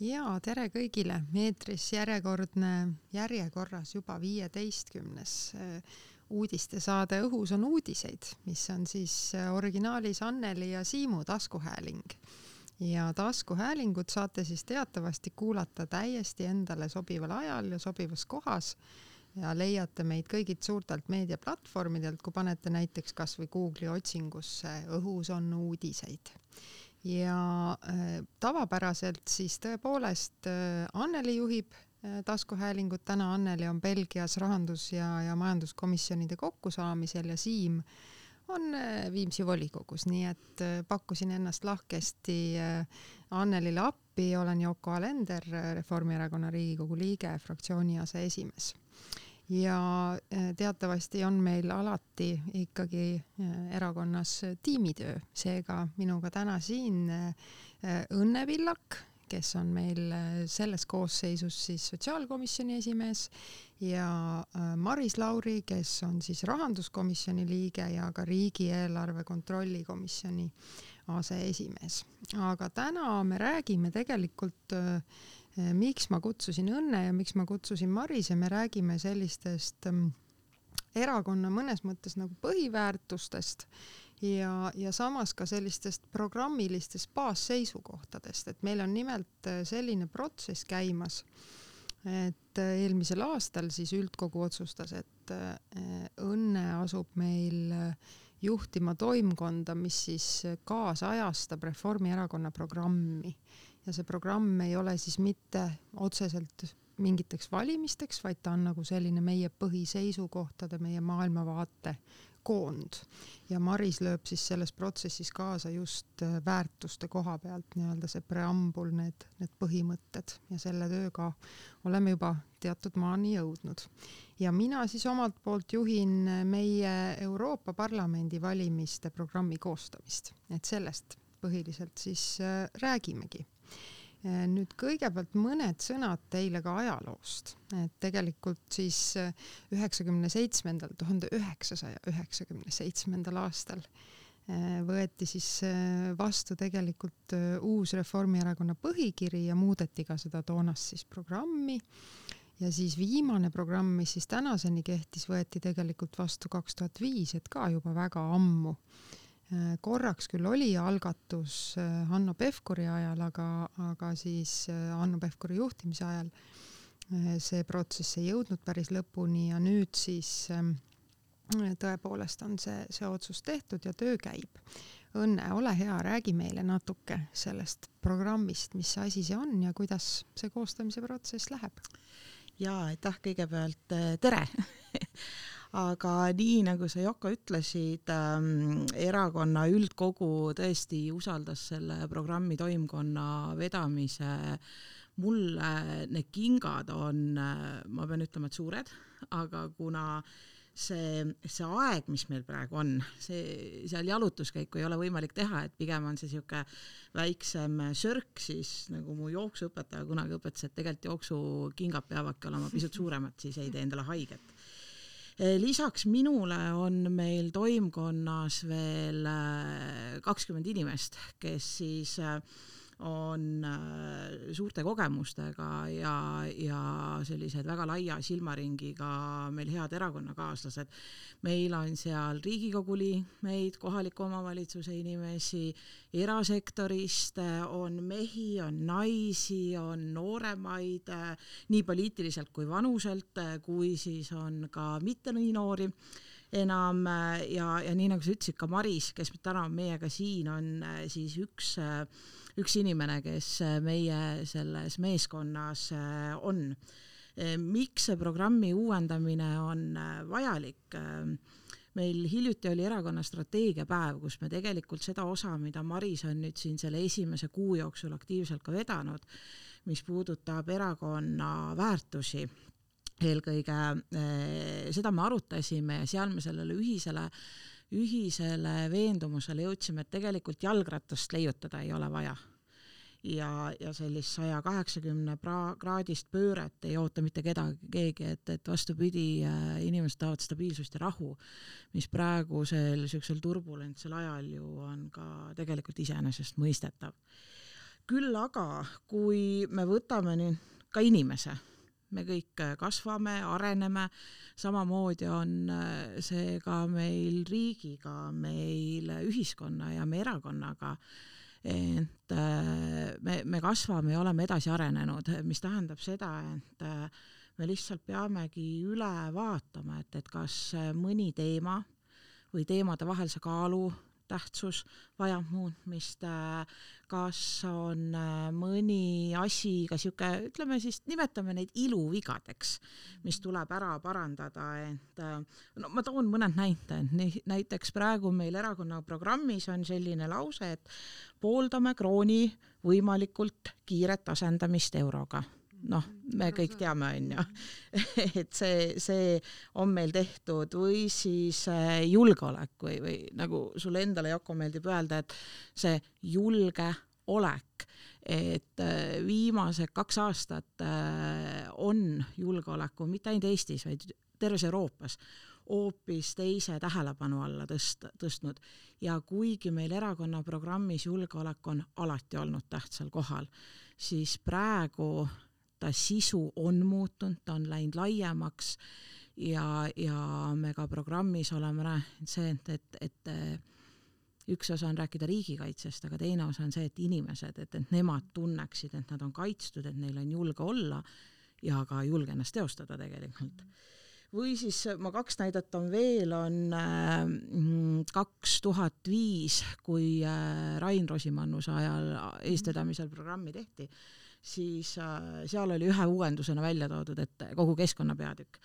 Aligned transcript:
ja 0.00 0.24
tere 0.42 0.68
kõigile, 0.72 1.20
eetris 1.36 1.90
järjekordne, 1.92 2.72
järjekorras 3.12 3.94
juba 3.94 4.16
viieteistkümnes 4.20 5.34
äh, 5.56 5.98
uudistesaade 6.30 7.20
Õhus 7.26 7.52
on 7.56 7.66
uudiseid, 7.68 8.30
mis 8.46 8.62
on 8.72 8.86
siis 8.88 9.34
äh, 9.36 9.50
originaalis 9.54 10.22
Anneli 10.24 10.72
ja 10.72 10.84
Siimu 10.84 11.24
taskuhääling. 11.24 12.16
ja 12.80 13.12
taskuhäälingut 13.12 14.08
saate 14.08 14.44
siis 14.44 14.64
teatavasti 14.64 15.32
kuulata 15.36 15.86
täiesti 15.86 16.44
endale 16.44 16.88
sobival 16.88 17.30
ajal 17.30 17.72
ja 17.72 17.78
sobivas 17.78 18.26
kohas 18.26 18.76
ja 19.36 19.52
leiate 19.54 20.04
meid 20.04 20.26
kõigilt 20.26 20.62
suurtelt 20.62 21.08
meediaplatvormidelt, 21.08 22.22
kui 22.22 22.32
panete 22.32 22.70
näiteks 22.70 23.12
kasvõi 23.12 23.46
Google'i 23.52 23.92
otsingusse 23.92 24.72
Õhus 24.96 25.30
on 25.30 25.52
uudiseid 25.54 26.32
ja 27.04 27.72
äh, 27.72 28.20
tavapäraselt 28.40 29.22
siis 29.28 29.58
tõepoolest 29.62 30.48
äh, 30.50 30.86
Anneli 30.92 31.36
juhib 31.36 31.72
äh, 31.72 32.20
taskuhäälingut, 32.24 33.04
täna 33.04 33.32
Anneli 33.34 33.68
on 33.68 33.80
Belgias 33.80 34.36
rahandus- 34.36 34.92
ja, 34.92 35.22
ja 35.22 35.36
majanduskomisjonide 35.36 36.36
kokkusaamisel 36.36 37.32
ja 37.32 37.36
Siim 37.36 37.82
on 38.50 38.74
Viimsi 39.12 39.46
volikogus, 39.46 40.08
nii 40.10 40.24
et 40.26 40.62
pakkusin 40.88 41.30
ennast 41.30 41.64
lahkesti 41.64 42.56
Annelile 43.30 43.80
appi, 43.80 44.32
olen 44.36 44.60
Yoko 44.60 44.90
Alender, 44.90 45.44
Reformierakonna 45.74 46.50
Riigikogu 46.50 46.98
liige, 46.98 47.30
fraktsiooni 47.38 48.00
aseesimees 48.02 48.72
ja 49.50 50.12
äh, 50.14 50.54
teatavasti 50.56 51.24
on 51.24 51.40
meil 51.42 51.70
alati 51.70 52.40
ikkagi 52.54 53.22
äh, 53.40 53.76
erakonnas 53.76 54.40
tiimitöö, 54.62 55.18
seega 55.34 55.88
minuga 55.96 56.30
täna 56.30 56.60
siin 56.60 57.08
äh, 57.10 57.34
Õnne 58.14 58.46
Villak, 58.46 58.98
kes 59.30 59.54
on 59.56 59.70
meil 59.72 60.10
selles 60.50 60.84
koosseisus 60.90 61.56
siis 61.66 61.86
sotsiaalkomisjoni 61.92 62.76
esimees 62.76 63.28
ja 63.80 64.42
Maris 64.76 65.16
Lauri, 65.18 65.62
kes 65.62 66.02
on 66.02 66.18
siis 66.22 66.42
rahanduskomisjoni 66.44 67.46
liige 67.48 67.86
ja 67.94 68.10
ka 68.12 68.24
riigieelarve 68.26 69.24
kontrolli 69.24 69.84
komisjoni 69.86 70.50
aseesimees. 71.16 72.04
aga 72.38 72.68
täna 72.70 73.22
me 73.24 73.38
räägime 73.38 73.90
tegelikult 73.90 74.72
äh, 74.72 75.02
miks 75.56 76.10
ma 76.10 76.20
kutsusin 76.22 76.70
Õnne 76.70 77.06
ja 77.08 77.14
miks 77.14 77.34
ma 77.34 77.46
kutsusin 77.48 77.90
Marise, 77.90 78.36
me 78.38 78.48
räägime 78.48 78.98
sellistest 79.02 79.88
mm, 79.90 80.12
erakonna 81.00 81.50
mõnes 81.52 81.82
mõttes 81.86 82.16
nagu 82.18 82.34
põhiväärtustest 82.42 83.66
ja, 84.22 84.70
ja 84.74 84.92
samas 84.92 85.34
ka 85.34 85.46
sellistest 85.46 86.06
programmilistest 86.12 87.10
baasseisukohtadest, 87.14 88.52
et 88.52 88.62
meil 88.66 88.82
on 88.84 88.94
nimelt 88.94 89.50
eh, 89.50 89.62
selline 89.68 90.06
protsess 90.10 90.66
käimas, 90.68 91.24
et 92.04 92.62
eh, 92.62 92.76
eelmisel 92.84 93.22
aastal 93.26 93.70
siis 93.74 93.94
üldkogu 93.98 94.46
otsustas, 94.48 94.94
et 94.94 95.06
Õnne 95.30 96.64
asub 96.80 97.12
meil 97.20 97.70
juhtima 98.42 98.96
toimkonda, 98.98 99.76
mis 99.78 99.98
siis 100.08 100.24
kaasajastab 100.66 101.68
Reformierakonna 101.68 102.50
programmi 102.50 103.30
ja 103.86 103.92
see 103.92 104.04
programm 104.04 104.60
ei 104.60 104.76
ole 104.76 104.96
siis 104.98 105.18
mitte 105.18 105.70
otseselt 105.96 106.66
mingiteks 107.00 107.52
valimisteks, 107.52 108.24
vaid 108.24 108.42
ta 108.42 108.52
on 108.52 108.64
nagu 108.70 108.84
selline 108.84 109.22
meie 109.24 109.48
põhiseisukohtade, 109.48 110.78
meie 110.78 111.00
maailmavaate 111.00 111.96
koond. 112.42 113.00
ja 113.50 113.58
Maris 113.60 114.00
lööb 114.00 114.24
siis 114.28 114.42
selles 114.48 114.72
protsessis 114.72 115.30
kaasa 115.34 115.70
just 115.70 116.22
äh, 116.22 116.38
väärtuste 116.44 117.08
koha 117.08 117.36
pealt 117.38 117.76
nii-öelda 117.76 118.08
see 118.08 118.22
preambul, 118.24 118.92
need, 118.96 119.26
need 119.40 119.52
põhimõtted 119.60 120.36
ja 120.50 120.58
selle 120.62 120.88
tööga 120.88 121.30
oleme 121.84 122.14
juba 122.14 122.34
teatud 122.60 122.96
maani 123.00 123.34
jõudnud. 123.34 123.84
ja 124.40 124.52
mina 124.52 124.86
siis 124.88 125.06
omalt 125.06 125.36
poolt 125.44 125.72
juhin 125.72 126.30
meie 126.48 126.94
Euroopa 127.20 127.74
Parlamendi 127.76 128.40
valimiste 128.40 129.10
programmi 129.10 129.56
koostamist, 129.56 130.32
et 130.50 130.64
sellest 130.64 131.18
põhiliselt 131.40 131.98
siis 131.98 132.38
äh, 132.40 132.68
räägimegi 132.80 133.44
Äh, 133.44 133.59
nüüd 134.22 134.74
kõigepealt 134.76 135.36
mõned 135.40 135.80
sõnad 135.80 136.20
teile 136.32 136.60
ka 136.64 136.74
ajaloost, 136.82 137.54
et 137.80 137.94
tegelikult 138.02 138.66
siis 138.74 138.98
äh, 139.20 139.30
üheksakümne 139.72 140.28
seitsmendal, 140.32 140.92
tuhande 140.98 141.30
üheksasaja 141.32 142.02
üheksakümne 142.10 142.72
seitsmendal 142.74 143.40
aastal 143.46 143.80
äh, 143.80 144.80
võeti 144.84 145.28
siis 145.28 145.48
vastu 146.18 146.56
tegelikult 146.58 147.36
uus 147.64 147.94
Reformierakonna 147.96 148.76
põhikiri 148.76 149.46
ja 149.46 149.56
muudeti 149.56 150.04
ka 150.04 150.18
seda 150.20 150.42
toonast 150.44 150.92
siis 150.92 151.06
programmi. 151.08 151.78
Ja 152.60 152.68
siis 152.68 152.98
viimane 153.00 153.48
programm, 153.48 153.94
mis 153.96 154.18
siis 154.18 154.26
tänaseni 154.28 154.82
kehtis, 154.84 155.24
võeti 155.30 155.62
tegelikult 155.64 156.18
vastu 156.20 156.50
kaks 156.52 156.76
tuhat 156.76 157.00
viis, 157.00 157.32
et 157.38 157.48
ka 157.48 157.70
juba 157.72 157.94
väga 157.96 158.20
ammu 158.34 158.74
korraks 159.82 160.28
küll 160.30 160.46
oli 160.46 160.70
algatus 160.78 161.74
äh, 161.78 162.04
Hanno 162.10 162.34
Pevkuri 162.38 162.86
ajal, 162.86 163.20
aga, 163.26 163.46
aga 163.90 164.12
siis 164.18 164.68
äh, 164.70 164.90
Hanno 164.94 165.18
Pevkuri 165.18 165.58
juhtimise 165.58 166.06
ajal 166.06 166.30
see 167.42 167.64
protsess 167.66 168.20
ei 168.20 168.28
jõudnud 168.28 168.60
päris 168.62 168.92
lõpuni 168.94 169.48
ja 169.48 169.56
nüüd 169.58 169.98
siis 169.98 170.28
ähm, 170.54 170.76
tõepoolest 171.50 172.44
on 172.46 172.54
see, 172.62 172.84
see 172.86 173.08
otsus 173.08 173.40
tehtud 173.42 173.82
ja 173.82 173.90
töö 173.98 174.14
käib. 174.14 174.60
Õnne, 175.18 175.48
ole 175.56 175.72
hea, 175.74 175.96
räägi 176.06 176.30
meile 176.38 176.62
natuke 176.62 177.16
sellest 177.34 177.88
programmist, 177.98 178.76
mis 178.78 178.92
asi 179.02 179.24
see 179.26 179.34
on 179.34 179.56
ja 179.64 179.74
kuidas 179.74 180.20
see 180.38 180.54
koostamise 180.54 181.02
protsess 181.02 181.50
läheb? 181.50 181.82
jaa, 182.60 182.92
aitäh 182.92 183.18
kõigepealt, 183.24 183.98
tere 184.20 184.44
aga 185.78 186.12
nii, 186.34 186.62
nagu 186.66 186.88
sa, 186.90 187.02
Yoko, 187.04 187.30
ütlesid 187.34 188.10
ähm,, 188.10 188.86
erakonna 188.98 189.66
üldkogu 189.70 190.50
tõesti 190.58 191.08
usaldas 191.14 191.68
selle 191.70 192.02
programmi 192.10 192.58
toimkonna 192.58 193.56
vedamise. 193.58 194.32
Mulle 195.20 196.06
need 196.10 196.30
kingad 196.32 196.90
on, 196.94 197.26
äh, 197.38 197.66
ma 197.86 198.06
pean 198.08 198.24
ütlema, 198.24 198.48
et 198.48 198.56
suured, 198.56 198.90
aga 199.36 199.66
kuna 199.76 200.22
see, 200.74 201.22
see 201.44 201.66
aeg, 201.66 202.08
mis 202.10 202.24
meil 202.30 202.42
praegu 202.46 202.78
on, 202.80 202.92
see, 203.20 203.84
seal 203.90 204.08
jalutuskäiku 204.08 204.80
ei 204.80 204.86
ole 204.88 204.98
võimalik 205.02 205.34
teha, 205.36 205.64
et 205.66 205.76
pigem 205.78 206.06
on 206.08 206.18
see 206.18 206.30
niisugune 206.30 206.64
väiksem 207.14 207.78
sörk, 207.98 208.40
siis 208.42 208.88
nagu 208.94 209.14
mu 209.18 209.30
jooksuõpetaja 209.34 210.08
kunagi 210.08 210.38
õpetas, 210.38 210.66
et 210.66 210.76
tegelikult 210.78 211.10
jooksukingad 211.10 212.10
peavadki 212.10 212.50
olema 212.50 212.70
pisut 212.72 212.96
suuremad, 212.96 213.36
siis 213.42 213.60
ei 213.60 213.70
tee 213.70 213.84
endale 213.86 214.06
haiget 214.08 214.54
lisaks 215.40 216.04
minule 216.06 216.58
on 216.76 217.06
meil 217.16 217.48
toimkonnas 217.54 218.60
veel 218.68 219.24
eh, 219.24 220.18
kakskümmend 220.20 220.66
inimest, 220.68 221.16
kes 221.40 221.68
siis 221.78 222.18
eh, 222.20 222.36
on 223.06 223.64
äh, 223.64 224.52
suurte 224.52 224.82
kogemustega 224.84 225.68
ja, 225.92 226.14
ja 226.58 226.82
sellised 227.24 227.66
väga 227.66 227.86
laia 227.88 228.18
silmaringiga 228.22 229.50
meil 229.54 229.70
head 229.72 229.94
erakonnakaaslased. 229.96 230.88
meil 231.42 231.74
on 231.74 231.96
seal 231.96 232.40
Riigikogu 232.44 232.96
liikmeid, 232.98 233.78
kohaliku 233.80 234.26
omavalitsuse 234.26 234.94
inimesi, 234.96 235.74
erasektorist 236.12 237.38
on 237.68 238.02
mehi, 238.04 238.60
on 238.60 238.84
naisi, 238.86 239.76
on 239.78 240.10
nooremaid, 240.14 241.12
nii 241.68 241.82
poliitiliselt 241.82 242.50
kui 242.52 242.68
vanuselt, 242.68 243.38
kui 243.62 243.96
siis 243.96 244.32
on 244.32 244.68
ka 244.70 244.98
mitte 245.02 245.32
nii 245.32 245.52
noori 245.56 245.88
enam 246.52 247.04
ja, 247.46 247.78
ja 247.84 247.94
nii 247.94 248.08
nagu 248.10 248.24
sa 248.24 248.32
ütlesid, 248.34 248.56
ka 248.58 248.66
Maris, 248.66 249.12
kes 249.14 249.30
täna 249.42 249.64
on 249.68 249.74
meiega 249.76 250.08
siin, 250.10 250.48
on 250.50 250.84
siis 251.08 251.36
üks 251.38 251.76
üks 252.60 252.76
inimene, 252.80 253.20
kes 253.24 253.48
äh, 253.64 253.78
meie 253.84 254.46
selles 254.48 254.98
meeskonnas 255.02 255.90
äh, 255.96 256.34
on. 256.46 256.70
Äh, 257.38 257.56
miks 257.60 258.10
see 258.10 258.18
programmi 258.20 258.72
uuendamine 258.74 259.52
on 259.62 259.86
vajalik? 260.30 260.98
meil 261.90 262.20
hiljuti 262.30 262.68
oli 262.70 262.84
erakonna 262.86 263.22
strateegiapäev, 263.26 264.20
kus 264.22 264.36
me 264.38 264.46
tegelikult 264.48 265.02
seda 265.02 265.24
osa, 265.26 265.56
mida 265.58 265.82
Maris 265.82 266.22
on 266.28 266.38
nüüd 266.38 266.54
siin 266.56 266.76
selle 266.78 267.00
esimese 267.02 267.48
kuu 267.50 267.74
jooksul 267.80 268.14
aktiivselt 268.14 268.62
ka 268.62 268.70
vedanud, 268.70 269.24
mis 269.90 270.04
puudutab 270.06 270.70
erakonna 270.70 271.74
väärtusi, 271.76 272.44
eelkõige 273.26 273.76
seda 274.94 275.10
me 275.12 275.22
arutasime 275.26 276.00
ja 276.02 276.06
seal 276.08 276.32
me 276.34 276.40
sellele 276.44 276.74
ühisele 276.74 277.28
ühisele 277.90 278.86
veendumusele 278.90 279.66
jõudsime, 279.66 280.04
et 280.04 280.14
tegelikult 280.14 280.62
jalgratast 280.62 281.32
leiutada 281.34 281.82
ei 281.82 281.92
ole 281.92 282.10
vaja. 282.12 282.36
Ja, 283.20 283.68
ja 283.76 283.90
sellist 283.92 284.38
saja 284.38 284.62
kaheksakümne 284.64 285.34
kraadist 285.78 286.30
pööret 286.32 286.86
ei 286.88 286.94
oota 286.96 287.20
mitte 287.20 287.42
kedagi, 287.44 287.76
keegi, 287.92 288.30
et, 288.32 288.52
et 288.54 288.68
vastupidi, 288.68 289.42
äh, 289.44 289.74
inimesed 289.84 290.22
tahavad 290.22 290.40
stabiilsust 290.40 290.96
ja 290.96 291.02
rahu, 291.02 291.34
mis 291.92 292.08
praegusel 292.08 293.02
niisugusel 293.02 293.42
turbulentsel 293.44 294.14
ajal 294.16 294.48
ju 294.54 294.70
on 294.86 295.02
ka 295.12 295.26
tegelikult 295.58 296.00
iseenesestmõistetav. 296.00 297.12
Küll 298.08 298.32
aga, 298.40 298.86
kui 299.06 299.66
me 299.68 299.84
võtame 299.84 300.38
nüüd 300.40 300.88
ka 300.90 301.04
inimese, 301.04 301.52
me 302.16 302.24
kõik 302.26 302.62
kasvame, 302.78 303.38
areneme, 303.46 304.06
samamoodi 304.58 305.28
on 305.30 305.52
see 306.22 306.58
ka 306.64 306.84
meil 306.90 307.44
riigiga, 307.48 308.30
meil 308.32 309.12
ühiskonna 309.28 309.92
ja 309.94 310.06
me 310.06 310.20
erakonnaga. 310.24 310.96
Et 311.70 312.32
me, 312.32 313.34
me 313.44 313.60
kasvame 313.60 314.14
ja 314.14 314.20
oleme 314.22 314.46
edasi 314.46 314.70
arenenud, 314.72 315.28
mis 315.44 315.60
tähendab 315.60 316.00
seda, 316.00 316.30
et 316.56 316.84
me 317.60 317.68
lihtsalt 317.68 318.02
peamegi 318.08 318.82
üle 318.88 319.12
vaatama, 319.34 320.00
et, 320.00 320.22
et 320.22 320.28
kas 320.32 320.72
mõni 320.96 321.30
teema 321.36 321.76
või 322.54 322.64
teemade 322.66 323.06
vahelise 323.06 323.42
kaalu 323.44 323.84
tähtsus 324.30 324.84
vajab 325.20 325.50
muutmist, 325.52 326.24
kas 327.10 327.40
on 327.66 328.14
äh, 328.14 328.48
mõni 328.54 329.34
asi 329.36 329.84
ka 329.90 329.98
sihuke, 330.00 330.30
ütleme 330.46 330.78
siis, 330.82 331.00
nimetame 331.10 331.56
neid 331.58 331.74
iluvigadeks, 331.82 332.76
mis 333.26 333.40
tuleb 333.42 333.72
ära 333.76 333.96
parandada, 334.02 334.70
et 334.86 335.22
äh, 335.24 335.38
no 335.82 335.92
ma 335.92 336.04
toon 336.06 336.30
mõned 336.30 336.56
näited, 336.56 337.10
näiteks 337.50 337.92
praegu 337.96 338.32
meil 338.34 338.56
erakonna 338.62 339.02
programmis 339.06 339.68
on 339.72 339.84
selline 339.86 340.30
lause, 340.30 340.74
et 340.78 341.00
pooldame 341.42 341.96
krooni 341.98 342.44
võimalikult 342.86 343.74
kiiret 343.88 344.30
asendamist 344.32 344.94
euroga 345.00 345.42
noh, 345.88 346.06
me 346.36 346.50
kõik 346.56 346.76
teame, 346.80 347.10
on 347.16 347.30
ju, 347.34 347.44
et 348.40 348.52
see, 348.56 348.94
see 349.00 349.36
on 349.80 349.92
meil 349.94 350.12
tehtud 350.14 350.74
või 350.80 351.06
siis 351.12 351.62
äh, 351.72 352.00
julgeolek 352.08 352.74
või, 352.82 352.98
või 353.04 353.18
nagu 353.38 353.68
sulle 353.80 354.04
endale, 354.04 354.34
Jako, 354.34 354.56
meeldib 354.58 354.88
öelda, 354.90 355.20
et 355.22 355.36
see 355.74 355.96
julgeolek, 356.34 357.86
et 358.20 358.82
äh, 358.84 359.20
viimased 359.26 359.94
kaks 359.96 360.20
aastat 360.22 360.84
äh, 360.84 361.68
on 361.80 362.20
julgeoleku 362.36 363.08
mitte 363.08 363.32
ainult 363.32 363.48
Eestis, 363.50 363.86
vaid 363.88 364.04
terves 364.40 364.64
Euroopas 364.68 365.18
hoopis 365.70 366.34
teise 366.34 366.78
tähelepanu 366.82 367.42
alla 367.44 367.66
tõst-, 367.68 368.08
tõstnud. 368.18 368.58
Ja 369.00 369.20
kuigi 369.26 369.70
meil 369.74 369.92
erakonna 369.94 370.42
programmis 370.42 371.06
julgeolek 371.06 371.66
on 371.70 371.82
alati 372.02 372.40
olnud 372.40 372.66
tähtsal 372.68 373.10
kohal, 373.10 373.46
siis 373.96 374.38
praegu 374.44 375.28
ta 375.80 375.92
sisu 375.96 376.42
on 376.56 376.84
muutunud, 376.86 377.40
ta 377.44 377.56
on 377.56 377.68
läinud 377.70 377.96
laiemaks 377.98 378.74
ja, 379.40 379.88
ja 379.96 380.52
me 380.56 380.74
ka 380.76 380.86
programmis 380.88 381.52
oleme 381.56 381.86
rääkinud 381.86 382.30
see, 382.30 382.50
et, 382.54 382.72
et, 382.76 383.00
et 383.00 384.50
üks 384.50 384.72
osa 384.74 384.88
on 384.90 384.98
rääkida 384.98 385.28
riigikaitsest, 385.30 386.06
aga 386.08 386.18
teine 386.20 386.44
osa 386.48 386.64
on 386.66 386.72
see, 386.74 386.88
et 386.90 386.98
inimesed, 387.02 387.60
et, 387.62 387.74
et 387.78 387.94
nemad 387.94 388.30
tunneksid, 388.34 388.96
et 388.98 389.14
nad 389.14 389.22
on 389.22 389.32
kaitstud, 389.32 389.86
et 389.86 389.96
neil 389.96 390.18
on 390.20 390.30
julge 390.30 390.66
olla 390.66 391.00
ja 391.62 391.84
ka 391.88 392.02
julge 392.06 392.34
ennast 392.34 392.56
teostada 392.56 392.98
tegelikult. 393.00 393.64
Või 394.30 394.54
siis 394.54 394.84
ma 395.02 395.10
kaks 395.10 395.40
näidet 395.40 395.74
on 395.74 395.88
veel, 395.90 396.30
on 396.36 396.74
äh, 396.76 398.04
kaks 398.14 398.60
tuhat 398.62 399.10
viis, 399.10 399.58
kui 399.82 400.20
äh, 400.22 400.78
Rain 400.82 401.08
Rosimannuse 401.10 401.74
ajal 401.74 402.12
eestvedamisel 402.46 403.10
programmi 403.10 403.54
tehti 403.54 403.88
siis 404.40 404.94
äh, 404.98 405.44
seal 405.50 405.70
oli 405.76 405.88
ühe 405.90 406.06
uuendusena 406.08 406.62
välja 406.64 406.88
toodud, 406.88 407.18
et 407.20 407.44
kogu 407.56 407.76
keskkonna 407.78 408.16
peatükk 408.16 408.58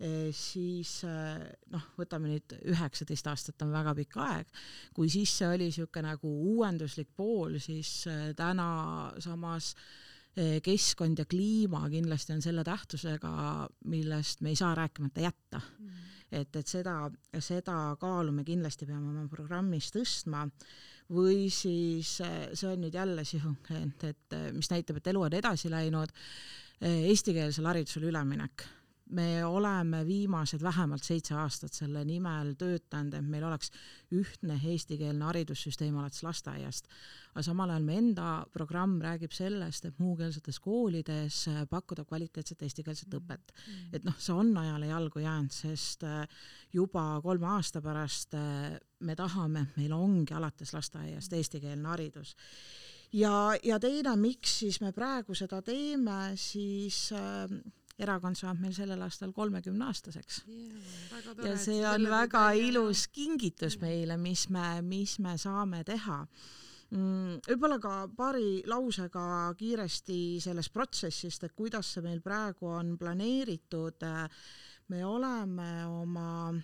e,, 0.00 0.10
siis 0.36 1.02
äh, 1.04 1.44
noh, 1.72 1.88
võtame 1.98 2.32
nüüd 2.32 2.56
üheksateist 2.72 3.28
aastat 3.28 3.66
on 3.66 3.72
väga 3.74 3.94
pikk 3.98 4.18
aeg, 4.24 4.52
kui 4.96 5.10
siis 5.12 5.34
see 5.40 5.50
oli 5.52 5.68
niisugune 5.68 6.08
nagu 6.08 6.32
uuenduslik 6.54 7.12
pool, 7.16 7.58
siis 7.62 8.00
äh, 8.10 8.30
täna 8.38 8.68
samas 9.24 9.74
keskkond 10.62 11.18
ja 11.18 11.24
kliima 11.26 11.80
kindlasti 11.90 12.30
on 12.30 12.42
selle 12.44 12.62
tähtsusega, 12.62 13.30
millest 13.90 14.44
me 14.44 14.52
ei 14.52 14.58
saa 14.60 14.68
rääkimata 14.78 15.24
jätta. 15.24 15.58
Mm. 15.80 16.04
et, 16.30 16.56
et 16.60 16.68
seda, 16.68 16.92
seda 17.42 17.96
kaalu 17.98 18.30
me 18.36 18.44
kindlasti 18.46 18.86
peame 18.86 19.08
oma 19.10 19.24
programmis 19.32 19.88
tõstma 19.90 20.44
või 21.14 21.48
siis 21.52 22.18
eh, 22.24 22.48
see 22.52 22.68
on 22.70 22.82
nüüd 22.84 22.94
jälle 22.94 23.24
sihuke, 23.28 23.82
et, 23.86 24.08
et 24.10 24.36
eh, 24.36 24.48
mis 24.56 24.70
näitab, 24.72 25.00
et 25.00 25.12
elu 25.12 25.22
on 25.24 25.38
edasi 25.38 25.70
läinud, 25.72 26.12
eh, 26.82 27.06
eestikeelsele 27.12 27.72
haridusele 27.72 28.10
üleminek 28.12 28.66
me 29.10 29.44
oleme 29.44 30.06
viimased 30.06 30.62
vähemalt 30.62 31.04
seitse 31.04 31.34
aastat 31.34 31.72
selle 31.72 32.04
nimel 32.04 32.52
töötanud, 32.58 33.14
et 33.14 33.28
meil 33.28 33.44
oleks 33.48 33.70
ühtne 34.14 34.58
eestikeelne 34.72 35.24
haridussüsteem 35.24 35.96
alates 35.96 36.22
lasteaiast. 36.22 36.88
aga 37.32 37.42
samal 37.44 37.70
ajal 37.70 37.86
meie 37.86 38.02
enda 38.02 38.28
programm 38.52 38.98
räägib 39.00 39.32
sellest, 39.32 39.84
et 39.84 39.98
muukeelsetes 39.98 40.60
koolides 40.60 41.44
pakkuda 41.70 42.04
kvaliteetset 42.04 42.62
eestikeelset 42.62 43.14
õpet. 43.14 43.54
Mm. 43.54 43.88
et 43.92 44.04
noh, 44.04 44.18
see 44.18 44.34
on 44.34 44.56
ajale 44.56 44.90
jalgu 44.90 45.24
jäänud, 45.24 45.52
sest 45.52 46.04
äh, 46.04 46.28
juba 46.72 47.20
kolme 47.22 47.46
aasta 47.46 47.82
pärast 47.82 48.34
äh, 48.34 48.76
me 49.00 49.16
tahame, 49.16 49.68
et 49.68 49.80
meil 49.82 49.92
ongi 49.92 50.34
alates 50.34 50.74
lasteaiast 50.74 51.32
eestikeelne 51.32 51.88
haridus 51.88 52.34
ja, 53.12 53.56
ja 53.62 53.78
teine, 53.80 54.16
miks 54.20 54.58
siis 54.62 54.80
me 54.80 54.92
praegu 54.92 55.34
seda 55.38 55.62
teeme, 55.64 56.34
siis 56.36 57.08
äh, 57.16 57.46
erakond 57.98 58.38
saab 58.38 58.60
meil 58.62 58.74
sellel 58.76 59.02
aastal 59.02 59.32
kolmekümne 59.34 59.88
aastaseks 59.88 60.42
yeah,. 60.46 61.34
ja 61.44 61.56
see 61.58 61.82
on 61.88 62.06
väga 62.10 62.44
ilus 62.58 63.06
kingitus 63.14 63.78
meile, 63.82 64.16
mis 64.20 64.46
me, 64.54 64.80
mis 64.82 65.18
me 65.22 65.34
saame 65.38 65.82
teha. 65.86 66.22
Mm, 66.88 67.42
võib-olla 67.44 67.76
ka 67.82 67.94
paari 68.16 68.62
lausega 68.70 69.52
kiiresti 69.58 70.38
sellest 70.40 70.72
protsessist, 70.72 71.44
et 71.44 71.56
kuidas 71.58 71.90
see 71.92 72.04
meil 72.06 72.22
praegu 72.24 72.70
on 72.70 72.94
planeeritud. 73.00 74.06
me 74.88 75.04
oleme 75.04 75.68
oma 75.84 76.54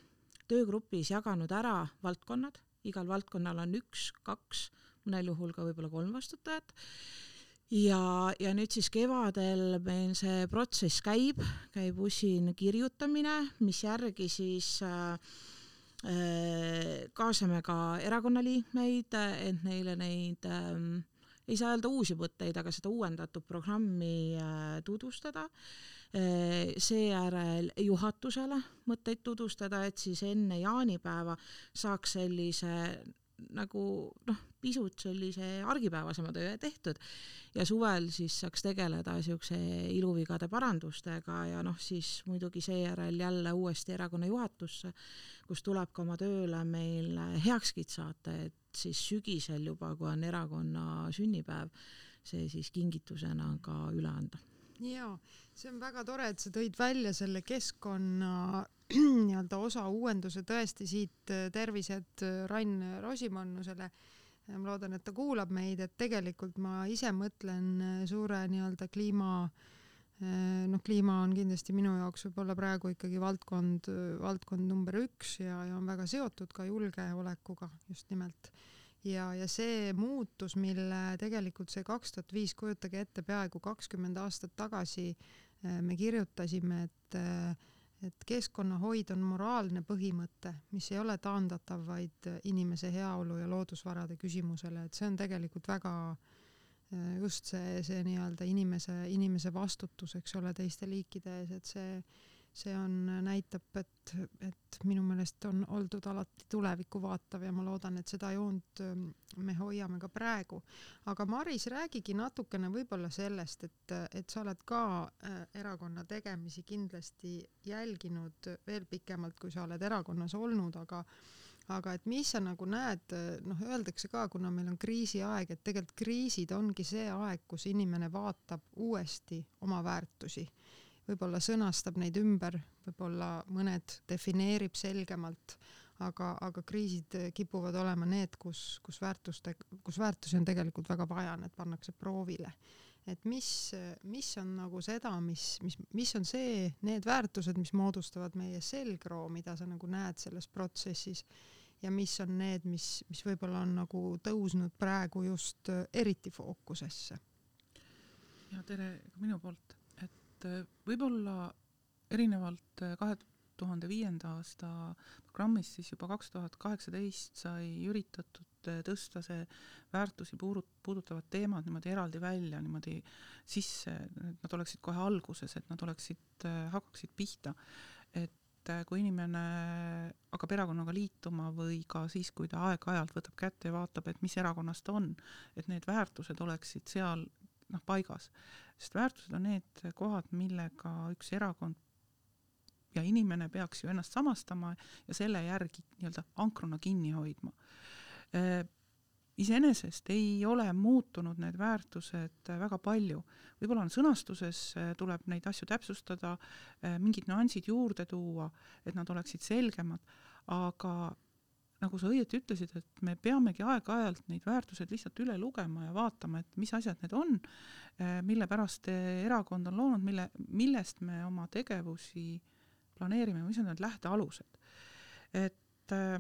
töögrupis 0.48 1.10
jaganud 1.10 1.52
ära 1.52 1.82
valdkonnad, 2.02 2.56
igal 2.88 3.06
valdkonnal 3.08 3.60
on 3.66 3.76
üks, 3.76 4.12
kaks, 4.25 4.70
mõnel 5.04 5.28
juhul 5.34 5.52
ka 5.52 5.66
võib-olla 5.66 5.92
kolm 5.92 6.16
vastutajat 6.16 6.72
ja, 7.75 8.32
ja 8.41 8.53
nüüd 8.56 8.75
siis 8.75 8.91
kevadel 8.93 9.79
meil 9.85 10.15
see 10.19 10.47
protsess 10.50 11.03
käib, 11.05 11.41
käib 11.75 11.99
usin 12.06 12.53
kirjutamine, 12.56 13.41
mis 13.65 13.82
järgi 13.85 14.29
siis 14.31 14.76
äh, 14.87 15.19
kaasame 17.17 17.62
ka 17.65 17.99
erakonnaliikmeid, 18.05 19.19
et 19.49 19.67
neile 19.67 19.97
neid 19.99 20.47
äh, 20.47 20.79
ei 21.49 21.59
saa 21.61 21.75
öelda 21.75 21.91
uusi 21.93 22.17
mõtteid, 22.17 22.56
aga 22.56 22.73
seda 22.73 22.93
uuendatud 22.93 23.44
programmi 23.49 24.37
äh, 24.38 24.79
tutvustada 24.85 25.49
äh,. 25.49 26.72
seejärel 26.79 27.72
juhatusele 27.82 28.60
mõtteid 28.89 29.25
tutvustada, 29.27 29.84
et 29.84 29.98
siis 29.98 30.22
enne 30.22 30.60
jaanipäeva 30.63 31.37
saaks 31.75 32.17
sellise 32.20 32.75
nagu 33.55 33.84
noh, 34.27 34.41
pisut 34.60 34.98
sellise 35.06 35.63
argipäevasema 35.67 36.32
töö 36.32 36.56
tehtud. 36.58 36.98
Ja 37.55 37.67
suvel 37.67 38.08
siis 38.15 38.36
saaks 38.43 38.65
tegeleda 38.65 39.15
niisuguse 39.19 39.58
iluvigade 39.94 40.48
parandustega 40.51 41.44
ja 41.53 41.63
noh, 41.67 41.77
siis 41.79 42.22
muidugi 42.27 42.63
seejärel 42.65 43.20
jälle 43.20 43.53
uuesti 43.53 43.94
erakonna 43.94 44.27
juhatusse, 44.31 44.93
kus 45.46 45.63
tuleb 45.63 45.93
ka 45.93 46.03
oma 46.03 46.17
tööle 46.20 46.65
meil 46.65 47.19
heakskiit 47.44 47.93
saata, 47.94 48.34
et 48.48 48.74
siis 48.74 48.98
sügisel 49.08 49.70
juba, 49.70 49.94
kui 49.96 50.10
on 50.10 50.24
erakonna 50.24 50.86
sünnipäev, 51.15 51.70
see 52.24 52.48
siis 52.48 52.72
kingitusena 52.74 53.53
ka 53.63 53.77
üle 53.94 54.10
anda. 54.10 54.41
Jaa, 54.82 55.13
see 55.55 55.70
on 55.70 55.79
väga 55.79 56.03
tore, 56.05 56.27
et 56.32 56.43
sa 56.43 56.51
tõid 56.51 56.74
välja 56.79 57.13
selle 57.15 57.44
keskkonna 57.46 58.65
nii-öelda 59.26 59.58
osa 59.58 59.86
uuenduse 59.88 60.44
tõesti 60.46 60.86
siit 60.88 61.32
äh, 61.32 61.46
tervised 61.53 62.24
äh, 62.24 62.44
Rain 62.50 62.76
Rosimannusele. 63.03 63.91
ma 64.44 64.67
loodan, 64.69 64.93
et 64.93 65.05
ta 65.05 65.12
kuulab 65.17 65.48
meid, 65.56 65.81
et 65.81 65.94
tegelikult 65.96 66.58
ma 66.60 66.84
ise 66.91 67.08
mõtlen 67.17 67.69
äh, 67.81 68.03
suure 68.08 68.44
nii-öelda 68.48 68.88
kliima 68.93 69.48
noh, 70.24 70.79
kliima 70.86 71.17
on 71.24 71.32
kindlasti 71.34 71.74
minu 71.74 71.91
jaoks 71.98 72.29
võib-olla 72.29 72.55
praegu 72.56 72.93
ikkagi 72.93 73.19
valdkond, 73.20 73.88
valdkond 74.22 74.62
number 74.70 74.94
üks 75.00 75.41
ja, 75.41 75.56
ja 75.67 75.74
on 75.74 75.88
väga 75.91 76.06
seotud 76.08 76.55
ka 76.55 76.64
julgeolekuga 76.69 77.67
just 77.91 78.06
nimelt. 78.14 78.53
ja, 79.03 79.26
ja 79.34 79.48
see 79.50 79.91
muutus, 79.98 80.55
mille 80.56 81.19
tegelikult 81.20 81.74
see 81.74 81.82
kaks 81.84 82.14
tuhat 82.14 82.32
viis, 82.32 82.55
kujutage 82.55 83.03
ette, 83.03 83.26
peaaegu 83.26 83.60
kakskümmend 83.60 84.22
aastat 84.22 84.55
tagasi 84.56 85.10
me 85.64 85.96
kirjutasime, 85.96 86.84
et 86.84 87.19
äh, 87.19 87.56
et 88.03 88.24
keskkonnahoid 88.27 89.10
on 89.15 89.20
moraalne 89.24 89.81
põhimõte, 89.86 90.55
mis 90.72 90.91
ei 90.93 90.98
ole 90.98 91.17
taandatav 91.19 91.86
vaid 91.86 92.29
inimese 92.44 92.91
heaolu 92.93 93.39
ja 93.39 93.48
loodusvarade 93.48 94.17
küsimusele, 94.20 94.84
et 94.84 94.94
see 94.94 95.06
on 95.06 95.17
tegelikult 95.17 95.69
väga 95.69 95.93
äh, 96.10 96.24
just 97.20 97.51
see, 97.53 97.82
see 97.86 98.03
nii-öelda 98.06 98.46
inimese, 98.48 98.96
inimese 99.13 99.53
vastutus, 99.55 100.17
eks 100.19 100.36
ole, 100.41 100.53
teiste 100.55 100.89
liikide 100.91 101.41
ees, 101.41 101.53
et 101.58 101.70
see, 101.74 101.91
see 102.55 102.75
on, 102.79 102.93
näitab, 103.27 103.67
et, 103.81 104.13
et 104.46 104.77
minu 104.87 105.03
meelest 105.03 105.44
on 105.49 105.65
oldud 105.75 106.06
alati 106.06 106.46
tulevikku 106.51 107.01
vaatav 107.03 107.43
ja 107.43 107.53
ma 107.53 107.65
loodan, 107.67 107.99
et 107.99 108.11
seda 108.11 108.31
joont 108.34 108.82
ähm, 108.84 109.08
me 109.43 109.56
hoiame 109.58 109.99
ka 109.99 110.08
praegu. 110.08 110.61
aga 111.11 111.27
Maris, 111.27 111.67
räägigi 111.73 112.15
natukene 112.15 112.70
võib-olla 112.70 113.11
sellest, 113.11 113.65
et, 113.65 113.94
et 114.15 114.31
sa 114.31 114.44
oled 114.44 114.63
ka 114.65 114.82
äh, 115.03 115.41
erakonna 115.61 116.05
tegemisi 116.05 116.63
kindlasti 116.63 117.41
jälginud 117.67 118.51
veel 118.67 118.87
pikemalt, 118.87 119.39
kui 119.41 119.51
sa 119.51 119.65
oled 119.67 119.82
erakonnas 119.82 120.34
olnud, 120.39 120.77
aga 120.84 121.03
aga 121.75 121.94
et 121.96 122.06
mis 122.06 122.29
sa 122.29 122.43
nagu 122.44 122.67
näed, 122.69 123.15
noh, 123.49 123.61
öeldakse 123.65 124.11
ka, 124.13 124.27
kuna 124.29 124.51
meil 124.53 124.69
on 124.69 124.77
kriisiaeg, 124.79 125.51
et 125.51 125.63
tegelikult 125.65 125.96
kriisid 125.96 126.53
ongi 126.53 126.84
see 126.84 127.06
aeg, 127.08 127.46
kus 127.49 127.65
inimene 127.70 128.11
vaatab 128.13 128.67
uuesti 128.84 129.41
oma 129.65 129.81
väärtusi 129.84 130.44
võib-olla 131.08 131.41
sõnastab 131.43 131.99
neid 132.01 132.17
ümber, 132.20 132.56
võib-olla 132.87 133.39
mõned 133.53 133.99
defineerib 134.08 134.77
selgemalt, 134.79 135.56
aga, 136.05 136.34
aga 136.43 136.65
kriisid 136.67 137.17
kipuvad 137.37 137.77
olema 137.79 138.08
need, 138.08 138.39
kus, 138.41 138.81
kus 138.84 139.01
väärtuste, 139.03 139.55
kus 139.84 139.99
väärtusi 140.01 140.39
on 140.41 140.46
tegelikult 140.49 140.89
väga 140.91 141.06
vaja, 141.08 141.37
need 141.41 141.55
pannakse 141.56 141.93
proovile. 141.93 142.53
et 143.06 143.25
mis, 143.29 143.75
mis 144.08 144.31
on 144.41 144.55
nagu 144.56 144.81
seda, 144.81 145.11
mis, 145.20 145.58
mis, 145.63 145.77
mis 145.93 146.15
on 146.17 146.25
see, 146.25 146.70
need 146.89 147.05
väärtused, 147.05 147.58
mis 147.61 147.75
moodustavad 147.77 148.37
meie 148.41 148.63
selgroo, 148.65 149.29
mida 149.29 149.56
sa 149.56 149.67
nagu 149.69 149.87
näed 149.87 150.17
selles 150.19 150.49
protsessis 150.49 151.25
ja 151.82 151.91
mis 151.93 152.17
on 152.25 152.32
need, 152.39 152.65
mis, 152.65 153.05
mis 153.11 153.20
võib-olla 153.27 153.61
on 153.67 153.77
nagu 153.82 154.03
tõusnud 154.25 154.73
praegu 154.81 155.27
just 155.29 155.69
eriti 155.93 156.32
fookusesse? 156.32 157.20
ja 158.55 158.63
tere 158.63 158.89
ka 159.03 159.20
minu 159.20 159.39
poolt 159.43 159.75
et 160.44 160.51
äh, 160.51 160.67
võib-olla 160.86 161.48
erinevalt 162.13 162.84
äh, 162.84 162.96
kahe 163.01 163.17
tuhande 163.56 163.89
viienda 163.89 164.34
aasta 164.36 164.69
programmist 165.24 165.79
siis 165.79 165.93
juba 165.93 166.08
kaks 166.10 166.32
tuhat 166.34 166.56
kaheksateist 166.60 167.44
sai 167.44 167.86
üritatud 167.89 168.70
äh, 168.70 168.82
tõsta 168.86 169.22
see 169.24 169.44
väärtusi 169.94 170.36
puudutavad 170.36 171.29
teemad 171.31 171.67
niimoodi 171.67 171.93
eraldi 171.94 172.20
välja, 172.20 172.60
niimoodi 172.60 172.98
sisse, 173.46 173.94
et 173.94 174.41
nad 174.43 174.56
oleksid 174.56 174.82
kohe 174.82 174.98
alguses, 174.98 175.55
et 175.55 175.69
nad 175.70 175.82
oleksid, 175.86 176.46
hakkaksid 176.72 177.13
pihta. 177.15 177.53
et 178.15 178.72
kui 178.89 179.03
inimene 179.05 179.43
hakkab 180.32 180.55
erakonnaga 180.56 180.93
liituma 180.96 181.51
või 181.55 181.82
ka 181.86 182.06
siis, 182.08 182.32
kui 182.32 182.48
ta 182.48 182.72
aeg-ajalt 182.72 183.13
võtab 183.15 183.36
kätte 183.39 183.69
ja 183.69 183.77
vaatab, 183.77 184.08
et 184.08 184.22
mis 184.24 184.34
erakonnas 184.41 184.82
ta 184.82 184.96
on, 184.96 185.10
et 185.55 185.69
need 185.69 185.86
väärtused 185.86 186.41
oleksid 186.41 186.89
seal 186.91 187.27
noh, 187.74 187.82
paigas. 187.86 188.31
sest 188.78 188.94
väärtused 188.94 189.34
on 189.34 189.48
need 189.48 189.82
kohad, 189.94 190.31
millega 190.32 190.94
üks 191.14 191.32
erakond 191.34 191.76
ja 192.94 193.02
inimene 193.02 193.48
peaks 193.48 193.84
ju 193.84 193.90
ennast 193.90 194.14
samastama 194.14 194.74
ja 195.08 195.14
selle 195.14 195.43
järgi 195.44 195.82
nii-öelda 195.98 196.24
ankruna 196.43 196.78
kinni 196.78 197.10
hoidma. 197.14 197.52
Äh, 198.34 198.64
iseenesest 199.38 200.10
ei 200.14 200.44
ole 200.46 200.66
muutunud 200.72 201.38
need 201.43 201.58
väärtused 201.58 202.52
väga 202.60 202.78
palju, 202.78 203.22
võib-olla 203.60 203.86
on 203.86 203.93
sõnastuses, 203.93 204.60
äh, 204.78 204.93
tuleb 204.98 205.26
neid 205.31 205.46
asju 205.50 205.66
täpsustada, 205.70 206.36
äh, 206.82 206.98
mingid 207.02 207.28
nüansid 207.31 207.69
juurde 207.70 208.06
tuua, 208.06 208.50
et 208.86 208.94
nad 208.94 209.10
oleksid 209.10 209.43
selgemad, 209.43 210.02
aga 210.54 211.14
nagu 211.84 212.00
sa 212.00 212.10
õieti 212.10 212.41
ütlesid, 212.41 212.72
et 212.81 213.03
me 213.06 213.14
peamegi 213.20 213.64
aeg-ajalt 213.64 214.24
neid 214.32 214.44
väärtused 214.46 214.91
lihtsalt 214.93 215.20
üle 215.24 215.36
lugema 215.41 215.86
ja 215.86 215.94
vaatama, 215.96 216.41
et 216.43 216.60
mis 216.60 216.72
asjad 216.76 217.00
need 217.05 217.14
on, 217.17 217.36
eh, 217.98 218.19
mille 218.26 218.48
pärast 218.50 218.88
erakond 218.91 219.70
on 219.70 219.79
loonud, 219.81 220.05
mille, 220.05 220.29
millest 220.48 221.05
me 221.05 221.22
oma 221.26 221.46
tegevusi 221.53 222.41
planeerime, 222.98 223.43
mis 223.44 223.58
on 223.62 223.70
need 223.70 223.82
lähtealused. 223.84 224.58
et 225.34 225.93
eh, 225.93 226.19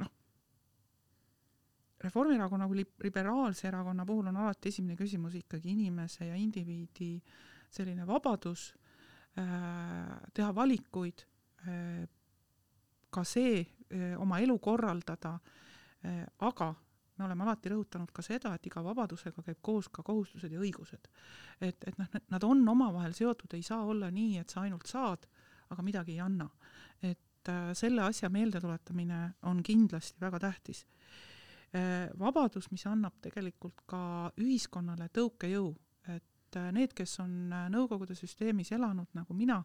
noh, 0.00 0.12
Reformierakonna 1.98 2.68
kui 2.70 2.84
liberaalse 3.02 3.66
erakonna 3.68 4.04
puhul 4.06 4.28
on 4.30 4.36
alati 4.38 4.70
esimene 4.70 4.94
küsimus 4.96 5.34
ikkagi 5.34 5.72
inimese 5.72 6.28
ja 6.28 6.36
indiviidi 6.38 7.16
selline 7.74 8.06
vabadus 8.06 8.68
äh, 9.38 10.14
teha 10.34 10.52
valikuid 10.54 11.24
äh,, 11.66 12.06
ka 13.10 13.24
see 13.24 13.64
oma 14.18 14.38
elu 14.40 14.58
korraldada, 14.58 15.38
eh, 16.04 16.24
aga 16.38 16.74
me 17.18 17.26
oleme 17.26 17.44
alati 17.44 17.70
rõhutanud 17.72 18.12
ka 18.14 18.22
seda, 18.22 18.52
et 18.54 18.66
iga 18.70 18.82
vabadusega 18.84 19.42
käib 19.42 19.58
koos 19.64 19.88
ka 19.90 20.04
kohustused 20.06 20.52
ja 20.52 20.60
õigused. 20.62 21.08
et, 21.60 21.84
et 21.86 21.98
noh, 21.98 22.06
nad 22.30 22.44
on 22.44 22.62
omavahel 22.68 23.14
seotud, 23.14 23.54
ei 23.54 23.62
saa 23.62 23.82
olla 23.84 24.10
nii, 24.10 24.38
et 24.38 24.50
sa 24.50 24.62
ainult 24.62 24.86
saad, 24.86 25.26
aga 25.70 25.82
midagi 25.82 26.14
ei 26.14 26.20
anna. 26.20 26.48
et 27.02 27.48
äh, 27.48 27.72
selle 27.74 28.02
asja 28.02 28.30
meeldetuletamine 28.30 29.20
on 29.42 29.62
kindlasti 29.62 30.20
väga 30.20 30.38
tähtis 30.38 30.86
äh,. 31.74 32.08
vabadus, 32.18 32.70
mis 32.70 32.86
annab 32.86 33.18
tegelikult 33.22 33.82
ka 33.86 34.32
ühiskonnale 34.38 35.08
tõukejõu, 35.08 35.74
et 36.14 36.56
äh, 36.56 36.70
need, 36.72 36.94
kes 36.94 37.18
on 37.20 37.50
Nõukogude 37.74 38.14
süsteemis 38.14 38.72
elanud 38.72 39.10
nagu 39.14 39.34
mina, 39.34 39.62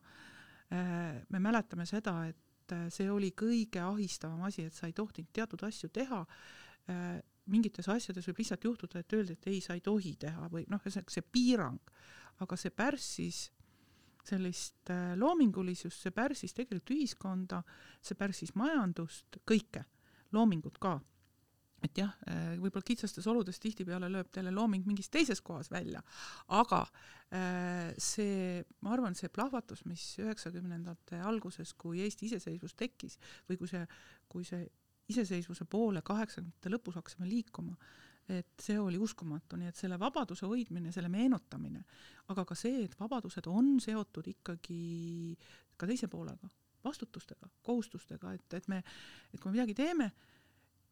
me 0.73 1.39
mäletame 1.39 1.85
seda, 1.85 2.23
et 2.25 2.52
et 2.63 2.75
äh, 2.75 2.87
see 2.93 3.09
oli 3.11 3.33
kõige 3.35 3.81
ahistavam 3.83 4.43
asi, 4.47 4.67
et 4.67 4.75
sa 4.75 4.87
ei 4.87 4.95
tohtinud 4.95 5.31
teatud 5.35 5.63
asju 5.67 5.89
teha, 5.93 6.23
äh, 6.89 7.19
mingites 7.51 7.89
asjades 7.91 8.27
võib 8.29 8.39
lihtsalt 8.39 8.63
juhtuda, 8.63 9.03
et 9.03 9.13
öeldi, 9.13 9.35
et 9.35 9.47
ei, 9.51 9.59
sa 9.61 9.75
ei 9.75 9.83
tohi 9.83 10.15
teha 10.19 10.47
või 10.51 10.63
noh, 10.71 10.81
see, 10.87 11.03
see 11.11 11.25
piirang, 11.27 11.79
aga 12.43 12.57
see 12.59 12.71
pärssis 12.71 13.45
sellist 14.23 14.91
äh, 14.93 15.13
loomingulisust, 15.19 16.05
see 16.05 16.15
pärssis 16.15 16.55
tegelikult 16.55 16.95
ühiskonda, 16.95 17.63
see 18.01 18.15
pärssis 18.15 18.55
majandust, 18.55 19.41
kõike, 19.47 19.83
loomingut 20.31 20.79
ka 20.79 20.97
et 21.83 21.99
jah, 21.99 22.13
äh, 22.29 22.53
võib-olla 22.61 22.85
kitsastes 22.87 23.25
oludes 23.27 23.59
tihtipeale 23.63 24.09
lööb 24.11 24.29
teile 24.33 24.53
looming 24.55 24.85
mingis 24.87 25.11
teises 25.13 25.41
kohas 25.43 25.69
välja, 25.71 26.03
aga 26.55 26.83
äh, 26.83 27.91
see, 28.01 28.61
ma 28.85 28.93
arvan, 28.95 29.17
see 29.19 29.31
plahvatus, 29.33 29.83
mis 29.89 30.05
üheksakümnendate 30.23 31.19
alguses, 31.27 31.73
kui 31.79 32.03
Eesti 32.05 32.29
iseseisvus 32.31 32.77
tekkis 32.79 33.19
või 33.49 33.59
kui 33.59 33.71
see, 33.71 33.83
kui 34.31 34.47
see 34.47 34.63
iseseisvuse 35.11 35.67
poole 35.69 36.01
kaheksakümnendate 36.05 36.71
lõpus 36.71 36.97
hakkasime 36.99 37.27
liikuma, 37.27 37.75
et 38.31 38.63
see 38.63 38.79
oli 38.79 38.97
uskumatu, 39.01 39.57
nii 39.59 39.67
et 39.67 39.79
selle 39.79 39.97
vabaduse 39.99 40.47
hoidmine, 40.47 40.93
selle 40.95 41.11
meenutamine, 41.11 41.83
aga 42.31 42.45
ka 42.47 42.55
see, 42.55 42.85
et 42.85 42.95
vabadused 42.99 43.49
on 43.51 43.75
seotud 43.83 44.29
ikkagi 44.31 45.35
ka 45.75 45.89
teise 45.89 46.07
poolega, 46.07 46.47
vastutustega, 46.83 47.49
kohustustega, 47.63 48.31
et, 48.37 48.55
et 48.55 48.69
me, 48.71 48.79
et 49.33 49.41
kui 49.41 49.51
me 49.51 49.57
midagi 49.57 49.75
teeme, 49.75 50.13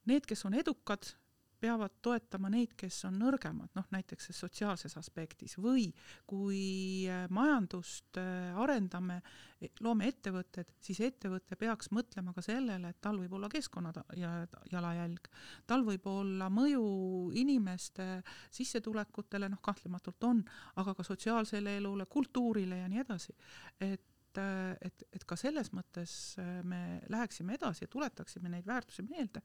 need, 0.10 0.26
kes 0.26 0.46
on 0.46 0.56
edukad, 0.58 1.14
peavad 1.62 1.94
toetama 2.02 2.50
neid, 2.50 2.74
kes 2.78 3.04
on 3.06 3.20
nõrgemad, 3.22 3.70
noh 3.78 3.86
näiteks 3.94 4.32
sotsiaalses 4.34 4.96
aspektis 4.98 5.58
või 5.62 5.88
kui 6.30 6.62
äh, 7.06 7.28
majandust 7.34 8.18
äh, 8.18 8.58
arendame, 8.58 9.20
e, 9.62 9.70
loome 9.86 10.10
ettevõtted, 10.10 10.72
siis 10.82 11.04
ettevõte 11.06 11.58
peaks 11.60 11.92
mõtlema 11.94 12.34
ka 12.34 12.42
sellele, 12.46 12.90
et 12.90 13.02
tal 13.04 13.20
võib 13.22 13.36
olla 13.38 13.50
keskkonna 13.52 13.94
ja 14.18 14.34
jalajälg, 14.72 15.30
tal 15.70 15.86
võib 15.86 16.08
olla 16.10 16.50
mõju 16.50 16.86
inimeste 17.38 18.08
sissetulekutele, 18.50 19.52
noh 19.52 19.62
kahtlematult 19.62 20.30
on, 20.32 20.42
aga 20.82 20.98
ka 20.98 21.06
sotsiaalsele 21.06 21.78
elule, 21.78 22.10
kultuurile 22.10 22.82
ja 22.82 22.90
nii 22.90 23.06
edasi. 23.06 23.38
et 23.80 24.11
et, 24.38 24.88
et, 24.88 25.04
et 25.18 25.24
ka 25.28 25.36
selles 25.40 25.72
mõttes 25.76 26.12
äh, 26.40 26.60
me 26.68 27.02
läheksime 27.12 27.56
edasi 27.58 27.86
ja 27.86 27.90
tuletaksime 27.92 28.50
neid 28.52 28.68
väärtusi 28.68 29.04
meelde. 29.08 29.42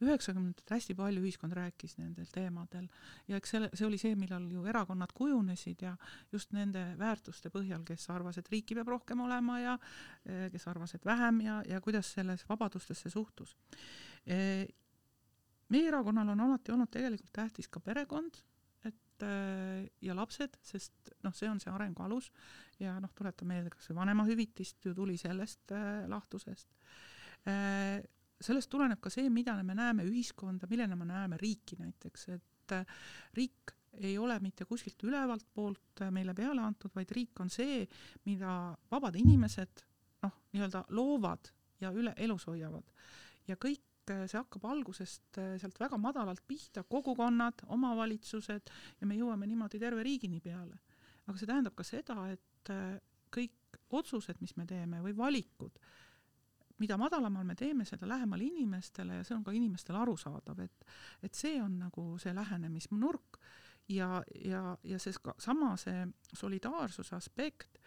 üheksakümnendatel 0.00 0.76
hästi 0.76 0.96
palju 0.98 1.22
ühiskond 1.24 1.56
rääkis 1.56 1.96
nendel 1.98 2.26
teemadel 2.32 2.88
ja 3.28 3.40
eks 3.40 3.54
selle, 3.54 3.70
see 3.74 3.86
oli 3.86 3.98
see, 3.98 4.16
millal 4.18 4.48
ju 4.52 4.64
erakonnad 4.68 5.12
kujunesid 5.16 5.82
ja 5.82 5.96
just 6.32 6.52
nende 6.52 6.82
väärtuste 6.98 7.50
põhjal, 7.54 7.84
kes 7.86 8.08
arvas, 8.10 8.38
et 8.38 8.50
riiki 8.52 8.76
peab 8.78 8.90
rohkem 8.96 9.22
olema 9.24 9.60
ja 9.60 9.76
äh, 9.78 10.50
kes 10.52 10.66
arvas, 10.68 10.94
et 10.94 11.06
vähem 11.06 11.40
ja, 11.46 11.62
ja 11.68 11.80
kuidas 11.80 12.12
selles 12.18 12.44
vabadustesse 12.48 13.10
suhtus. 13.10 13.56
Äh, 14.28 14.66
meie 15.68 15.88
erakonnal 15.88 16.34
on 16.34 16.44
alati 16.48 16.72
olnud 16.74 16.92
tegelikult 16.92 17.32
tähtis 17.32 17.68
ka 17.68 17.80
perekond 17.80 18.42
Äh, 19.24 19.86
ja 20.04 20.14
lapsed, 20.16 20.58
sest 20.64 21.12
noh, 21.24 21.32
see 21.32 21.48
on 21.48 21.60
see 21.62 21.72
arengu 21.72 22.04
alus 22.04 22.28
ja 22.82 22.98
noh, 23.00 23.12
tuletan 23.16 23.48
meelde, 23.48 23.70
kas 23.72 23.88
või 23.88 24.02
vanemahüvitist 24.02 24.84
ju 24.84 24.92
tuli 24.96 25.16
sellest 25.20 25.72
äh, 25.72 26.04
lahtusest 26.10 26.68
äh,. 27.48 28.02
sellest 28.36 28.68
tuleneb 28.68 29.00
ka 29.00 29.08
see, 29.08 29.30
mida 29.32 29.54
me 29.64 29.72
näeme 29.78 30.04
ühiskonda, 30.04 30.68
millena 30.68 30.98
me 31.00 31.06
näeme 31.08 31.38
riiki 31.40 31.78
näiteks, 31.80 32.28
et 32.34 32.74
riik 33.38 33.72
ei 34.04 34.18
ole 34.20 34.36
mitte 34.44 34.66
kuskilt 34.68 35.00
ülevalt 35.08 35.46
poolt 35.54 36.02
meile 36.12 36.34
peale 36.36 36.60
antud, 36.60 36.92
vaid 36.92 37.14
riik 37.16 37.40
on 37.40 37.48
see, 37.48 37.86
mida 38.28 38.74
vabad 38.92 39.16
inimesed 39.16 39.86
noh, 40.26 40.34
nii-öelda 40.52 40.84
loovad 40.92 41.48
ja 41.80 41.94
üle 41.96 42.12
elus 42.20 42.44
hoiavad. 42.50 42.84
ja 43.48 43.56
kõik 43.56 43.85
see 44.12 44.38
hakkab 44.38 44.64
algusest 44.70 45.40
äh, 45.42 45.56
sealt 45.60 45.78
väga 45.80 45.98
madalalt 46.00 46.42
pihta, 46.46 46.84
kogukonnad, 46.88 47.66
omavalitsused 47.74 48.72
ja 49.00 49.08
me 49.08 49.18
jõuame 49.18 49.48
niimoodi 49.50 49.80
terve 49.82 50.04
riigini 50.06 50.40
peale. 50.40 50.78
aga 51.26 51.38
see 51.38 51.48
tähendab 51.50 51.74
ka 51.74 51.86
seda, 51.86 52.16
et 52.30 52.70
äh, 52.70 52.98
kõik 53.34 53.80
otsused, 53.96 54.40
mis 54.40 54.56
me 54.56 54.66
teeme 54.66 55.00
või 55.02 55.14
valikud, 55.16 55.78
mida 56.78 56.98
madalamal 57.00 57.44
me 57.46 57.54
teeme, 57.56 57.86
seda 57.88 58.08
lähemal 58.08 58.42
inimestele 58.42 59.20
ja 59.20 59.24
see 59.24 59.36
on 59.36 59.44
ka 59.44 59.54
inimestele 59.56 59.98
arusaadav, 59.98 60.60
et 60.60 60.86
et 61.22 61.34
see 61.34 61.60
on 61.62 61.78
nagu 61.86 62.08
see 62.22 62.34
lähenemisnurk 62.36 63.40
ja, 63.88 64.22
ja, 64.44 64.76
ja 64.84 64.98
see 65.02 65.14
sama, 65.38 65.76
see 65.80 66.06
solidaarsuse 66.34 67.16
aspekt 67.16 67.78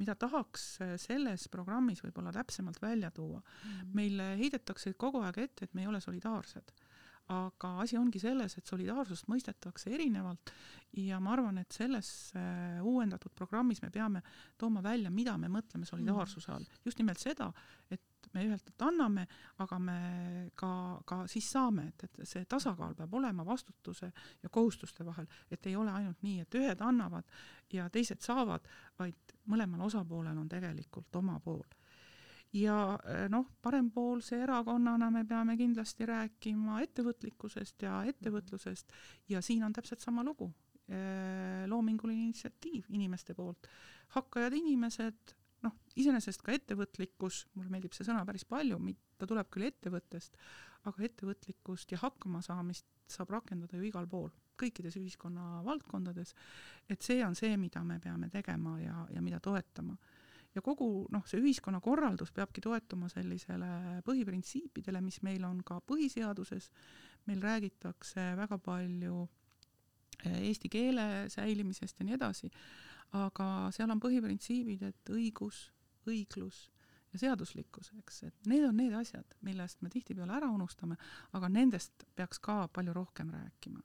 mida 0.00 0.16
tahaks 0.16 0.66
selles 1.02 1.46
programmis 1.52 2.00
võib-olla 2.04 2.32
täpsemalt 2.32 2.80
välja 2.82 3.10
tuua 3.14 3.40
mm. 3.40 3.90
meile 3.94 4.32
heidetakse 4.40 4.94
kogu 4.98 5.20
aeg 5.26 5.42
ette, 5.44 5.68
et 5.68 5.74
me 5.76 5.84
ei 5.84 5.90
ole 5.90 6.00
solidaarsed 6.00 6.72
aga 7.30 7.70
asi 7.84 7.98
ongi 7.98 8.20
selles, 8.22 8.56
et 8.58 8.66
solidaarsust 8.66 9.28
mõistetakse 9.30 9.92
erinevalt 9.94 10.52
ja 10.98 11.20
ma 11.22 11.34
arvan, 11.36 11.60
et 11.62 11.74
selles 11.74 12.10
äh, 12.38 12.80
uuendatud 12.82 13.34
programmis 13.38 13.82
me 13.84 13.90
peame 13.94 14.22
tooma 14.58 14.82
välja, 14.82 15.12
mida 15.14 15.36
me 15.38 15.50
mõtleme 15.52 15.86
solidaarsuse 15.86 16.52
all. 16.54 16.66
just 16.84 16.98
nimelt 16.98 17.22
seda, 17.22 17.50
et 17.90 18.02
me 18.34 18.44
ühelt 18.46 18.64
poolt 18.64 18.86
anname, 18.88 19.26
aga 19.58 19.78
me 19.78 19.98
ka, 20.58 20.72
ka 21.06 21.24
siis 21.30 21.50
saame, 21.50 21.88
et, 21.90 22.04
et 22.04 22.28
see 22.28 22.44
tasakaal 22.50 22.94
peab 22.98 23.14
olema 23.14 23.44
vastutuse 23.46 24.12
ja 24.42 24.48
kohustuste 24.48 25.06
vahel, 25.06 25.26
et 25.50 25.66
ei 25.66 25.76
ole 25.76 25.92
ainult 25.92 26.22
nii, 26.22 26.40
et 26.44 26.58
ühed 26.60 26.86
annavad 26.86 27.28
ja 27.72 27.88
teised 27.90 28.22
saavad, 28.22 28.66
vaid 28.98 29.36
mõlemal 29.50 29.86
osapoolel 29.88 30.38
on 30.38 30.48
tegelikult 30.48 31.16
oma 31.20 31.38
pool. 31.44 31.66
Ja 32.52 32.98
eh, 33.06 33.28
noh, 33.30 33.46
parempoolse 33.62 34.40
erakonnana 34.42 35.10
me 35.14 35.22
peame 35.24 35.54
kindlasti 35.58 36.06
rääkima 36.06 36.80
ettevõtlikkusest 36.82 37.86
ja 37.86 38.00
ettevõtlusest. 38.10 38.90
Ja 39.30 39.42
siin 39.42 39.62
on 39.62 39.72
täpselt 39.72 40.02
sama 40.02 40.24
lugu. 40.26 40.50
Eh, 40.90 41.68
loominguline 41.70 42.24
initsiatiiv 42.24 42.88
inimeste 42.90 43.36
poolt, 43.38 43.68
hakkajad 44.16 44.56
inimesed, 44.58 45.36
iseenesest 45.98 46.42
ka 46.46 46.54
ettevõtlikkus, 46.54 47.46
mulle 47.54 47.72
meeldib 47.72 47.94
see 47.96 48.06
sõna 48.06 48.22
päris 48.28 48.44
palju, 48.48 48.78
ta 49.18 49.26
tuleb 49.28 49.50
küll 49.50 49.66
ettevõttest, 49.68 50.36
aga 50.88 51.04
ettevõtlikkust 51.08 51.92
ja 51.92 51.98
hakkamasaamist 52.00 52.86
saab 53.10 53.34
rakendada 53.34 53.76
ju 53.76 53.88
igal 53.88 54.06
pool, 54.08 54.30
kõikides 54.60 54.96
ühiskonna 55.00 55.60
valdkondades, 55.66 56.34
et 56.88 57.02
see 57.02 57.24
on 57.26 57.34
see, 57.38 57.56
mida 57.60 57.82
me 57.84 57.98
peame 58.02 58.30
tegema 58.30 58.76
ja, 58.80 59.04
ja 59.14 59.22
mida 59.24 59.40
toetama. 59.42 59.96
Ja 60.54 60.62
kogu 60.66 61.06
noh, 61.14 61.22
see 61.30 61.38
ühiskonnakorraldus 61.38 62.32
peabki 62.34 62.62
toetuma 62.64 63.08
sellisele 63.10 64.00
põhiprintsiipidele, 64.06 65.02
mis 65.04 65.20
meil 65.22 65.44
on 65.46 65.60
ka 65.66 65.78
põhiseaduses, 65.86 66.70
meil 67.30 67.42
räägitakse 67.44 68.32
väga 68.38 68.58
palju 68.58 69.20
eh, 70.24 70.40
eesti 70.48 70.70
keele 70.72 71.04
säilimisest 71.30 72.00
ja 72.00 72.08
nii 72.08 72.16
edasi, 72.18 72.50
aga 73.20 73.46
seal 73.74 73.94
on 73.94 74.02
põhiprintsiibid, 74.02 74.82
et 74.90 75.14
õigus, 75.14 75.68
õiglus 76.08 76.68
ja 77.12 77.18
seaduslikkus, 77.18 77.92
eks, 77.98 78.22
et 78.28 78.50
need 78.50 78.64
on 78.64 78.76
need 78.78 78.94
asjad, 78.94 79.36
millest 79.46 79.80
me 79.82 79.90
tihtipeale 79.90 80.36
ära 80.36 80.50
unustame, 80.52 80.96
aga 81.34 81.48
nendest 81.50 82.06
peaks 82.14 82.38
ka 82.38 82.62
palju 82.72 82.94
rohkem 82.94 83.32
rääkima 83.34 83.82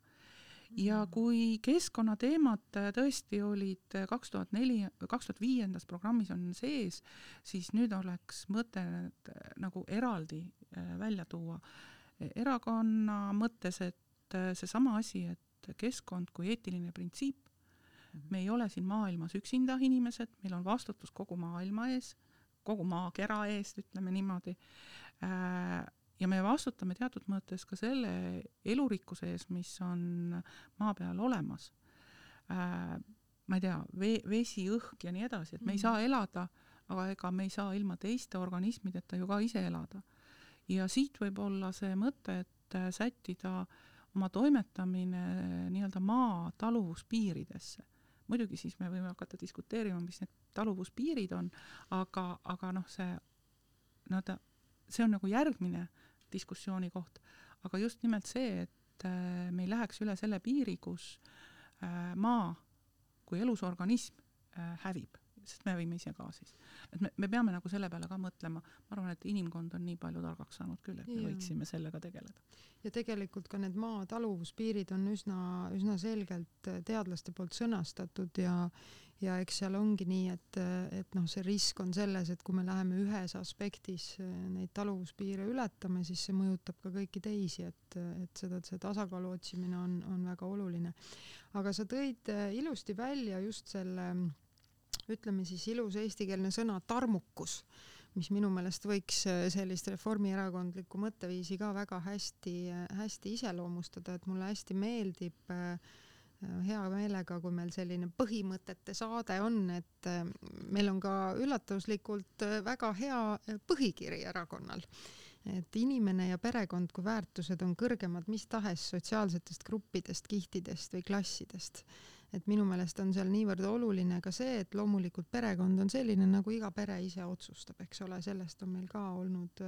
ja 0.78 1.06
mm. 1.06 1.12
kui 1.12 1.42
keskkonnateemad 1.64 2.80
äh, 2.80 2.90
tõesti 2.96 3.42
olid 3.44 3.98
äh, 3.98 4.06
kaks 4.10 4.32
tuhat 4.34 4.54
neli, 4.56 4.84
kaks 5.10 5.30
tuhat 5.30 5.42
viiendas 5.42 5.88
programmis 5.88 6.32
on 6.34 6.48
sees, 6.58 7.02
siis 7.44 7.72
nüüd 7.76 7.94
oleks 7.96 8.46
mõte 8.54 8.84
need 8.84 9.32
äh, 9.32 9.52
nagu 9.62 9.86
eraldi 9.88 10.44
välja 11.00 11.24
tuua. 11.26 11.56
erakonna 12.36 13.32
mõttes, 13.32 13.78
et 13.82 14.36
seesama 14.58 14.98
asi, 14.98 15.22
et 15.32 15.70
keskkond 15.80 16.34
kui 16.36 16.50
eetiline 16.52 16.92
printsiip. 16.92 17.45
Me 18.30 18.40
ei 18.44 18.50
ole 18.50 18.70
siin 18.70 18.86
maailmas 18.88 19.36
üksinda 19.36 19.78
inimesed, 19.82 20.32
meil 20.44 20.56
on 20.58 20.64
vastutus 20.66 21.12
kogu 21.12 21.38
maailma 21.40 21.90
ees, 21.94 22.16
kogu 22.66 22.84
maakera 22.88 23.46
eest, 23.54 23.80
ütleme 23.84 24.12
niimoodi 24.12 24.56
ja 26.20 26.28
me 26.28 26.40
vastutame 26.44 26.96
teatud 26.98 27.28
mõttes 27.32 27.66
ka 27.68 27.78
selle 27.80 28.44
elurikkuse 28.66 29.30
ees, 29.32 29.48
mis 29.54 29.72
on 29.84 30.36
maa 30.80 30.94
peal 30.98 31.20
olemas 31.20 31.72
äh,. 32.52 32.96
ma 33.46 33.60
ei 33.60 33.62
tea, 33.62 33.78
vee, 34.00 34.22
vesi, 34.30 34.66
õhk 34.74 35.06
ja 35.06 35.12
nii 35.14 35.28
edasi, 35.28 35.58
et 35.58 35.66
me 35.66 35.76
ei 35.76 35.82
saa 35.82 36.00
elada, 36.02 36.48
aga 36.90 37.10
ega 37.14 37.30
me 37.32 37.46
ei 37.46 37.52
saa 37.54 37.76
ilma 37.78 37.98
teiste 38.02 38.40
organismideta 38.42 39.20
ju 39.20 39.28
ka 39.30 39.38
ise 39.44 39.62
elada. 39.68 40.02
ja 40.68 40.88
siit 40.90 41.20
võib 41.22 41.40
olla 41.44 41.72
see 41.76 41.94
mõte, 42.00 42.40
et 42.46 42.78
äh, 42.80 42.90
sättida 42.92 43.66
oma 44.16 44.30
toimetamine 44.30 45.26
nii-öelda 45.70 46.00
maa 46.00 46.50
taluvuspiiridesse 46.58 47.84
muidugi 48.28 48.58
siis 48.58 48.78
me 48.80 48.90
võime 48.90 49.12
hakata 49.12 49.38
diskuteerima, 49.42 50.00
mis 50.02 50.22
need 50.22 50.32
taluvuspiirid 50.58 51.34
on, 51.38 51.50
aga, 51.98 52.28
aga 52.56 52.72
noh, 52.80 52.88
see 52.90 53.12
nii-öelda 54.10 54.38
see 54.90 55.06
on 55.06 55.16
nagu 55.16 55.30
järgmine 55.30 55.88
diskussiooni 56.34 56.90
koht, 56.94 57.20
aga 57.66 57.80
just 57.82 58.04
nimelt 58.04 58.28
see, 58.30 58.66
et 58.66 59.06
äh, 59.08 59.52
me 59.52 59.66
ei 59.66 59.72
läheks 59.72 60.02
üle 60.04 60.16
selle 60.20 60.40
piiri, 60.44 60.78
kus 60.82 61.16
äh, 61.84 62.14
maa 62.16 62.54
kui 63.26 63.42
elus 63.42 63.64
organism 63.66 64.22
äh, 64.58 64.76
hävib, 64.86 65.18
sest 65.50 65.66
me 65.68 65.76
võime 65.78 66.00
ise 66.00 66.14
ka 66.18 66.28
siis. 66.36 66.54
et 66.92 67.02
me, 67.02 67.12
me 67.18 67.30
peame 67.32 67.56
nagu 67.56 67.72
selle 67.72 67.90
peale 67.92 68.10
ka 68.12 68.20
mõtlema, 68.22 68.62
ma 68.62 68.98
arvan, 68.98 69.14
et 69.16 69.26
inimkond 69.32 69.78
on 69.78 69.86
nii 69.86 69.98
palju 70.02 70.24
targaks 70.26 70.62
saanud 70.62 70.82
küll, 70.86 71.00
et 71.04 71.12
me 71.12 71.22
ja. 71.22 71.30
võiksime 71.30 71.68
sellega 71.70 72.02
tegeleda. 72.04 72.46
ja 72.84 72.94
tegelikult 73.00 73.50
ka 73.52 73.62
need 73.62 73.80
maa 73.80 74.06
taluvuspiirid 74.10 74.94
on 74.96 75.08
üsna, 75.14 75.40
üsna 75.76 75.98
selgelt 76.02 76.72
teadlaste 76.86 77.34
poolt 77.36 77.58
sõnastatud 77.58 78.44
ja 78.44 78.56
ja 79.24 79.38
eks 79.42 79.62
seal 79.62 79.76
ongi 79.80 80.06
nii, 80.08 80.32
et, 80.34 80.60
et 81.00 81.18
noh, 81.18 81.26
see 81.30 81.44
risk 81.46 81.80
on 81.84 81.94
selles, 81.96 82.30
et 82.32 82.42
kui 82.44 82.56
me 82.58 82.66
läheme 82.68 83.00
ühes 83.06 83.36
aspektis 83.40 84.10
eh, 84.20 84.32
neid 84.52 84.74
taluvuspiire 84.76 85.46
ületame, 85.48 86.04
siis 86.08 86.26
see 86.28 86.36
mõjutab 86.36 86.80
ka 86.84 86.92
kõiki 86.98 87.22
teisi, 87.24 87.66
et, 87.70 88.00
et 88.26 88.44
seda, 88.44 88.60
see 88.66 88.82
tasakaalu 88.82 89.36
otsimine 89.38 89.80
on, 89.80 90.00
on 90.12 90.26
väga 90.32 90.50
oluline. 90.50 90.94
aga 91.56 91.72
sa 91.74 91.86
tõid 91.88 92.32
ilusti 92.58 92.96
välja 92.98 93.40
just 93.46 93.72
selle, 93.72 94.12
ütleme 95.12 95.46
siis 95.46 95.68
ilus 95.74 95.98
eestikeelne 96.02 96.52
sõna 96.54 96.80
tarmukus, 96.88 97.60
mis 98.16 98.32
minu 98.32 98.50
meelest 98.54 98.88
võiks 98.88 99.26
eh, 99.30 99.46
sellist 99.54 99.92
reformierakondlikku 99.92 101.02
mõtteviisi 101.02 101.60
ka 101.62 101.74
väga 101.76 102.00
hästi, 102.08 102.56
hästi 103.02 103.36
iseloomustada, 103.40 104.16
et 104.16 104.28
mulle 104.30 104.50
hästi 104.52 104.78
meeldib 104.78 105.54
äh, 105.54 105.78
hea 106.66 106.82
meelega, 106.92 107.38
kui 107.42 107.54
meil 107.56 107.72
selline 107.74 108.10
põhimõtete 108.18 108.96
saade 108.98 109.38
on, 109.44 109.60
et 109.76 110.10
äh, 110.10 110.24
meil 110.74 110.90
on 110.92 111.00
ka 111.04 111.14
üllatuslikult 111.42 112.46
äh, 112.46 112.58
väga 112.66 112.92
hea 112.98 113.22
äh, 113.36 113.62
põhikiri 113.68 114.24
erakonnal. 114.32 114.84
et 115.46 115.76
inimene 115.78 116.26
ja 116.26 116.40
perekond 116.42 116.90
kui 116.90 117.04
väärtused 117.06 117.62
on 117.62 117.76
kõrgemad 117.78 118.26
mis 118.34 118.48
tahes 118.50 118.82
sotsiaalsetest 118.90 119.62
gruppidest, 119.64 120.26
kihtidest 120.28 120.96
või 120.98 121.04
klassidest. 121.06 121.84
Et 122.36 122.48
minu 122.52 122.66
meelest 122.68 123.00
on 123.04 123.14
seal 123.16 123.32
niivõrd 123.32 123.64
oluline 123.70 124.20
ka 124.22 124.32
see, 124.36 124.60
et 124.64 124.76
loomulikult 124.76 125.30
perekond 125.32 125.80
on 125.82 125.92
selline, 125.92 126.28
nagu 126.30 126.52
iga 126.52 126.72
pere 126.76 127.00
ise 127.04 127.26
otsustab, 127.26 127.82
eks 127.86 128.04
ole, 128.06 128.22
sellest 128.22 128.64
on 128.64 128.76
meil 128.78 128.88
ka 128.92 129.02
olnud 129.16 129.66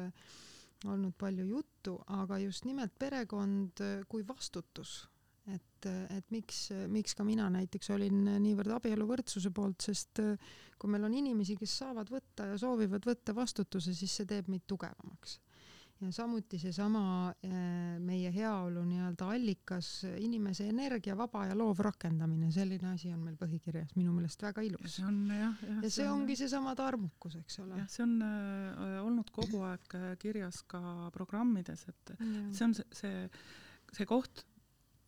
olnud 0.86 1.16
palju 1.18 1.46
juttu, 1.50 1.96
aga 2.14 2.38
just 2.38 2.68
nimelt 2.70 2.94
perekond 3.02 3.82
kui 4.08 4.22
vastutus 4.28 5.00
et, 5.54 5.88
et 6.14 6.32
miks, 6.34 6.68
miks 6.92 7.16
ka 7.18 7.26
mina 7.28 7.48
näiteks 7.54 7.92
olin 7.96 8.24
niivõrd 8.44 8.74
abieluvõrdsuse 8.78 9.52
poolt, 9.56 9.82
sest 9.88 10.22
kui 10.78 10.92
meil 10.92 11.08
on 11.08 11.16
inimesi, 11.18 11.58
kes 11.60 11.78
saavad 11.84 12.12
võtta 12.12 12.52
ja 12.52 12.58
soovivad 12.62 13.08
võtta 13.08 13.36
vastutuse, 13.36 13.96
siis 13.96 14.14
see 14.20 14.30
teeb 14.30 14.50
meid 14.52 14.68
tugevamaks. 14.68 15.40
Ja 16.02 16.12
samuti 16.14 16.60
seesama 16.62 17.02
eh, 17.44 17.52
meie 18.04 18.30
heaolu 18.34 18.84
nii-öelda 18.86 19.30
allikas, 19.34 19.90
inimese 20.22 20.68
energia 20.70 21.16
vaba 21.18 21.46
ja 21.50 21.56
loov 21.58 21.82
rakendamine, 21.86 22.52
selline 22.54 22.92
asi 22.94 23.12
on 23.14 23.24
meil 23.26 23.38
põhikirjas 23.40 23.96
minu 23.98 24.14
meelest 24.16 24.44
väga 24.46 24.66
ilus. 24.68 24.98
see 24.98 25.08
on 25.08 25.24
jah, 25.32 25.64
jah. 25.64 25.80
ja 25.80 25.80
see, 25.88 25.96
see 26.00 26.10
ongi 26.12 26.36
seesama 26.40 26.76
tarmukus, 26.78 27.40
eks 27.42 27.62
ole. 27.64 27.80
jah, 27.82 27.88
see 27.92 28.04
on 28.06 28.20
äh, 28.26 29.00
olnud 29.02 29.32
kogu 29.34 29.64
aeg 29.70 29.98
kirjas 30.22 30.62
ka 30.70 30.82
programmides, 31.16 31.88
et 31.90 32.14
ja. 32.14 32.44
see 32.52 32.68
on 32.68 32.78
see, 32.78 33.02
see, 33.02 33.26
see 33.98 34.10
koht 34.10 34.46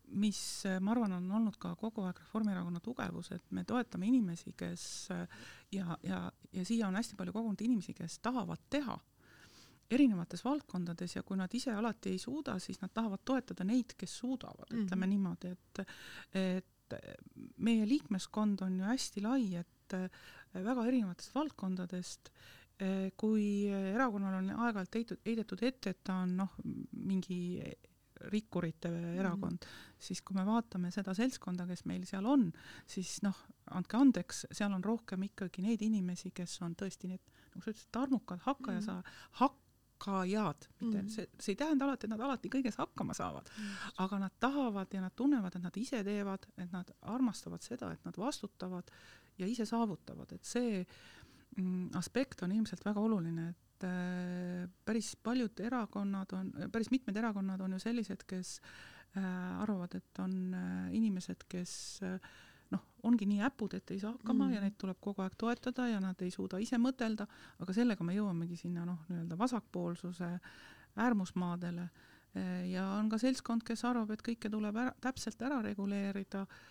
mis 0.09 0.39
ma 0.81 0.95
arvan, 0.95 1.13
on 1.19 1.27
olnud 1.37 1.59
ka 1.61 1.75
kogu 1.77 2.01
aeg 2.07 2.17
Reformierakonna 2.23 2.81
tugevus, 2.81 3.29
et 3.35 3.43
me 3.53 3.61
toetame 3.61 4.07
inimesi, 4.09 4.55
kes 4.57 4.83
ja, 5.69 5.99
ja, 6.01 6.23
ja 6.49 6.65
siia 6.65 6.87
on 6.87 6.97
hästi 6.97 7.13
palju 7.19 7.35
kogunud 7.35 7.61
inimesi, 7.61 7.93
kes 7.93 8.17
tahavad 8.25 8.63
teha 8.73 8.97
erinevates 9.91 10.43
valdkondades 10.45 11.15
ja 11.15 11.23
kui 11.25 11.37
nad 11.39 11.53
ise 11.53 11.73
alati 11.73 12.13
ei 12.13 12.21
suuda, 12.21 12.59
siis 12.59 12.81
nad 12.81 12.93
tahavad 12.93 13.23
toetada 13.25 13.65
neid, 13.67 13.95
kes 13.97 14.17
suudavad 14.21 14.69
mm, 14.69 14.77
-hmm. 14.77 14.85
ütleme 14.85 15.07
niimoodi, 15.07 15.47
et 15.55 15.83
et 16.39 16.95
meie 17.57 17.85
liikmeskond 17.85 18.61
on 18.65 18.79
ju 18.79 18.85
hästi 18.85 19.21
lai, 19.21 19.55
et 19.55 19.93
väga 20.53 20.85
erinevatest 20.87 21.35
valdkondadest 21.35 22.31
kui 23.19 23.67
erakonnal 23.67 24.39
on 24.39 24.49
aeg-ajalt 24.65 24.95
heidetud 25.25 25.63
ette, 25.67 25.89
et 25.89 26.03
ta 26.03 26.21
on 26.23 26.37
noh, 26.39 26.55
mingi 26.91 27.39
rikkurite 28.27 28.89
erakond, 29.19 29.65
siis 29.99 30.21
kui 30.25 30.35
me 30.35 30.43
vaatame 30.47 30.91
seda 30.91 31.13
seltskonda, 31.15 31.67
kes 31.69 31.85
meil 31.87 32.03
seal 32.07 32.27
on, 32.27 32.49
siis 32.89 33.19
noh, 33.23 33.37
andke 33.75 33.99
andeks, 33.99 34.45
seal 34.51 34.73
on 34.75 34.83
rohkem 34.83 35.23
ikkagi 35.29 35.63
neid 35.63 35.83
inimesi, 35.85 36.33
kes 36.35 36.57
on 36.65 36.75
tõesti 36.79 37.11
need, 37.11 37.23
nagu 37.53 37.63
sa 37.63 37.71
ütlesid, 37.71 37.91
tarmukad 37.95 38.43
hakkaja 38.47 38.83
sa- 38.83 38.99
mm., 38.99 39.19
hakkajad, 39.99 40.67
mitte 40.81 40.97
Mhm. 40.97 41.07
see, 41.09 41.27
see 41.39 41.51
ei 41.53 41.55
tähenda 41.55 41.85
alati, 41.85 42.05
et 42.05 42.09
nad 42.09 42.19
alati 42.19 42.49
kõiges 42.49 42.77
hakkama 42.77 43.13
saavad, 43.13 43.49
aga 43.97 44.19
nad 44.19 44.31
tahavad 44.39 44.87
ja 44.93 45.01
nad 45.01 45.15
tunnevad, 45.15 45.55
et 45.55 45.63
nad 45.63 45.77
ise 45.77 46.03
teevad, 46.03 46.45
et 46.57 46.71
nad 46.71 46.91
armastavad 47.01 47.61
seda, 47.61 47.91
et 47.91 48.05
nad 48.05 48.17
vastutavad 48.17 48.91
ja 49.37 49.47
ise 49.47 49.65
saavutavad, 49.65 50.31
et 50.33 50.43
see 50.43 50.85
mm, 51.57 51.89
aspekt 51.95 52.43
on 52.43 52.51
ilmselt 52.51 52.85
väga 52.85 52.99
oluline, 52.99 53.49
et 53.49 53.83
äh, 53.83 54.69
päris 54.85 55.15
paljud 55.15 55.59
erakonnad 55.59 56.33
on, 56.33 56.51
päris 56.71 56.91
mitmed 56.91 57.17
erakonnad 57.17 57.61
on 57.61 57.71
ju 57.71 57.79
sellised, 57.79 58.23
kes 58.27 58.59
äh, 59.17 59.61
arvavad, 59.61 59.95
et 59.95 60.19
on 60.19 60.53
äh, 60.53 60.93
inimesed, 60.95 61.43
kes 61.49 61.99
äh, 62.03 62.19
noh, 62.73 62.83
ongi 63.03 63.25
nii 63.29 63.41
äpud, 63.47 63.73
et 63.77 63.91
ei 63.91 63.99
saa 63.99 64.11
hakkama 64.11 64.47
mm. 64.47 64.53
Ja 64.53 64.61
neid 64.65 64.77
tuleb 64.81 64.99
kogu 65.01 65.23
aeg 65.23 65.37
toetada 65.39 65.87
ja 65.87 65.99
nad 66.03 66.21
ei 66.21 66.31
suuda 66.31 66.59
ise 66.61 66.77
mõtelda, 66.81 67.27
aga 67.59 67.75
sellega 67.75 68.03
me 68.03 68.17
jõuamegi 68.17 68.59
sinna 68.59 68.85
noh, 68.87 69.03
nii-öelda 69.09 69.37
vasakpoolsuse 69.39 70.31
äärmusmaadele 70.99 71.89
ja 72.69 72.85
on 72.97 73.09
ka 73.09 73.17
seltskond, 73.17 73.63
kes 73.65 73.83
arvab, 73.89 74.11
et 74.13 74.23
kõike 74.25 74.51
tuleb 74.51 74.75
ära, 74.77 74.93
täpselt 75.01 75.41
ära 75.41 75.61
reguleerida, 75.65 76.43
noh, 76.45 76.67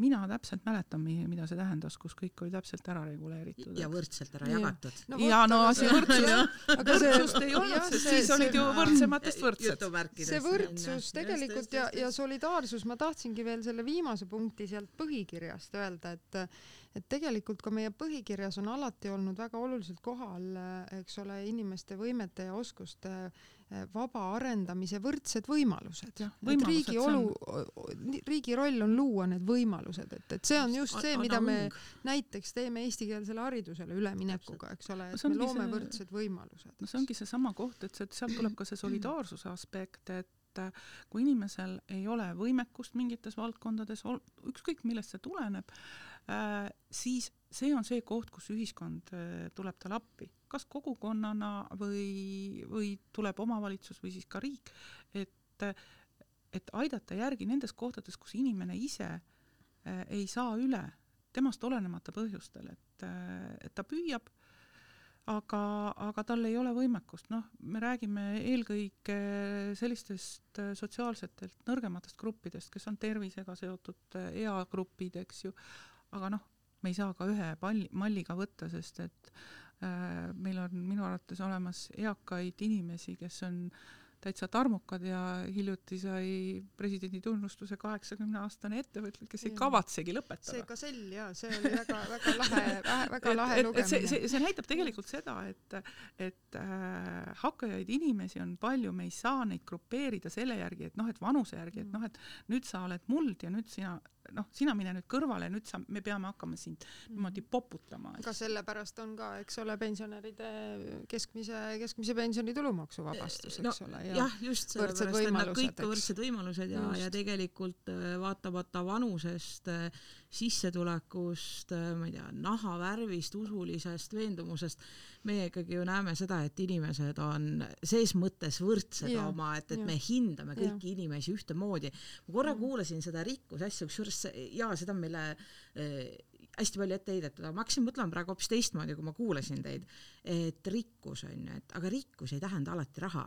mina 0.00 0.22
täpselt 0.28 0.62
mäletan, 0.64 1.02
mida 1.04 1.46
see 1.48 1.58
tähendas, 1.58 1.98
kus 2.00 2.14
kõik 2.16 2.40
oli 2.44 2.52
täpselt 2.54 2.86
ära 2.88 3.02
reguleeritud. 3.04 3.76
ja 3.78 3.88
võrdselt 3.92 4.34
ära 4.38 4.48
Jah. 4.48 4.60
jagatud 4.60 5.02
No 5.12 5.18
ja 5.20 5.40
no 5.50 5.58
aga 5.66 5.74
see 5.76 5.90
võrdsus, 5.90 6.28
aga 6.76 6.98
see- 6.98 7.12
võrdsust 7.12 7.40
ei 7.42 7.54
olnud, 7.60 7.88
sest 7.88 8.06
see- 8.06 8.14
siis 8.16 8.30
olid 8.36 8.52
see- 8.52 8.60
ju 8.60 8.66
võrdsematest 8.80 9.42
võrdsed. 9.46 10.24
see 10.24 10.40
võrdsus 10.40 11.10
tegelikult 11.12 11.72
ja, 11.76 11.88
ja 11.92 12.10
solidaarsus, 12.10 12.84
ma 12.88 12.96
tahtsingi 12.96 13.44
veel 13.44 13.62
selle 13.62 13.84
viimase 13.84 14.26
punkti 14.26 14.66
sealt 14.66 14.90
põhikirjast 14.96 15.74
öelda, 15.76 16.12
et 16.16 16.40
et 16.94 17.06
tegelikult 17.08 17.62
ka 17.64 17.70
meie 17.72 17.88
põhikirjas 17.88 18.58
on 18.60 18.68
alati 18.68 19.08
olnud 19.08 19.38
väga 19.38 19.56
oluliselt 19.56 20.00
kohal, 20.04 20.42
eks 20.98 21.18
ole, 21.22 21.38
inimeste 21.48 21.96
võimete 21.96 22.44
ja 22.50 22.54
oskuste 22.54 23.08
eh, 23.08 23.30
vaba 23.92 24.24
arendamise 24.36 24.98
võrdsed 25.02 25.46
võimalused. 25.48 26.22
Et 26.52 26.64
riigi 26.66 26.98
olu, 27.00 27.30
riigi 28.28 28.56
roll 28.58 28.84
on 28.84 28.94
luua 28.96 29.26
need 29.30 29.44
võimalused, 29.48 30.12
et, 30.18 30.36
et 30.36 30.50
see 30.52 30.60
on 30.60 30.74
just 30.76 30.98
see, 31.00 31.16
mida 31.20 31.40
me 31.44 31.56
näiteks 32.08 32.54
teeme 32.58 32.84
eestikeelsele 32.88 33.40
haridusele 33.46 33.96
üleminekuga, 33.96 34.74
eks 34.76 34.92
ole, 34.94 35.08
et 35.14 35.26
me 35.28 35.40
loome 35.40 35.64
see- 35.64 35.72
võrdsed 35.76 36.14
võimalused. 36.18 36.76
no 36.78 36.90
see 36.90 37.00
ongi 37.00 37.16
seesama 37.16 37.54
koht, 37.56 37.88
et 37.88 37.96
see, 37.96 38.08
sealt 38.12 38.36
tuleb 38.36 38.56
ka 38.58 38.68
see 38.68 38.80
solidaarsuse 38.80 39.48
aspekt, 39.52 40.12
et 40.12 40.62
äh, 40.62 40.88
kui 41.08 41.24
inimesel 41.24 41.78
ei 41.96 42.06
ole 42.10 42.32
võimekust 42.38 42.98
mingites 42.98 43.38
valdkondades, 43.40 44.04
ükskõik 44.52 44.84
millest 44.88 45.14
see 45.14 45.22
tuleneb, 45.24 45.72
siis 46.92 47.32
see 47.54 47.72
on 47.76 47.86
see 47.86 48.02
koht, 48.06 48.30
kus 48.34 48.50
ühiskond 48.54 49.12
äh, 49.16 49.48
tuleb 49.56 49.78
talle 49.80 49.98
appi, 49.98 50.28
kas 50.50 50.66
kogukonnana 50.70 51.52
või, 51.80 52.64
või 52.68 52.94
tuleb 53.14 53.40
omavalitsus 53.44 54.02
või 54.02 54.14
siis 54.14 54.28
ka 54.28 54.42
riik, 54.42 54.72
et, 55.16 55.66
et 56.52 56.74
aidata 56.76 57.16
järgi 57.18 57.48
nendes 57.48 57.72
kohtades, 57.72 58.18
kus 58.20 58.36
inimene 58.40 58.76
ise 58.76 59.08
äh, 59.08 60.04
ei 60.10 60.26
saa 60.30 60.56
üle 60.60 60.82
temast 61.32 61.64
olenemata 61.64 62.12
põhjustel, 62.12 62.66
et, 62.74 63.04
et 63.64 63.72
ta 63.72 63.84
püüab 63.88 64.28
aga, 65.30 65.62
aga 66.08 66.24
tal 66.26 66.46
ei 66.48 66.56
ole 66.58 66.72
võimekust, 66.74 67.28
noh, 67.32 67.44
me 67.62 67.80
räägime 67.82 68.24
eelkõige 68.40 69.18
sellistest 69.78 70.60
äh, 70.62 70.72
sotsiaalsetelt 70.78 71.62
nõrgematest 71.68 72.18
gruppidest, 72.18 72.72
kes 72.72 72.88
on 72.90 72.98
tervisega 73.00 73.54
seotud 73.58 74.18
äh, 74.18 74.32
eagrupid, 74.44 75.20
eks 75.22 75.44
ju, 75.46 75.54
aga 76.16 76.32
noh, 76.34 76.48
me 76.82 76.92
ei 76.92 76.98
saa 76.98 77.14
ka 77.18 77.28
ühe 77.30 77.54
palli, 77.60 77.88
malliga 77.92 78.36
võtta, 78.38 78.68
sest 78.72 79.02
et 79.06 79.32
äh, 79.82 80.30
meil 80.34 80.60
on 80.62 80.76
minu 80.76 81.06
arvates 81.06 81.40
olemas 81.44 81.88
eakaid 81.96 82.64
inimesi, 82.68 83.16
kes 83.20 83.42
on 83.48 83.66
täitsa 84.22 84.46
tarmukad 84.48 85.02
ja 85.02 85.20
hiljuti 85.54 85.98
sai 85.98 86.62
presidendi 86.76 87.20
tunnustuse 87.20 87.76
kaheksakümne 87.80 88.38
aastane 88.42 88.78
ettevõtja, 88.82 89.26
kes 89.30 89.46
ei 89.48 89.54
kavatsegi 89.58 90.14
lõpetada. 90.14 90.54
see 90.54 90.66
Gazell 90.68 91.14
ja 91.16 91.26
see 91.34 91.50
oli 91.58 91.72
väga, 91.74 91.98
väga 92.12 92.34
lahe, 92.38 92.66
väga 93.16 93.34
lahe 93.34 93.58
et 93.58 93.66
lugemine. 93.66 93.88
see, 93.90 94.10
see, 94.12 94.30
see 94.30 94.42
näitab 94.44 94.68
tegelikult 94.70 95.10
seda, 95.10 95.36
et, 95.50 95.78
et 96.28 96.58
äh, 96.60 97.32
hakkajaid 97.42 97.90
inimesi 97.98 98.42
on 98.44 98.54
palju, 98.62 98.94
me 98.94 99.08
ei 99.10 99.14
saa 99.16 99.42
neid 99.48 99.66
grupeerida 99.66 100.30
selle 100.30 100.60
järgi, 100.60 100.92
et 100.92 101.00
noh, 101.00 101.10
et 101.10 101.18
vanuse 101.22 101.58
järgi, 101.58 101.82
et 101.82 101.92
noh, 101.94 102.06
et 102.06 102.22
nüüd 102.52 102.68
sa 102.68 102.86
oled 102.86 103.10
muld 103.10 103.42
ja 103.42 103.50
nüüd 103.50 103.70
sina 103.74 103.96
noh, 104.36 104.48
sina 104.54 104.74
mine 104.78 104.94
nüüd 104.96 105.06
kõrvale, 105.10 105.48
nüüd 105.52 105.66
sa, 105.68 105.80
me 105.92 106.02
peame 106.04 106.30
hakkama 106.30 106.58
sind 106.60 106.84
niimoodi 107.10 107.42
poputama. 107.42 108.14
aga 108.20 108.34
sellepärast 108.36 109.02
on 109.04 109.16
ka, 109.18 109.32
eks 109.42 109.58
ole, 109.62 109.76
pensionäride 109.80 110.50
keskmise, 111.10 111.62
keskmise 111.82 112.16
pensioni 112.18 112.54
tulumaksuvabastus, 112.56 113.58
eks 113.60 113.82
no, 113.82 113.88
ole. 113.88 114.02
jah, 114.12 114.36
just 114.44 114.76
võrdsed 114.78 115.10
sellepärast, 115.10 115.28
et 115.28 115.38
nad 115.38 115.54
kõik 115.58 115.84
võrdsed 115.92 116.22
võimalused 116.22 116.72
ja, 116.72 116.82
Just. 116.82 117.02
ja 117.02 117.12
tegelikult 117.14 117.92
äh, 117.92 118.02
vaatamata 118.22 118.84
vanusest, 118.86 119.70
äh, 119.72 120.04
sissetulekust, 120.32 121.74
äh, 121.76 121.92
ma 121.98 122.08
ei 122.08 122.16
tea, 122.16 122.28
nahavärvist, 122.44 123.36
usulisest 123.38 124.16
veendumusest, 124.16 124.86
meie 125.28 125.46
ikkagi 125.50 125.76
ju 125.76 125.84
näeme 125.86 126.14
seda, 126.18 126.40
et 126.46 126.58
inimesed 126.64 127.18
on 127.22 127.64
ses 127.84 128.14
mõttes 128.18 128.58
võrdsed 128.62 129.12
Jaa, 129.12 129.28
oma, 129.30 129.52
et, 129.58 129.70
et 129.70 129.78
jaa. 129.78 129.86
me 129.86 129.96
hindame 129.98 130.56
kõiki 130.58 130.92
inimesi 130.96 131.34
ühtemoodi. 131.34 131.92
ma 132.26 132.34
korra 132.34 132.54
Mm. 132.54 132.60
kuulasin 132.60 133.02
seda 133.02 133.22
rikkuse 133.24 133.64
asja, 133.64 133.86
kusjuures 133.86 134.26
jaa, 134.52 134.74
seda 134.76 134.92
on 134.92 135.00
meile 135.00 135.24
äh, 135.32 136.16
hästi 136.58 136.78
palju 136.82 136.94
ette 136.94 137.12
heidetud, 137.12 137.44
aga 137.44 137.52
ma 137.54 137.62
hakkasin 137.64 137.86
mõtlema 137.86 138.12
praegu 138.12 138.34
hoopis 138.34 138.50
teistmoodi, 138.52 138.94
kui 138.94 139.04
ma 139.04 139.12
kuulasin 139.16 139.62
teid, 139.62 139.86
et 140.24 140.66
rikkus 140.66 141.24
on 141.24 141.46
ju, 141.46 141.54
et 141.56 141.78
aga 141.78 141.88
rikkus 141.88 142.34
ei 142.36 142.40
tähenda 142.42 142.74
alati 142.74 143.00
raha 143.00 143.24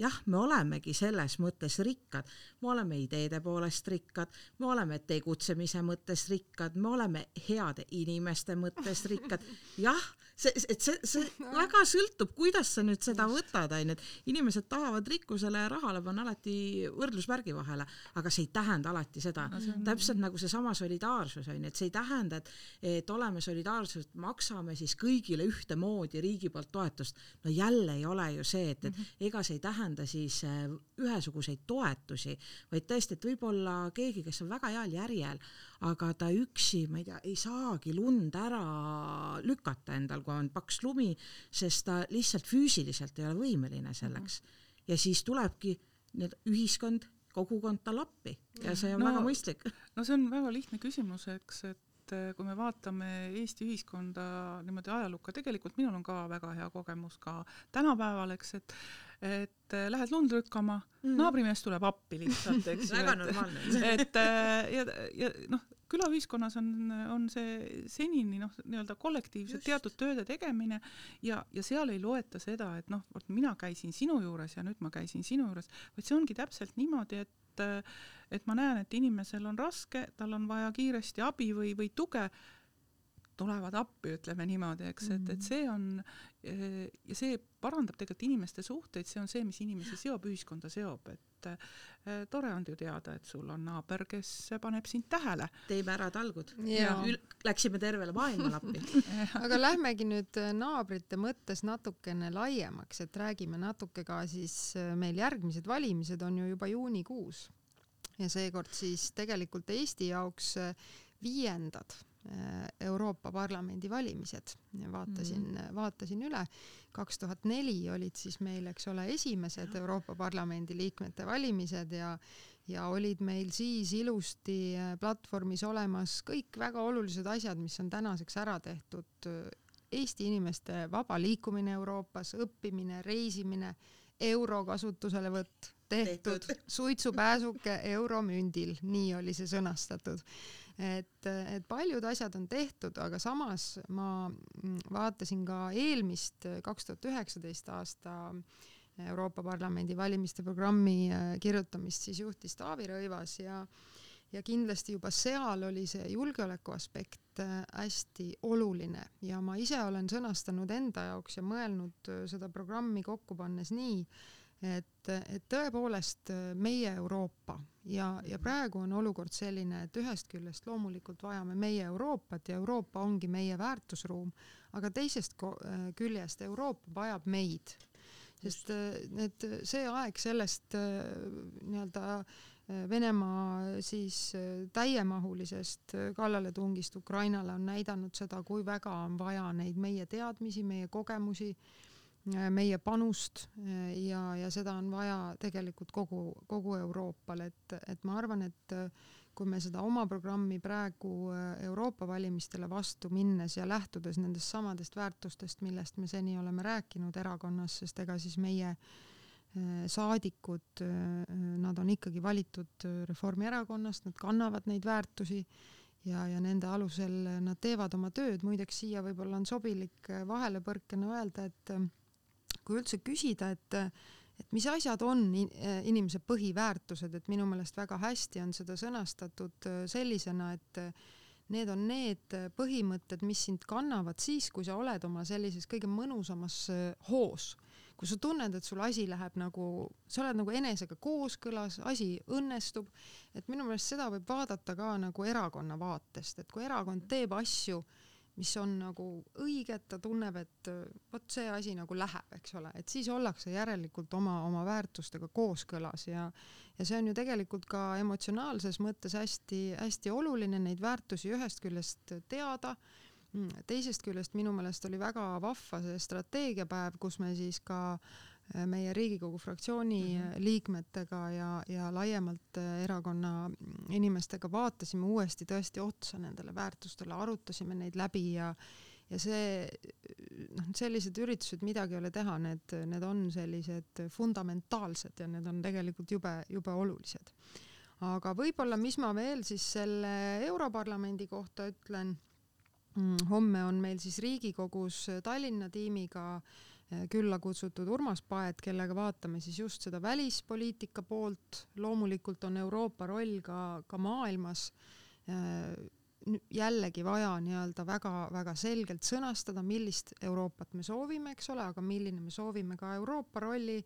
jah, 0.00 0.16
me 0.26 0.40
olemegi 0.42 0.94
selles 0.96 1.38
mõttes 1.42 1.78
rikkad, 1.86 2.28
me 2.62 2.72
oleme 2.72 2.98
ideede 2.98 3.40
poolest 3.44 3.88
rikkad, 3.92 4.32
me 4.58 4.70
oleme 4.72 4.98
tegutsemise 5.06 5.82
mõttes 5.86 6.26
rikkad, 6.32 6.74
me 6.74 6.94
oleme 6.96 7.26
heade 7.48 7.86
inimeste 7.94 8.56
mõttes 8.58 9.04
rikkad, 9.10 9.44
jah, 9.78 10.08
see, 10.34 10.50
et 10.68 10.82
see, 10.82 10.96
see 11.06 11.28
väga 11.60 11.84
sõltub, 11.86 12.32
kuidas 12.34 12.72
sa 12.74 12.82
nüüd 12.86 13.02
seda 13.06 13.28
võtad, 13.30 13.70
onju, 13.76 13.94
et 13.94 14.32
inimesed 14.32 14.66
tahavad 14.70 15.06
rikkusele 15.14 15.62
ja 15.62 15.70
rahale 15.70 16.02
panna 16.02 16.24
alati 16.26 16.56
võrdlusmärgi 16.90 17.54
vahele, 17.54 17.86
aga 18.18 18.34
see 18.34 18.48
ei 18.48 18.50
tähenda 18.54 18.90
alati 18.90 19.22
seda. 19.22 19.46
No 19.52 19.62
täpselt 19.86 20.18
nagu 20.22 20.40
seesama 20.40 20.74
solidaarsus 20.74 21.52
onju, 21.54 21.70
et 21.70 21.78
see 21.78 21.90
ei 21.90 21.94
tähenda, 21.94 22.42
et, 22.42 22.50
et 22.98 23.14
oleme 23.14 23.42
solidaarsed, 23.44 24.10
maksame 24.24 24.74
siis 24.78 24.96
kõigile 24.98 25.46
ühtemoodi 25.46 26.22
riigi 26.24 26.50
poolt 26.50 26.72
toetust. 26.74 27.18
no 27.44 27.54
jälle 27.54 27.94
ei 28.00 28.06
ole 28.06 28.32
ju 28.40 28.44
see, 28.48 28.74
et, 28.74 28.90
et 28.90 29.28
ega 29.30 29.42
see 29.44 29.60
ei 29.60 29.62
tähenda 29.62 29.83
siis 30.08 30.40
äh, 30.48 30.64
ühesuguseid 31.00 31.64
toetusi, 31.66 32.34
vaid 32.72 32.86
tõesti, 32.88 33.16
et 33.16 33.26
võib-olla 33.28 33.76
keegi, 33.94 34.24
kes 34.26 34.42
on 34.44 34.52
väga 34.54 34.72
heal 34.74 34.96
järjel, 34.96 35.40
aga 35.88 36.10
ta 36.18 36.30
üksi, 36.34 36.84
ma 36.90 37.00
ei 37.00 37.08
tea, 37.08 37.20
ei 37.24 37.36
saagi 37.38 37.94
lund 37.96 38.36
ära 38.38 38.62
lükata 39.44 39.96
endal, 39.96 40.24
kui 40.26 40.34
on 40.34 40.50
paks 40.54 40.82
lumi, 40.84 41.10
sest 41.50 41.86
ta 41.88 42.02
lihtsalt 42.10 42.48
füüsiliselt 42.48 43.18
ei 43.18 43.28
ole 43.30 43.40
võimeline 43.44 43.94
selleks. 43.94 44.42
ja 44.88 44.96
siis 45.00 45.24
tulebki 45.24 45.78
nii-öelda 46.14 46.42
ühiskond, 46.50 47.08
kogukond 47.34 47.82
talle 47.82 48.04
appi 48.04 48.36
ja 48.62 48.76
see 48.78 48.92
on 48.94 49.02
no, 49.02 49.08
väga 49.10 49.24
mõistlik. 49.24 49.64
no 49.96 50.04
see 50.06 50.14
on 50.14 50.28
väga 50.30 50.52
lihtne 50.54 50.78
küsimus, 50.82 51.26
eks, 51.32 51.64
et 51.72 51.93
eh, 52.12 52.32
kui 52.36 52.46
me 52.46 52.56
vaatame 52.58 53.10
Eesti 53.40 53.66
ühiskonda 53.68 54.26
niimoodi 54.66 54.92
ajalukka, 54.92 55.32
tegelikult 55.40 55.78
minul 55.80 55.94
on 55.96 56.04
ka 56.06 56.24
väga 56.28 56.52
hea 56.58 56.68
kogemus 56.74 57.18
ka 57.22 57.40
tänapäeval, 57.72 58.36
eks, 58.36 58.54
et 58.60 58.78
et 59.24 59.72
eh, 59.72 59.86
lähed 59.88 60.10
lund 60.12 60.32
lükkama 60.34 60.80
mm., 60.80 61.14
naabrimees 61.16 61.62
tuleb 61.64 61.84
appi 61.88 62.18
lihtsalt, 62.26 62.66
eks 62.74 62.90
ju. 62.90 62.98
väga 62.98 63.14
et, 63.14 63.22
normaalne. 63.22 63.92
et 63.94 64.18
äh, 64.20 64.74
ja, 64.74 64.84
ja 65.16 65.30
noh, 65.52 65.62
külaühiskonnas 65.94 66.56
on, 66.60 66.68
on 67.14 67.28
see 67.32 67.84
senini 67.90 68.40
noh, 68.42 68.52
nii-öelda 68.64 68.96
kollektiivselt 69.00 69.64
teatud 69.64 69.96
tööde 70.00 70.24
tegemine 70.28 70.80
ja, 71.22 71.40
ja 71.54 71.64
seal 71.64 71.92
ei 71.94 72.00
loeta 72.02 72.40
seda, 72.42 72.72
et 72.80 72.90
noh, 72.92 73.04
vot 73.14 73.28
mina 73.32 73.54
käisin 73.60 73.94
sinu 73.96 74.18
juures 74.24 74.56
ja 74.56 74.64
nüüd 74.66 74.80
ma 74.84 74.90
käisin 74.94 75.24
sinu 75.26 75.48
juures, 75.48 75.70
vaid 75.96 76.08
see 76.08 76.16
ongi 76.16 76.36
täpselt 76.36 76.76
niimoodi, 76.80 77.24
et 77.24 77.43
äh, 77.60 77.82
et 78.30 78.46
ma 78.46 78.56
näen, 78.58 78.82
et 78.82 78.94
inimesel 78.94 79.46
on 79.46 79.58
raske, 79.58 80.06
tal 80.16 80.32
on 80.34 80.48
vaja 80.48 80.72
kiiresti 80.74 81.22
abi 81.22 81.52
või, 81.54 81.74
või 81.78 81.90
tuge. 81.94 82.28
Tulevad 83.36 83.74
appi, 83.78 84.14
ütleme 84.18 84.46
niimoodi, 84.48 84.88
eks, 84.92 85.10
et, 85.16 85.34
et 85.34 85.42
see 85.44 85.64
on 85.70 85.90
ja 86.44 87.16
see 87.16 87.36
parandab 87.62 87.96
tegelikult 87.96 88.26
inimeste 88.26 88.62
suhteid, 88.64 89.08
see 89.08 89.20
on 89.22 89.30
see, 89.30 89.44
mis 89.46 89.60
inimesi 89.64 89.96
seob, 89.96 90.26
ühiskonda 90.28 90.68
seob, 90.72 91.08
et 91.12 91.48
äh, 91.48 92.26
tore 92.30 92.50
on 92.52 92.66
ju 92.68 92.76
teada, 92.76 93.14
et 93.16 93.24
sul 93.24 93.48
on 93.52 93.64
naaber, 93.64 94.04
kes 94.10 94.30
paneb 94.62 94.86
sind 94.90 95.06
tähele. 95.12 95.48
teeme 95.68 95.94
ära 95.94 96.10
talgud. 96.12 96.52
Läksime 97.44 97.80
tervele 97.80 98.12
maailmale 98.16 98.60
appi. 98.60 98.84
Aga 99.44 99.60
lähmegi 99.60 100.08
nüüd 100.08 100.40
naabrite 100.58 101.18
mõttes 101.20 101.64
natukene 101.64 102.30
laiemaks, 102.34 103.04
et 103.06 103.20
räägime 103.24 103.60
natuke 103.60 104.04
ka 104.04 104.22
siis, 104.28 104.74
meil 105.00 105.20
järgmised 105.20 105.68
valimised 105.68 106.22
on 106.22 106.42
ju 106.42 106.50
juba 106.52 106.68
juunikuus. 106.72 107.46
Ja 108.20 108.28
seekord 108.30 108.70
siis 108.70 109.08
tegelikult 109.16 109.70
Eesti 109.74 110.12
jaoks 110.12 110.58
viiendad. 111.24 111.96
Äh, 111.96 112.13
Euroopa 112.80 113.32
Parlamendi 113.32 113.90
valimised. 113.90 114.54
vaatasin 114.92 115.42
mm, 115.42 115.74
vaatasin 115.74 116.22
üle, 116.24 116.40
kaks 116.92 117.18
tuhat 117.18 117.44
neli 117.44 117.90
olid 117.90 118.16
siis 118.16 118.38
meil, 118.40 118.66
eks 118.70 118.88
ole, 118.88 119.04
esimesed 119.12 119.74
Euroopa 119.76 120.16
Parlamendi 120.16 120.76
liikmete 120.76 121.26
valimised 121.26 121.92
ja 121.92 122.16
ja 122.68 122.86
olid 122.88 123.20
meil 123.20 123.50
siis 123.52 123.92
ilusti 123.92 124.74
äh, 124.76 124.94
platvormis 125.00 125.62
olemas 125.68 126.22
kõik 126.24 126.56
väga 126.58 126.80
olulised 126.80 127.26
asjad, 127.28 127.60
mis 127.60 127.76
on 127.82 127.90
tänaseks 127.92 128.36
ära 128.40 128.58
tehtud. 128.60 129.28
Eesti 129.94 130.26
inimeste 130.26 130.86
vaba 130.90 131.18
liikumine 131.20 131.76
Euroopas, 131.76 132.32
õppimine, 132.40 133.02
reisimine, 133.04 133.74
euro 134.20 134.64
kasutuselevõtt 134.64 135.73
tehtud, 135.88 136.44
tehtud., 136.46 136.64
suitsupääsuke 136.78 137.80
euromündil, 137.94 138.76
nii 138.82 139.14
oli 139.20 139.34
see 139.36 139.48
sõnastatud 139.50 140.22
et, 140.78 141.26
et 141.26 141.66
paljud 141.68 142.04
asjad 142.04 142.34
on 142.34 142.46
tehtud, 142.50 142.96
aga 142.98 143.18
samas 143.22 143.76
ma 143.94 144.28
vaatasin 144.90 145.44
ka 145.46 145.68
eelmist 145.70 146.48
kaks 146.66 146.90
tuhat 146.90 147.10
üheksateist 147.12 147.68
aasta 147.70 148.16
Euroopa 149.08 149.42
Parlamendi 149.42 149.96
valimiste 149.96 150.42
programmi 150.46 151.10
äh, 151.10 151.34
kirjutamist 151.42 152.06
siis 152.06 152.20
juhtis 152.22 152.54
Taavi 152.56 152.86
Rõivas 152.90 153.40
ja 153.42 153.64
ja 154.34 154.42
kindlasti 154.42 154.96
juba 154.96 155.12
seal 155.14 155.62
oli 155.62 155.84
see 155.86 156.08
julgeoleku 156.10 156.74
aspekt 156.74 157.42
äh, 157.42 157.62
hästi 157.74 158.32
oluline 158.42 159.02
ja 159.22 159.40
ma 159.42 159.56
ise 159.60 159.78
olen 159.82 160.08
sõnastanud 160.10 160.70
enda 160.74 161.08
jaoks 161.10 161.38
ja 161.38 161.44
mõelnud 161.46 162.10
äh, 162.10 162.24
seda 162.30 162.48
programmi 162.50 163.02
kokku 163.02 163.36
pannes 163.38 163.70
nii, 163.74 164.00
et, 164.64 165.08
et 165.28 165.44
tõepoolest 165.52 166.30
meie 166.56 166.92
Euroopa 166.96 167.58
ja, 167.92 168.06
ja 168.26 168.38
praegu 168.40 168.80
on 168.84 168.92
olukord 168.96 169.32
selline, 169.34 169.82
et 169.86 169.96
ühest 170.00 170.28
küljest 170.32 170.66
loomulikult 170.68 171.22
vajame 171.26 171.54
meie 171.58 171.84
Euroopat 171.90 172.48
ja 172.48 172.56
Euroopa 172.60 173.02
ongi 173.04 173.28
meie 173.28 173.58
väärtusruum, 173.60 174.30
aga 174.78 174.90
teisest 174.90 175.36
küljest 175.98 176.42
Euroopa 176.48 176.94
vajab 177.00 177.26
meid. 177.26 177.74
sest 178.44 178.68
need, 179.16 179.44
see 179.64 179.86
aeg 179.88 180.18
sellest 180.20 180.74
nii-öelda 180.76 182.24
Venemaa 182.88 183.80
siis 183.84 184.32
täiemahulisest 184.72 185.92
kallaletungist 186.16 186.96
Ukrainale 186.96 187.52
on 187.52 187.66
näidanud 187.68 188.14
seda, 188.16 188.42
kui 188.42 188.64
väga 188.66 188.92
on 189.04 189.18
vaja 189.20 189.50
neid 189.52 189.76
meie 189.76 190.06
teadmisi, 190.06 190.62
meie 190.64 190.88
kogemusi. 190.88 191.50
Äh, 191.52 191.93
meie 192.24 192.78
panust 192.80 193.48
äh, 193.58 193.92
ja, 194.06 194.36
ja 194.36 194.48
seda 194.52 194.78
on 194.80 194.88
vaja 194.92 195.34
tegelikult 195.40 195.92
kogu, 195.92 196.30
kogu 196.48 196.76
Euroopal, 196.78 197.44
et, 197.50 197.76
et 197.88 198.04
ma 198.08 198.16
arvan, 198.18 198.46
et 198.46 198.72
äh, 198.72 198.88
kui 199.34 199.48
me 199.50 199.58
seda 199.60 199.82
oma 199.82 200.06
programmi 200.06 200.60
praegu 200.62 201.32
Euroopa 201.66 202.06
valimistele 202.06 202.68
vastu 202.70 203.10
minnes 203.10 203.56
ja 203.56 203.66
lähtudes 203.66 204.20
nendest 204.22 204.52
samadest 204.54 204.94
väärtustest, 204.96 205.60
millest 205.66 205.98
me 205.98 206.06
seni 206.06 206.38
oleme 206.38 206.62
rääkinud 206.62 207.16
erakonnas, 207.18 207.80
sest 207.82 207.98
ega 208.04 208.14
siis 208.22 208.38
meie 208.38 208.76
saadikud, 209.90 210.84
nad 211.62 211.78
on 211.78 211.90
ikkagi 211.90 212.22
valitud 212.22 212.86
Reformierakonnast, 213.10 214.06
nad 214.06 214.14
kannavad 214.18 214.70
neid 214.70 214.86
väärtusi 214.86 215.40
ja, 216.04 216.28
ja 216.30 216.38
nende 216.38 216.70
alusel 216.70 217.18
nad 217.42 217.58
teevad 217.58 217.98
oma 217.98 218.10
tööd, 218.14 218.46
muideks 218.46 218.84
siia 218.84 219.02
võib-olla 219.02 219.42
on 219.42 219.50
sobilik 219.50 220.14
vahelepõrkena 220.30 221.10
öelda, 221.10 221.50
et 221.50 221.74
kui 222.64 222.80
üldse 222.80 223.00
küsida, 223.04 223.52
et 223.54 223.80
et 224.40 224.48
mis 224.54 224.64
asjad 224.66 225.02
on 225.06 225.28
inimese 225.86 226.20
põhiväärtused, 226.26 227.12
et 227.14 227.28
minu 227.30 227.46
meelest 227.46 227.76
väga 227.78 228.00
hästi 228.02 228.42
on 228.42 228.54
seda 228.56 228.76
sõnastatud 228.78 229.68
äh, 229.70 229.84
sellisena, 229.90 230.52
et 230.56 230.80
äh, 230.82 231.04
need 231.54 231.68
on 231.70 231.84
need 231.86 232.34
põhimõtted, 232.56 233.22
mis 233.26 233.44
sind 233.46 233.66
kannavad 233.68 234.22
siis, 234.22 234.48
kui 234.50 234.64
sa 234.66 234.78
oled 234.80 235.04
oma 235.06 235.26
sellises 235.28 235.68
kõige 235.70 235.90
mõnusamas 235.90 236.58
äh, 236.72 236.86
hoos. 237.10 237.54
kui 237.94 238.08
sa 238.10 238.16
tunned, 238.18 238.56
et 238.58 238.66
sul 238.66 238.80
asi 238.82 239.04
läheb 239.06 239.36
nagu, 239.38 239.64
sa 240.10 240.24
oled 240.24 240.40
nagu 240.40 240.50
enesega 240.50 240.96
kooskõlas, 240.98 241.78
asi 241.86 242.16
õnnestub, 242.26 242.88
et 243.38 243.46
minu 243.48 243.68
meelest 243.68 243.92
seda 243.92 244.08
võib 244.10 244.26
vaadata 244.28 244.74
ka 244.74 244.96
nagu 244.98 245.24
erakonna 245.24 245.78
vaatest, 245.78 246.42
et 246.42 246.50
kui 246.50 246.66
erakond 246.66 247.06
teeb 247.08 247.36
asju 247.38 247.78
äh, 247.78 248.03
mis 248.36 248.50
on 248.58 248.72
nagu 248.80 249.06
õiged, 249.44 249.86
ta 249.88 249.98
tunneb, 250.02 250.36
et 250.40 250.70
vot 251.12 251.24
see 251.30 251.46
asi 251.50 251.74
nagu 251.78 251.94
läheb, 251.94 252.34
eks 252.38 252.56
ole, 252.58 252.72
et 252.74 252.90
siis 252.90 253.08
ollakse 253.12 253.52
järelikult 253.54 254.14
oma, 254.18 254.40
oma 254.48 254.64
väärtustega 254.66 255.28
kooskõlas 255.32 256.08
ja 256.08 256.28
ja 256.74 256.82
see 256.82 256.98
on 256.98 257.06
ju 257.06 257.14
tegelikult 257.14 257.68
ka 257.70 257.80
emotsionaalses 258.02 258.80
mõttes 258.82 259.14
hästi-hästi 259.14 260.10
oluline 260.10 260.58
neid 260.58 260.80
väärtusi 260.82 261.30
ühest 261.30 261.62
küljest 261.62 262.16
teada, 262.28 262.74
teisest 263.70 264.02
küljest 264.02 264.34
minu 264.34 264.50
meelest 264.54 264.86
oli 264.88 264.98
väga 264.98 265.36
vahva 265.42 265.80
see 265.84 266.00
strateegiapäev, 266.02 266.98
kus 266.98 267.20
me 267.22 267.30
siis 267.38 267.60
ka 267.62 267.78
äh, 267.94 268.33
meie 268.68 268.92
Riigikogu 268.92 269.38
fraktsiooni 269.38 270.00
mm 270.02 270.20
-hmm. 270.20 270.44
liikmetega 270.44 271.30
ja, 271.30 271.62
ja 271.68 271.94
laiemalt 271.94 272.58
äh, 272.58 272.82
erakonna 272.84 273.50
inimestega 273.88 274.50
vaatasime 274.52 275.06
uuesti 275.06 275.44
tõesti 275.44 275.80
otsa 275.80 276.18
nendele 276.18 276.54
väärtustele, 276.54 277.14
arutasime 277.14 277.74
neid 277.74 277.96
läbi 277.96 278.32
ja 278.32 278.54
ja 279.10 279.18
see, 279.18 279.68
noh, 280.56 280.64
sellised 280.74 281.18
üritused, 281.18 281.62
midagi 281.62 281.94
ei 281.94 281.98
ole 281.98 282.10
teha, 282.10 282.38
need, 282.38 282.72
need 282.86 283.02
on 283.02 283.30
sellised 283.30 284.08
fundamentaalsed 284.10 285.20
ja 285.20 285.26
need 285.28 285.46
on 285.46 285.62
tegelikult 285.62 286.10
jube, 286.10 286.42
jube 286.48 286.72
olulised. 286.72 287.32
aga 288.00 288.32
võib-olla, 288.34 288.76
mis 288.76 288.98
ma 288.98 289.14
veel 289.14 289.44
siis 289.44 289.72
selle 289.72 290.44
Europarlamendi 290.46 291.26
kohta 291.26 291.68
ütlen, 291.68 292.16
mm, 292.96 293.16
homme 293.28 293.64
on 293.64 293.74
meil 293.74 293.98
siis 293.98 294.18
Riigikogus 294.18 295.06
Tallinna 295.22 295.68
tiimiga 295.68 296.36
äh, 296.36 296.42
Äh, 296.42 296.73
külla 297.10 297.38
kutsutud 297.42 297.88
Urmas 297.88 298.22
Paet, 298.22 298.60
kellega 298.64 298.94
vaatame 298.96 299.40
siis 299.40 299.58
just 299.58 299.82
seda 299.86 300.00
välispoliitika 300.02 301.02
poolt, 301.02 301.66
loomulikult 301.76 302.44
on 302.44 302.56
Euroopa 302.56 303.06
roll 303.10 303.40
ka, 303.44 303.82
ka 303.86 303.98
maailmas 303.98 304.70
äh, 305.28 305.74
jällegi 306.50 307.04
vaja 307.04 307.34
nii-öelda 307.42 307.84
väga-väga 307.86 308.54
selgelt 308.56 309.04
sõnastada, 309.04 309.62
millist 309.62 310.14
Euroopat 310.22 310.74
me 310.74 310.82
soovime, 310.86 311.34
eks 311.34 311.50
ole, 311.52 311.66
aga 311.68 311.84
milline 311.84 312.22
me 312.24 312.32
soovime 312.32 312.78
ka 312.80 312.94
Euroopa 312.98 313.42
rolli 313.44 313.78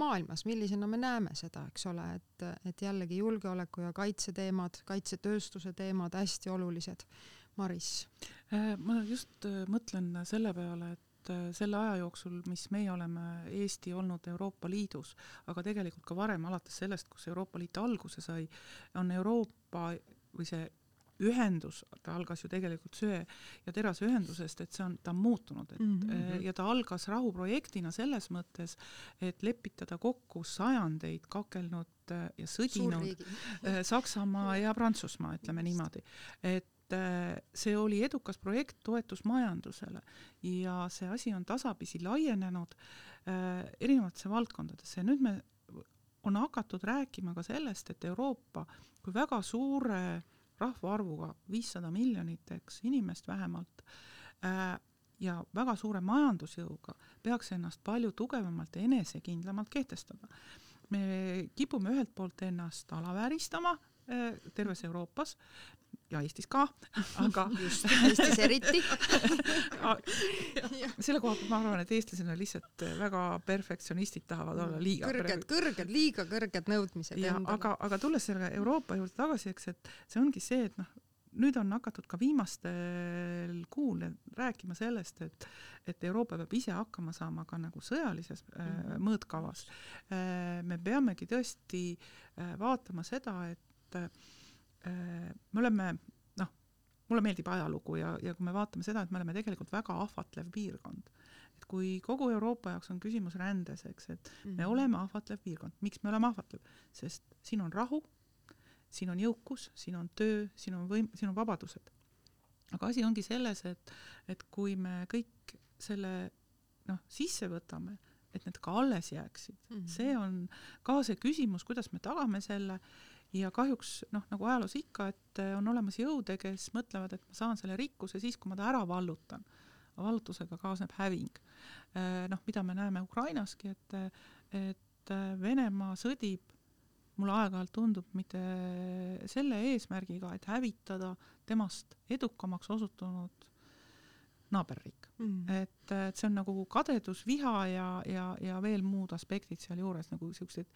maailmas, 0.00 0.46
millisena 0.48 0.88
me 0.88 0.96
näeme 0.96 1.34
seda, 1.36 1.66
eks 1.68 1.86
ole, 1.90 2.06
et, 2.16 2.46
et 2.68 2.82
jällegi 2.82 3.20
julgeoleku 3.20 3.84
ja 3.84 3.92
kaitse 3.92 4.32
teemad, 4.32 4.80
kaitsetööstuse 4.88 5.74
teemad 5.76 6.16
hästi 6.16 6.50
olulised. 6.50 7.04
Maris? 7.60 8.08
Äh, 8.54 8.72
ma 8.80 9.02
just 9.04 9.44
mõtlen 9.68 10.14
selle 10.28 10.54
peale, 10.56 10.94
et 10.96 11.11
et 11.22 11.30
äh, 11.30 11.48
selle 11.54 11.78
aja 11.78 11.96
jooksul, 12.02 12.40
mis 12.50 12.68
meie 12.74 12.90
oleme 12.92 13.46
Eesti 13.62 13.94
olnud 13.94 14.26
Euroopa 14.32 14.70
Liidus, 14.70 15.14
aga 15.46 15.62
tegelikult 15.62 16.06
ka 16.06 16.16
varem, 16.18 16.44
alates 16.50 16.82
sellest, 16.82 17.08
kus 17.12 17.28
Euroopa 17.30 17.60
Liit 17.62 17.78
alguse 17.78 18.22
sai, 18.24 18.46
on 18.98 19.10
Euroopa 19.14 19.92
või 20.32 20.48
see 20.48 20.64
ühendus, 21.22 21.84
ta 22.02 22.16
algas 22.16 22.40
ju 22.42 22.48
tegelikult 22.50 22.96
söe 22.98 23.20
ja 23.22 23.72
terase 23.74 24.08
ühendusest, 24.08 24.64
et 24.64 24.74
see 24.74 24.82
on, 24.82 24.96
ta 25.04 25.12
on 25.12 25.20
muutunud, 25.22 25.70
et 25.70 25.78
mm 25.78 26.00
-hmm. 26.00 26.42
ja 26.42 26.52
ta 26.52 26.66
algas 26.66 27.06
rahuprojektina 27.12 27.92
selles 27.94 28.30
mõttes, 28.34 28.74
et 29.20 29.42
lepitada 29.42 29.98
kokku 29.98 30.42
sajandeid 30.42 31.28
kakelnud 31.28 32.10
äh, 32.10 32.28
ja 32.38 32.46
sõdinud 32.46 33.22
Saksamaa 33.82 34.56
ja 34.56 34.74
Prantsusmaa, 34.74 35.36
ütleme 35.38 35.62
niimoodi. 35.62 36.02
et 36.42 36.66
see 37.54 37.76
oli 37.76 38.02
edukas 38.04 38.38
projekt 38.38 38.78
toetus 38.84 39.24
majandusele 39.24 40.02
ja 40.42 40.86
see 40.90 41.08
asi 41.08 41.34
on 41.34 41.44
tasapisi 41.44 42.02
laienenud 42.02 42.74
äh, 42.74 43.64
erinevatesse 43.80 44.30
valdkondadesse 44.30 45.00
ja 45.00 45.06
nüüd 45.06 45.22
me 45.24 45.36
on 46.22 46.36
hakatud 46.36 46.84
rääkima 46.84 47.34
ka 47.34 47.42
sellest, 47.42 47.90
et 47.90 48.04
Euroopa 48.04 48.66
kui 49.02 49.14
väga 49.14 49.40
suure 49.42 50.22
rahvaarvuga, 50.62 51.32
viissada 51.50 51.90
miljonit, 51.90 52.50
eks, 52.54 52.80
inimest 52.86 53.26
vähemalt 53.28 53.82
äh,, 54.46 54.78
ja 55.22 55.38
väga 55.54 55.74
suure 55.78 56.00
majandusjõuga 56.04 56.94
peaks 57.22 57.52
ennast 57.56 57.82
palju 57.84 58.12
tugevamalt 58.18 58.76
ja 58.76 58.86
enesekindlamalt 58.86 59.70
kehtestada. 59.70 60.28
me 60.90 61.48
kipume 61.56 61.90
ühelt 61.90 62.10
poolt 62.14 62.42
ennast 62.42 62.92
alavääristama 62.92 63.72
äh, 63.72 64.34
terves 64.54 64.84
Euroopas, 64.84 65.36
ja 66.12 66.22
Eestis 66.22 66.48
ka, 66.50 66.66
aga 67.26 67.46
just, 67.58 67.86
Eestis 68.08 68.38
eriti 68.44 68.82
selle 71.06 71.20
koha 71.22 71.34
pealt 71.34 71.50
ma 71.50 71.60
arvan, 71.60 71.84
et 71.84 71.94
eestlased 71.96 72.28
on 72.28 72.38
lihtsalt 72.38 72.86
väga 73.00 73.22
perfektsionistid, 73.46 74.26
tahavad 74.30 74.64
olla 74.66 74.82
liiga 74.82 75.10
kõrged, 75.10 75.46
kõrged, 75.50 75.92
liiga 75.92 76.26
kõrged 76.28 76.68
nõudmised 76.72 77.24
aga, 77.42 77.76
aga 77.78 78.02
tulles 78.02 78.30
selle 78.30 78.52
Euroopa 78.58 78.98
juurde 79.00 79.16
tagasi, 79.16 79.52
eks, 79.52 79.72
et 79.72 79.94
see 80.06 80.22
ongi 80.22 80.42
see, 80.42 80.68
et 80.68 80.78
noh, 80.80 80.90
nüüd 81.40 81.56
on 81.60 81.72
hakatud 81.76 82.06
ka 82.10 82.18
viimastel 82.20 83.62
kuul 83.72 84.04
rääkima 84.36 84.76
sellest, 84.76 85.22
et, 85.24 85.46
et 85.88 86.04
Euroopa 86.04 86.38
peab 86.40 86.52
ise 86.56 86.74
hakkama 86.76 87.14
saama 87.16 87.46
ka 87.48 87.58
nagu 87.60 87.80
sõjalises 87.84 88.44
äh, 88.52 88.66
mhm. 88.66 89.02
mõõtkavas 89.08 89.64
äh,. 90.12 90.60
me 90.66 90.78
peamegi 90.78 91.28
tõesti 91.30 91.84
äh, 91.96 92.54
vaatama 92.60 93.04
seda, 93.06 93.36
et 93.52 94.00
äh, 94.00 94.08
me 94.90 95.60
oleme 95.60 95.92
noh, 96.40 96.48
mulle 97.08 97.22
meeldib 97.22 97.48
ajalugu 97.48 97.96
ja, 98.00 98.16
ja 98.22 98.34
kui 98.34 98.44
me 98.44 98.54
vaatame 98.56 98.82
seda, 98.86 99.02
et 99.02 99.10
me 99.10 99.20
oleme 99.20 99.34
tegelikult 99.36 99.72
väga 99.72 99.98
ahvatlev 100.06 100.50
piirkond, 100.54 101.12
et 101.56 101.68
kui 101.70 102.00
kogu 102.04 102.30
Euroopa 102.30 102.74
jaoks 102.74 102.90
on 102.90 102.98
küsimus 103.00 103.36
rändes, 103.38 103.84
eks, 103.86 104.10
et 104.10 104.20
mm 104.20 104.50
-hmm. 104.50 104.56
me 104.56 104.62
mhm. 104.62 104.72
oleme 104.72 104.98
ahvatlev 104.98 105.38
piirkond, 105.38 105.72
miks 105.80 106.02
me 106.02 106.10
oleme 106.10 106.26
ahvatlev, 106.26 106.60
sest 106.92 107.22
siin 107.42 107.60
on 107.60 107.72
rahu 107.72 108.02
siin 108.92 109.12
on 109.12 109.20
jõukus, 109.20 109.70
siin 109.78 109.96
on 109.98 110.10
töö, 110.16 110.46
siin 110.58 110.76
on 110.76 110.86
võim-, 110.90 111.10
siin 111.16 111.30
on 111.32 111.36
vabadused. 111.36 111.90
aga 112.72 112.88
asi 112.88 113.04
ongi 113.04 113.22
selles, 113.24 113.64
et, 113.68 113.92
et 114.32 114.42
kui 114.50 114.76
me 114.80 115.02
kõik 115.12 115.56
selle 115.80 116.12
noh, 116.88 117.00
sisse 117.08 117.48
võtame, 117.52 117.98
et 118.32 118.44
need 118.46 118.58
ka 118.64 118.78
alles 118.80 119.10
jääksid 119.12 119.56
mm, 119.56 119.76
-hmm. 119.76 119.88
see 119.92 120.16
on 120.16 120.48
ka 120.82 121.02
see 121.04 121.18
küsimus, 121.20 121.64
kuidas 121.68 121.92
me 121.92 122.00
tagame 122.00 122.40
selle 122.40 122.78
ja 123.32 123.50
kahjuks 123.54 124.02
noh, 124.12 124.24
nagu 124.30 124.46
ajaloos 124.48 124.76
ikka, 124.76 125.08
et 125.12 125.42
on 125.56 125.68
olemas 125.72 125.98
jõude, 125.98 126.36
kes 126.40 126.68
mõtlevad, 126.76 127.16
et 127.16 127.26
ma 127.28 127.36
saan 127.36 127.60
selle 127.60 127.76
rikkuse 127.80 128.20
siis, 128.20 128.36
kui 128.36 128.52
ma 128.52 128.58
ta 128.58 128.68
ära 128.70 128.82
vallutan. 128.88 129.44
vallutusega 129.96 130.56
kaasneb 130.56 130.92
häving. 130.96 131.38
Äh, 131.96 132.24
noh, 132.32 132.40
mida 132.46 132.62
me 132.62 132.74
näeme 132.74 133.02
Ukrainaski, 133.04 133.68
et, 133.68 133.94
et 134.52 135.12
Venemaa 135.40 135.96
sõdib 135.98 136.52
mulle 137.20 137.34
aeg-ajalt 137.36 137.72
tundub 137.74 138.14
mitte 138.16 138.40
selle 139.28 139.58
eesmärgiga, 139.72 140.32
et 140.34 140.46
hävitada 140.48 141.12
temast 141.46 141.96
edukamaks 142.10 142.70
osutunud 142.70 143.46
naaberriik 144.52 145.08
mm.. 145.18 145.62
et, 145.62 145.94
et 145.96 146.18
see 146.18 146.28
on 146.28 146.38
nagu 146.40 146.54
kadedus, 146.72 147.24
viha 147.28 147.54
ja, 147.70 147.88
ja, 148.08 148.26
ja 148.40 148.58
veel 148.64 148.84
muud 148.84 149.14
aspektid 149.16 149.62
sealjuures 149.64 150.12
nagu 150.12 150.32
siuksed 150.36 150.68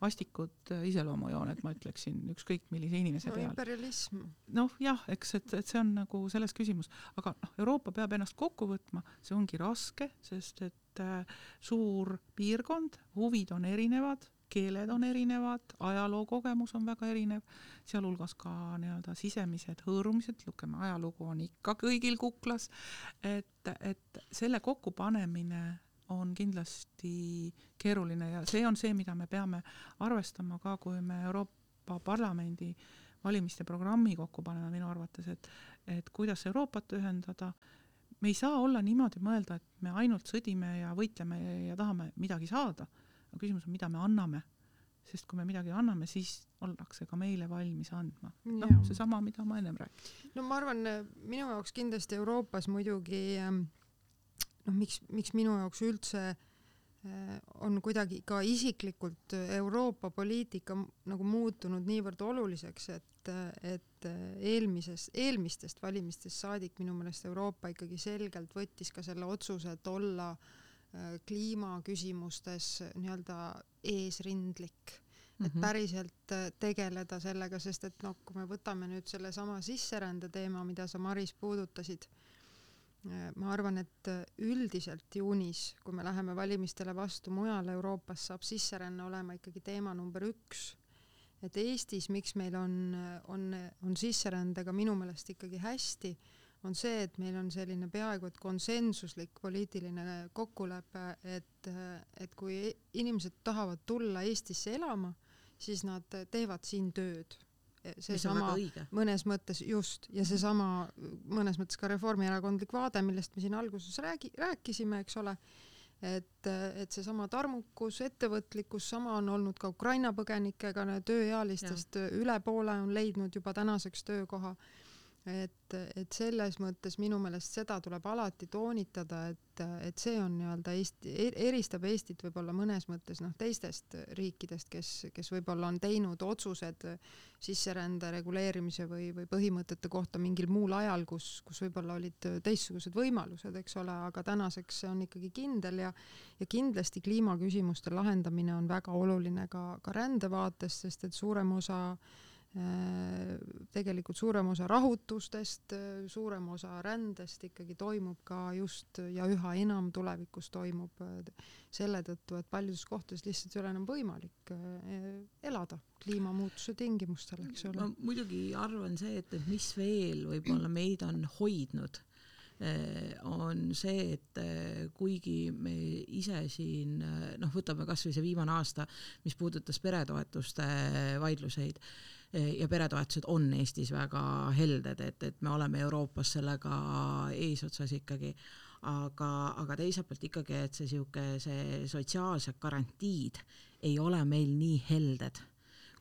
vastikud 0.00 0.72
iseloomujooned, 0.86 1.62
ma 1.64 1.72
ütleksin, 1.76 2.18
ükskõik 2.34 2.66
millise 2.74 3.00
inimese 3.00 3.30
no, 3.30 3.36
peal. 3.38 3.50
imperialism. 3.50 4.22
noh, 4.56 4.76
jah, 4.82 5.02
eks, 5.12 5.36
et, 5.40 5.56
et 5.60 5.72
see 5.72 5.80
on 5.80 5.94
nagu 6.02 6.22
selles 6.32 6.54
küsimus, 6.56 6.90
aga 7.16 7.34
noh, 7.40 7.54
Euroopa 7.62 7.94
peab 7.96 8.16
ennast 8.16 8.36
kokku 8.38 8.68
võtma, 8.70 9.04
see 9.24 9.36
ongi 9.36 9.60
raske, 9.60 10.10
sest 10.24 10.64
et 10.66 11.04
äh, 11.04 11.38
suur 11.64 12.16
piirkond, 12.36 13.00
huvid 13.16 13.54
on 13.56 13.68
erinevad, 13.68 14.28
keeled 14.52 14.90
on 14.90 15.04
erinevad, 15.04 15.74
ajalookogemus 15.82 16.74
on 16.78 16.86
väga 16.86 17.08
erinev, 17.10 17.42
sealhulgas 17.88 18.36
ka 18.38 18.50
nii-öelda 18.82 19.16
sisemised 19.18 19.82
hõõrumised, 19.86 20.38
niisugune 20.38 20.78
ajalugu 20.86 21.26
on 21.32 21.42
ikka 21.46 21.74
kõigil 21.80 22.18
kuklas, 22.20 22.68
et, 23.26 23.72
et 23.80 24.22
selle 24.30 24.60
kokkupanemine 24.62 25.64
on 26.08 26.34
kindlasti 26.34 27.52
keeruline 27.78 28.30
ja 28.30 28.42
see 28.46 28.66
on 28.66 28.76
see, 28.76 28.94
mida 28.94 29.14
me 29.14 29.26
peame 29.26 29.62
arvestama 30.00 30.58
ka, 30.58 30.76
kui 30.76 31.00
me 31.00 31.22
Euroopa 31.24 32.00
Parlamendi 32.04 32.74
valimiste 33.24 33.64
programmi 33.64 34.16
kokku 34.16 34.42
paneme 34.42 34.70
minu 34.70 34.88
arvates, 34.88 35.28
et, 35.28 35.48
et 35.86 36.10
kuidas 36.12 36.46
Euroopat 36.46 36.92
ühendada, 36.98 37.52
me 38.20 38.28
ei 38.28 38.34
saa 38.34 38.60
olla 38.60 38.82
niimoodi 38.82 39.20
mõelda, 39.20 39.56
et 39.56 39.82
me 39.82 39.90
ainult 39.98 40.30
sõdime 40.30 40.78
ja 40.80 40.94
võitleme 40.94 41.40
ja 41.66 41.76
tahame 41.76 42.12
midagi 42.16 42.46
saada 42.46 42.86
aga 43.36 43.44
küsimus 43.44 43.66
on, 43.66 43.74
mida 43.76 43.88
me 43.88 44.02
anname. 44.02 44.42
sest 45.06 45.22
kui 45.30 45.38
me 45.38 45.44
midagi 45.46 45.70
anname, 45.70 46.02
siis 46.10 46.48
ollakse 46.66 47.04
ka 47.06 47.14
meile 47.16 47.46
valmis 47.46 47.92
andma. 47.94 48.32
noh, 48.44 48.72
seesama, 48.88 49.20
mida 49.22 49.44
ma 49.46 49.60
ennem 49.60 49.76
rääkisin. 49.78 50.32
no 50.34 50.42
ma 50.42 50.56
arvan, 50.58 50.82
minu 51.22 51.46
jaoks 51.52 51.72
kindlasti 51.72 52.18
Euroopas 52.18 52.66
muidugi 52.68 53.38
ähm, 53.38 53.62
noh, 54.66 54.74
miks, 54.74 55.00
miks 55.14 55.32
minu 55.36 55.56
jaoks 55.60 55.82
üldse 55.86 56.22
äh, 56.30 57.36
on 57.66 57.80
kuidagi 57.82 58.22
ka 58.26 58.40
isiklikult 58.42 59.36
Euroopa 59.58 60.10
poliitika 60.10 60.76
nagu 61.06 61.24
muutunud 61.24 61.86
niivõrd 61.86 62.22
oluliseks, 62.26 62.88
et, 62.96 63.30
et 63.62 64.08
eelmises, 64.52 65.08
eelmistest 65.14 65.82
valimistest 65.82 66.44
saadik 66.44 66.78
minu 66.82 66.94
meelest 66.98 67.26
Euroopa 67.26 67.70
ikkagi 67.72 67.98
selgelt 67.98 68.54
võttis 68.54 68.92
ka 68.94 69.04
selle 69.06 69.26
otsuse, 69.26 69.76
et 69.76 69.90
olla 69.92 70.32
äh, 70.32 70.56
kliimaküsimustes 71.26 72.68
nii-öelda 72.94 73.38
eesrindlik, 73.84 74.92
et 74.92 75.38
mm 75.38 75.46
-hmm. 75.46 75.60
päriselt 75.60 76.32
äh, 76.32 76.52
tegeleda 76.58 77.20
sellega, 77.20 77.58
sest 77.58 77.84
et 77.84 78.02
noh, 78.02 78.16
kui 78.24 78.36
me 78.36 78.46
võtame 78.48 78.88
nüüd 78.88 79.06
sellesama 79.06 79.60
sisserände 79.62 80.28
teema, 80.28 80.64
mida 80.64 80.86
sa, 80.86 80.98
Maris, 80.98 81.32
puudutasid, 81.32 82.08
ma 83.06 83.52
arvan, 83.52 83.78
et 83.78 84.08
üldiselt 84.42 85.14
juunis, 85.14 85.76
kui 85.84 85.94
me 85.94 86.04
läheme 86.06 86.34
valimistele 86.36 86.94
vastu 86.96 87.30
mujal 87.30 87.68
Euroopas, 87.74 88.24
saab 88.30 88.42
sisseränne 88.42 89.04
olema 89.04 89.36
ikkagi 89.36 89.62
teema 89.62 89.94
number 89.94 90.26
üks. 90.26 90.74
et 91.42 91.56
Eestis, 91.60 92.08
miks 92.10 92.34
meil 92.34 92.54
on, 92.56 92.96
on, 93.28 93.50
on 93.84 93.96
sisserändega 93.96 94.72
minu 94.72 94.94
meelest 94.98 95.30
ikkagi 95.36 95.60
hästi 95.62 96.16
on 96.66 96.74
see, 96.74 97.02
et 97.06 97.18
meil 97.22 97.36
on 97.38 97.48
selline 97.52 97.88
peaaegu 97.92 98.28
et 98.28 98.38
konsensuslik 98.42 99.38
poliitiline 99.40 100.28
kokkulepe, 100.36 101.04
et, 101.36 101.70
et 102.20 102.34
kui 102.38 102.58
inimesed 102.98 103.40
tahavad 103.46 103.84
tulla 103.86 104.24
Eestisse 104.26 104.74
elama, 104.78 105.12
siis 105.58 105.84
nad 105.86 106.18
teevad 106.32 106.66
siin 106.66 106.90
tööd. 106.96 107.38
Seesama 107.98 108.54
mõnes 108.94 109.26
mõttes 109.28 109.62
just 109.66 110.08
ja 110.14 110.24
seesama 110.26 110.88
mõnes 111.30 111.58
mõttes 111.60 111.78
ka 111.80 111.90
reformierakondlik 111.92 112.72
vaade, 112.72 113.02
millest 113.06 113.36
me 113.36 113.44
siin 113.44 113.56
alguses 113.58 113.98
räägi-, 114.02 114.32
rääkisime, 114.38 115.00
eks 115.04 115.16
ole, 115.22 115.36
et, 116.02 116.50
et 116.82 116.92
seesama 116.92 117.28
tarmukus, 117.32 118.00
ettevõtlikkus, 118.06 118.88
sama 118.94 119.16
on 119.20 119.28
olnud 119.36 119.58
ka 119.60 119.70
Ukraina 119.72 120.12
põgenikega, 120.16 120.86
tööealistest 121.06 122.00
ja. 122.00 122.08
üle 122.18 122.40
poole 122.44 122.74
on 122.86 122.92
leidnud 122.94 123.34
juba 123.34 123.54
tänaseks 123.56 124.04
töökoha 124.04 124.56
et, 125.26 125.74
et 125.98 126.12
selles 126.14 126.58
mõttes 126.62 126.96
minu 127.02 127.18
meelest 127.18 127.56
seda 127.58 127.78
tuleb 127.82 128.04
alati 128.06 128.46
toonitada, 128.50 129.24
et, 129.32 129.62
et 129.82 129.98
see 129.98 130.14
on 130.20 130.36
nii-öelda 130.38 130.74
Eesti, 130.78 131.14
e-, 131.24 131.32
eristab 131.48 131.86
Eestit 131.88 132.22
võib-olla 132.22 132.54
mõnes 132.54 132.86
mõttes 132.90 133.22
noh, 133.24 133.32
teistest 133.38 133.96
riikidest, 134.18 134.68
kes, 134.70 134.90
kes 135.14 135.32
võib-olla 135.34 135.70
on 135.72 135.80
teinud 135.82 136.22
otsused 136.22 136.86
sisserände 137.42 138.10
reguleerimise 138.14 138.86
või, 138.90 139.08
või 139.16 139.26
põhimõtete 139.30 139.90
kohta 139.92 140.20
mingil 140.22 140.48
muul 140.50 140.76
ajal, 140.78 141.04
kus, 141.08 141.40
kus 141.46 141.62
võib-olla 141.66 141.98
olid 141.98 142.28
teistsugused 142.46 142.94
võimalused, 142.94 143.58
eks 143.58 143.76
ole, 143.82 143.96
aga 144.10 144.22
tänaseks 144.26 144.82
see 144.82 144.92
on 144.92 145.02
ikkagi 145.08 145.32
kindel 145.34 145.82
ja 145.86 145.92
ja 146.36 146.46
kindlasti 146.46 147.00
kliimaküsimuste 147.00 147.90
lahendamine 147.94 148.54
on 148.54 148.66
väga 148.68 148.92
oluline 148.92 149.46
ka, 149.48 149.78
ka 149.82 149.92
rände 149.96 150.28
vaates, 150.30 150.82
sest 150.84 151.06
et 151.08 151.16
suurem 151.16 151.54
osa 151.56 151.78
äh, 151.92 152.25
tegelikult 153.72 154.16
suurem 154.16 154.48
osa 154.48 154.66
rahutustest, 154.70 155.72
äh, 155.76 156.06
suurem 156.08 156.48
osa 156.54 156.78
rändest 156.84 157.44
ikkagi 157.50 157.76
toimub 157.76 158.22
ka 158.24 158.52
just 158.56 159.00
ja 159.12 159.26
üha 159.28 159.52
enam 159.60 159.90
tulevikus 159.92 160.48
toimub 160.54 161.02
äh, 161.04 161.50
selle 161.76 162.00
tõttu, 162.06 162.38
et 162.40 162.48
paljudes 162.48 162.86
kohtades 162.88 163.26
lihtsalt 163.26 163.56
ei 163.56 163.60
ole 163.60 163.72
enam 163.74 163.84
võimalik 163.88 164.52
elada 165.44 165.76
kliimamuutuse 166.00 166.72
tingimustel, 166.78 167.42
eks 167.50 167.66
ole. 167.68 167.82
ma 167.82 168.08
muidugi 168.08 168.40
arvan 168.56 168.96
see, 168.96 169.18
et, 169.20 169.36
et 169.36 169.48
mis 169.50 169.68
veel 169.76 170.24
võib-olla 170.30 170.70
meid 170.72 171.04
on 171.04 171.26
hoidnud 171.38 172.00
on 173.28 173.74
see, 173.76 174.14
et 174.14 174.38
kuigi 174.96 175.50
me 175.52 175.74
ise 176.16 176.38
siin 176.48 177.02
noh, 177.02 177.50
võtame 177.52 177.84
kasvõi 177.84 178.14
see 178.16 178.24
viimane 178.24 178.54
aasta, 178.54 178.86
mis 179.26 179.36
puudutas 179.36 179.76
peretoetuste 179.84 180.64
vaidluseid 181.20 181.82
ja 182.32 182.68
peretoetused 182.68 183.24
on 183.26 183.52
Eestis 183.54 183.92
väga 183.94 184.22
helded, 184.56 185.00
et, 185.00 185.22
et 185.22 185.42
me 185.42 185.50
oleme 185.54 185.80
Euroopas 185.80 186.32
sellega 186.36 186.78
eesotsas 187.32 187.92
ikkagi, 187.96 188.34
aga, 188.82 189.30
aga 189.62 189.76
teiselt 189.78 190.08
poolt 190.08 190.24
ikkagi, 190.28 190.62
et 190.66 190.74
see 190.74 190.90
sihuke, 190.90 191.26
see 191.42 191.84
sotsiaalsed 191.88 192.58
garantiid 192.60 193.40
ei 193.86 193.98
ole 194.02 194.24
meil 194.24 194.50
nii 194.58 194.82
helded 194.90 195.42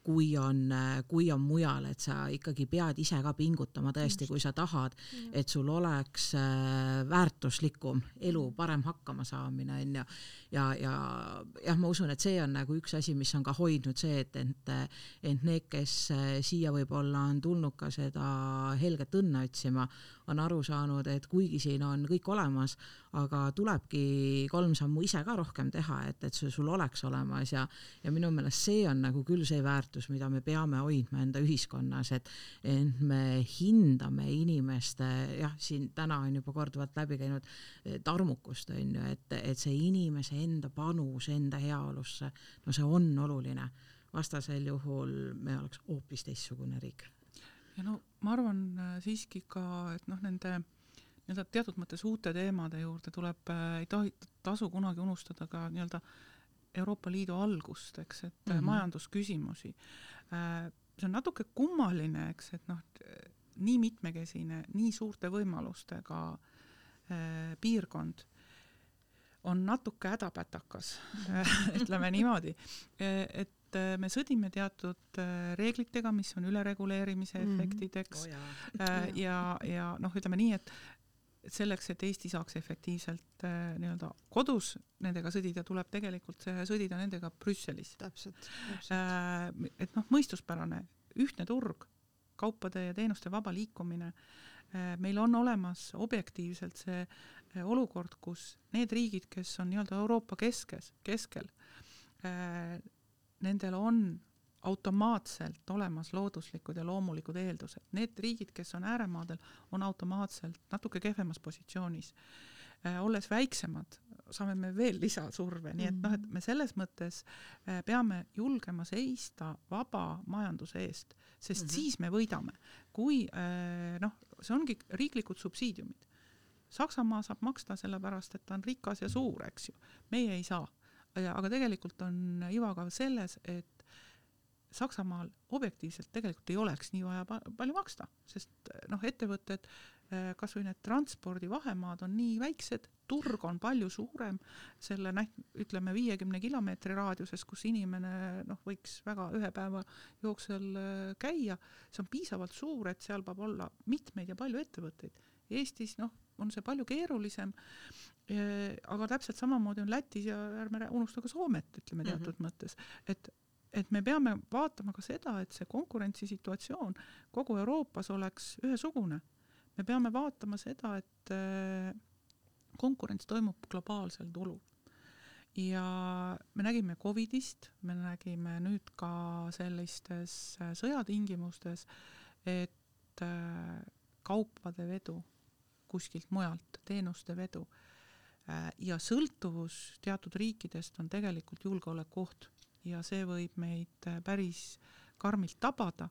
kui 0.05 0.29
on, 0.37 0.69
kui 1.09 1.31
on 1.33 1.41
mujal, 1.41 1.87
et 1.89 2.01
sa 2.03 2.25
ikkagi 2.31 2.67
pead 2.69 2.99
ise 3.01 3.17
ka 3.25 3.33
pingutama 3.37 3.93
tõesti, 3.95 4.27
kui 4.29 4.41
sa 4.41 4.53
tahad, 4.55 4.95
et 5.33 5.49
sul 5.49 5.69
oleks 5.73 6.31
väärtuslikum 7.09 8.01
elu, 8.29 8.43
parem 8.57 8.83
hakkamasaamine 8.85 9.79
on 9.81 9.95
ju. 9.99 10.05
ja, 10.51 10.65
ja 10.79 10.93
jah, 11.65 11.77
ma 11.79 11.89
usun, 11.89 12.13
et 12.13 12.21
see 12.21 12.37
on 12.43 12.53
nagu 12.59 12.77
üks 12.77 12.95
asi, 12.99 13.15
mis 13.17 13.33
on 13.35 13.43
ka 13.43 13.55
hoidnud 13.57 13.97
see, 13.97 14.21
et, 14.21 14.35
et, 14.35 14.73
et 15.23 15.45
need, 15.47 15.67
kes 15.71 15.95
siia 16.45 16.73
võib-olla 16.75 17.25
on 17.31 17.41
tulnud 17.41 17.75
ka 17.79 17.89
seda 17.93 18.27
helget 18.81 19.15
õnne 19.17 19.45
otsima, 19.49 19.87
on 20.27 20.39
aru 20.39 20.61
saanud, 20.65 21.07
et 21.07 21.27
kuigi 21.29 21.59
siin 21.61 21.83
on 21.85 22.05
kõik 22.09 22.27
olemas, 22.33 22.75
aga 23.15 23.45
tulebki 23.55 24.47
kolm 24.51 24.73
sammu 24.75 25.03
ise 25.05 25.21
ka 25.25 25.35
rohkem 25.37 25.69
teha, 25.71 26.01
et, 26.09 26.23
et 26.27 26.35
see 26.35 26.51
sul 26.53 26.69
oleks 26.73 27.05
olemas 27.07 27.53
ja, 27.53 27.65
ja 28.03 28.13
minu 28.13 28.31
meelest 28.33 28.67
see 28.67 28.83
on 28.89 29.03
nagu 29.05 29.23
küll 29.27 29.45
see 29.47 29.61
väärtus, 29.63 30.09
mida 30.13 30.29
me 30.31 30.41
peame 30.45 30.81
hoidma 30.83 31.23
enda 31.23 31.41
ühiskonnas, 31.43 32.11
et, 32.17 32.29
et 32.63 33.01
me 33.01 33.39
hindame 33.55 34.27
inimeste, 34.33 35.09
jah, 35.39 35.55
siin 35.61 35.89
täna 35.95 36.21
on 36.25 36.39
juba 36.41 36.55
korduvalt 36.55 36.95
läbi 36.97 37.19
käinud 37.21 37.49
tarmukust, 38.03 38.73
on 38.75 38.95
ju, 38.97 39.09
et, 39.15 39.39
et 39.41 39.59
see 39.59 39.75
inimese 39.87 40.37
enda 40.41 40.71
panus 40.73 41.29
enda 41.33 41.61
heaolusse, 41.61 42.31
no 42.65 42.75
see 42.75 42.85
on 42.85 43.11
oluline. 43.25 43.69
Vastasel 44.15 44.63
juhul 44.63 45.11
me 45.43 45.57
oleks 45.59 45.81
hoopis 45.89 46.23
teistsugune 46.23 46.79
riik 46.79 47.03
ja 47.77 47.83
no 47.83 47.99
ma 48.21 48.33
arvan 48.33 48.61
äh, 48.79 48.95
siiski 49.03 49.43
ka, 49.47 49.93
et 49.95 50.07
noh, 50.07 50.21
nende 50.23 50.59
nii-öelda 51.25 51.45
teatud 51.49 51.77
mõttes 51.81 52.03
uute 52.05 52.33
teemade 52.33 52.81
juurde 52.83 53.11
tuleb 53.11 53.51
äh,, 53.53 53.81
ei 53.83 53.89
tohi, 53.89 54.13
tasu 54.43 54.69
kunagi 54.69 55.01
unustada 55.03 55.47
ka 55.47 55.67
nii-öelda 55.69 56.01
Euroopa 56.75 57.11
Liidu 57.11 57.37
algust, 57.39 57.99
eks, 57.99 58.23
et 58.23 58.33
mm 58.45 58.53
-hmm. 58.53 58.61
majandusküsimusi 58.61 59.73
see 60.99 61.07
on 61.07 61.11
natuke 61.11 61.45
kummaline, 61.55 62.29
eks, 62.29 62.53
et 62.57 62.67
noh, 62.71 62.79
nii 63.55 63.77
mitmekesine, 63.79 64.63
nii 64.73 64.91
suurte 64.95 65.29
võimalustega 65.31 66.21
piirkond 67.61 68.23
on 69.45 69.61
natuke 69.65 70.09
hädapätakas 70.09 70.95
ütleme 71.79 72.09
niimoodi, 72.11 72.55
et 72.99 73.51
et 73.75 73.79
äh, 73.81 73.95
me 73.99 74.09
sõdime 74.11 74.49
teatud 74.53 75.19
äh, 75.19 75.53
reeglitega, 75.59 76.11
mis 76.15 76.31
on 76.39 76.47
ülereguleerimise 76.49 77.39
mm 77.39 77.45
-hmm. 77.45 77.63
efektid, 77.63 77.97
eks 78.03 78.27
oh,, 78.27 79.17
ja, 79.19 79.57
ja 79.63 79.95
noh, 79.99 80.15
ütleme 80.15 80.39
nii, 80.39 80.53
et 80.53 80.71
selleks, 81.51 81.89
et 81.89 82.03
Eesti 82.03 82.29
saaks 82.29 82.55
efektiivselt 82.55 83.43
äh, 83.45 83.75
nii-öelda 83.79 84.09
kodus 84.29 84.75
nendega 85.05 85.29
sõdida, 85.29 85.63
tuleb 85.63 85.91
tegelikult 85.91 86.47
sõdida 86.65 86.97
nendega 86.97 87.29
Brüsselis. 87.29 87.95
täpselt, 87.97 88.35
täpselt.. 88.39 88.91
Äh, 88.91 89.71
et 89.79 89.95
noh, 89.95 90.07
mõistuspärane 90.09 90.85
ühtne 91.15 91.45
turg, 91.45 91.85
kaupade 92.35 92.87
ja 92.87 92.93
teenuste 92.93 93.31
vaba 93.31 93.53
liikumine. 93.53 94.13
Äh,, 94.73 94.97
meil 94.97 95.17
on 95.17 95.35
olemas 95.35 95.91
objektiivselt 95.93 96.77
see 96.77 97.01
äh, 97.01 97.63
olukord, 97.63 98.17
kus 98.19 98.57
need 98.73 98.91
riigid, 98.91 99.29
kes 99.29 99.59
on 99.59 99.69
nii-öelda 99.69 99.95
Euroopa 100.01 100.35
keskes, 100.35 100.93
keskel, 101.03 101.47
nendel 103.45 103.77
on 103.77 103.99
automaatselt 104.65 105.69
olemas 105.69 106.13
looduslikud 106.13 106.77
ja 106.77 106.85
loomulikud 106.85 107.37
eeldused. 107.37 107.83
Need 107.91 108.17
riigid, 108.19 108.51
kes 108.53 108.75
on 108.75 108.83
ääremaadel, 108.83 109.37
on 109.71 109.83
automaatselt 109.83 110.57
natuke 110.71 110.99
kehvemas 110.99 111.39
positsioonis 111.39 112.13
äh,. 112.85 113.03
olles 113.03 113.29
väiksemad, 113.29 113.97
saame 114.31 114.55
me 114.55 114.71
veel 114.75 114.97
lisasurve, 115.01 115.73
nii 115.73 115.87
et 115.89 115.99
noh, 116.01 116.13
et 116.13 116.25
me 116.33 116.41
selles 116.41 116.75
mõttes 116.77 117.21
äh, 117.21 117.83
peame 117.85 118.25
julgema 118.37 118.85
seista 118.85 119.53
vaba 119.71 120.19
majanduse 120.27 120.81
eest, 120.85 121.13
sest 121.39 121.63
mm 121.63 121.67
-hmm. 121.67 121.73
siis 121.75 121.99
me 121.99 122.09
võidame. 122.09 122.57
kui 122.93 123.27
äh, 123.33 123.99
noh, 124.01 124.17
see 124.41 124.55
ongi 124.55 124.77
riiklikud 124.89 125.37
subsiidiumid. 125.37 126.05
Saksamaa 126.69 127.21
saab 127.21 127.41
maksta 127.41 127.75
sellepärast, 127.75 128.35
et 128.35 128.45
ta 128.45 128.53
on 128.53 128.63
rikas 128.63 129.01
ja 129.01 129.09
suur, 129.09 129.45
eks 129.45 129.69
ju, 129.69 129.75
meie 130.11 130.33
ei 130.33 130.43
saa 130.43 130.67
aga 131.15 131.49
tegelikult 131.51 132.01
on 132.05 132.45
iva 132.51 132.73
ka 132.75 132.89
selles, 132.93 133.39
et 133.43 133.85
Saksamaal 134.75 135.29
objektiivselt 135.55 136.09
tegelikult 136.11 136.51
ei 136.51 136.57
oleks 136.59 136.91
nii 136.91 137.03
vaja 137.05 137.25
pa 137.27 137.37
palju 137.57 137.75
maksta, 137.77 138.07
sest 138.27 138.71
noh, 138.91 139.03
ettevõtted, 139.07 139.67
eh, 140.11 140.33
kas 140.35 140.55
või 140.57 140.65
need 140.67 140.81
transpordivahemaad 140.83 142.03
on 142.03 142.15
nii 142.17 142.33
väiksed, 142.41 142.89
turg 143.07 143.45
on 143.47 143.59
palju 143.61 143.87
suurem, 143.93 144.39
selle 144.81 145.13
näht-, 145.15 145.37
ütleme 145.63 145.93
viiekümne 145.95 146.41
kilomeetri 146.43 146.97
raadiuses, 146.97 147.45
kus 147.47 147.63
inimene 147.69 148.43
noh, 148.49 148.59
võiks 148.67 148.97
väga 149.05 149.29
ühe 149.39 149.53
päeva 149.55 149.85
jooksul 150.25 150.67
eh, 150.81 151.15
käia, 151.23 151.55
see 151.87 152.03
on 152.03 152.11
piisavalt 152.11 152.57
suur, 152.57 152.91
et 152.91 153.05
seal 153.05 153.23
peab 153.23 153.45
olla 153.47 153.69
mitmeid 153.93 154.33
ja 154.33 154.39
palju 154.39 154.59
ettevõtteid. 154.59 155.23
Eestis 155.55 155.95
noh, 156.01 156.11
on 156.37 156.51
see 156.51 156.61
palju 156.61 156.85
keerulisem 156.85 157.53
aga 158.25 159.07
täpselt 159.07 159.37
samamoodi 159.37 159.83
on 159.83 159.89
Lätis 159.89 160.25
ja 160.25 160.37
ärme 160.63 160.87
unusta 160.89 161.21
ka 161.21 161.29
Soomet, 161.29 161.77
ütleme 161.77 162.03
mhm. 162.03 162.09
teatud 162.09 162.39
mm 162.39 162.45
-hmm. 162.45 162.49
mõttes, 162.49 162.75
et 163.07 163.29
et 163.75 163.91
me 163.91 164.01
peame 164.01 164.37
vaatama 164.51 164.93
ka 164.93 165.01
seda, 165.01 165.39
et 165.41 165.51
see 165.51 165.65
konkurentsisituatsioon 165.65 166.93
kogu 167.31 167.57
Euroopas 167.57 168.09
oleks 168.09 168.57
ühesugune. 168.63 169.19
me 169.77 169.83
peame 169.83 170.13
vaatama 170.13 170.57
seda, 170.57 170.97
et 170.97 171.29
konkurents 172.77 173.25
toimub 173.25 173.67
globaalsel 173.69 174.31
turul. 174.31 174.59
ja 175.55 176.37
me 176.53 176.63
nägime 176.63 176.95
Covidist, 176.95 177.69
me 177.81 177.95
nägime 177.95 178.59
nüüd 178.59 178.95
ka 178.95 179.47
sellistes 179.51 180.57
sõjatingimustes, 180.73 181.85
et 182.45 183.21
kaupade 184.23 184.87
vedu 184.87 185.23
kuskilt 185.87 186.31
mujalt, 186.35 186.79
teenuste 186.85 187.35
vedu. 187.37 187.65
Äh, 188.49 188.69
ja 188.89 188.97
sõltuvus 189.01 189.95
teatud 190.05 190.35
riikidest 190.37 190.99
on 191.01 191.09
tegelikult 191.09 191.65
julgeolekuoht. 191.65 192.49
Ja 192.85 193.01
see 193.05 193.25
võib 193.25 193.55
meid 193.61 194.09
äh, 194.09 194.19
päris 194.25 194.75
karmilt 195.17 195.57
tabada, 195.59 196.09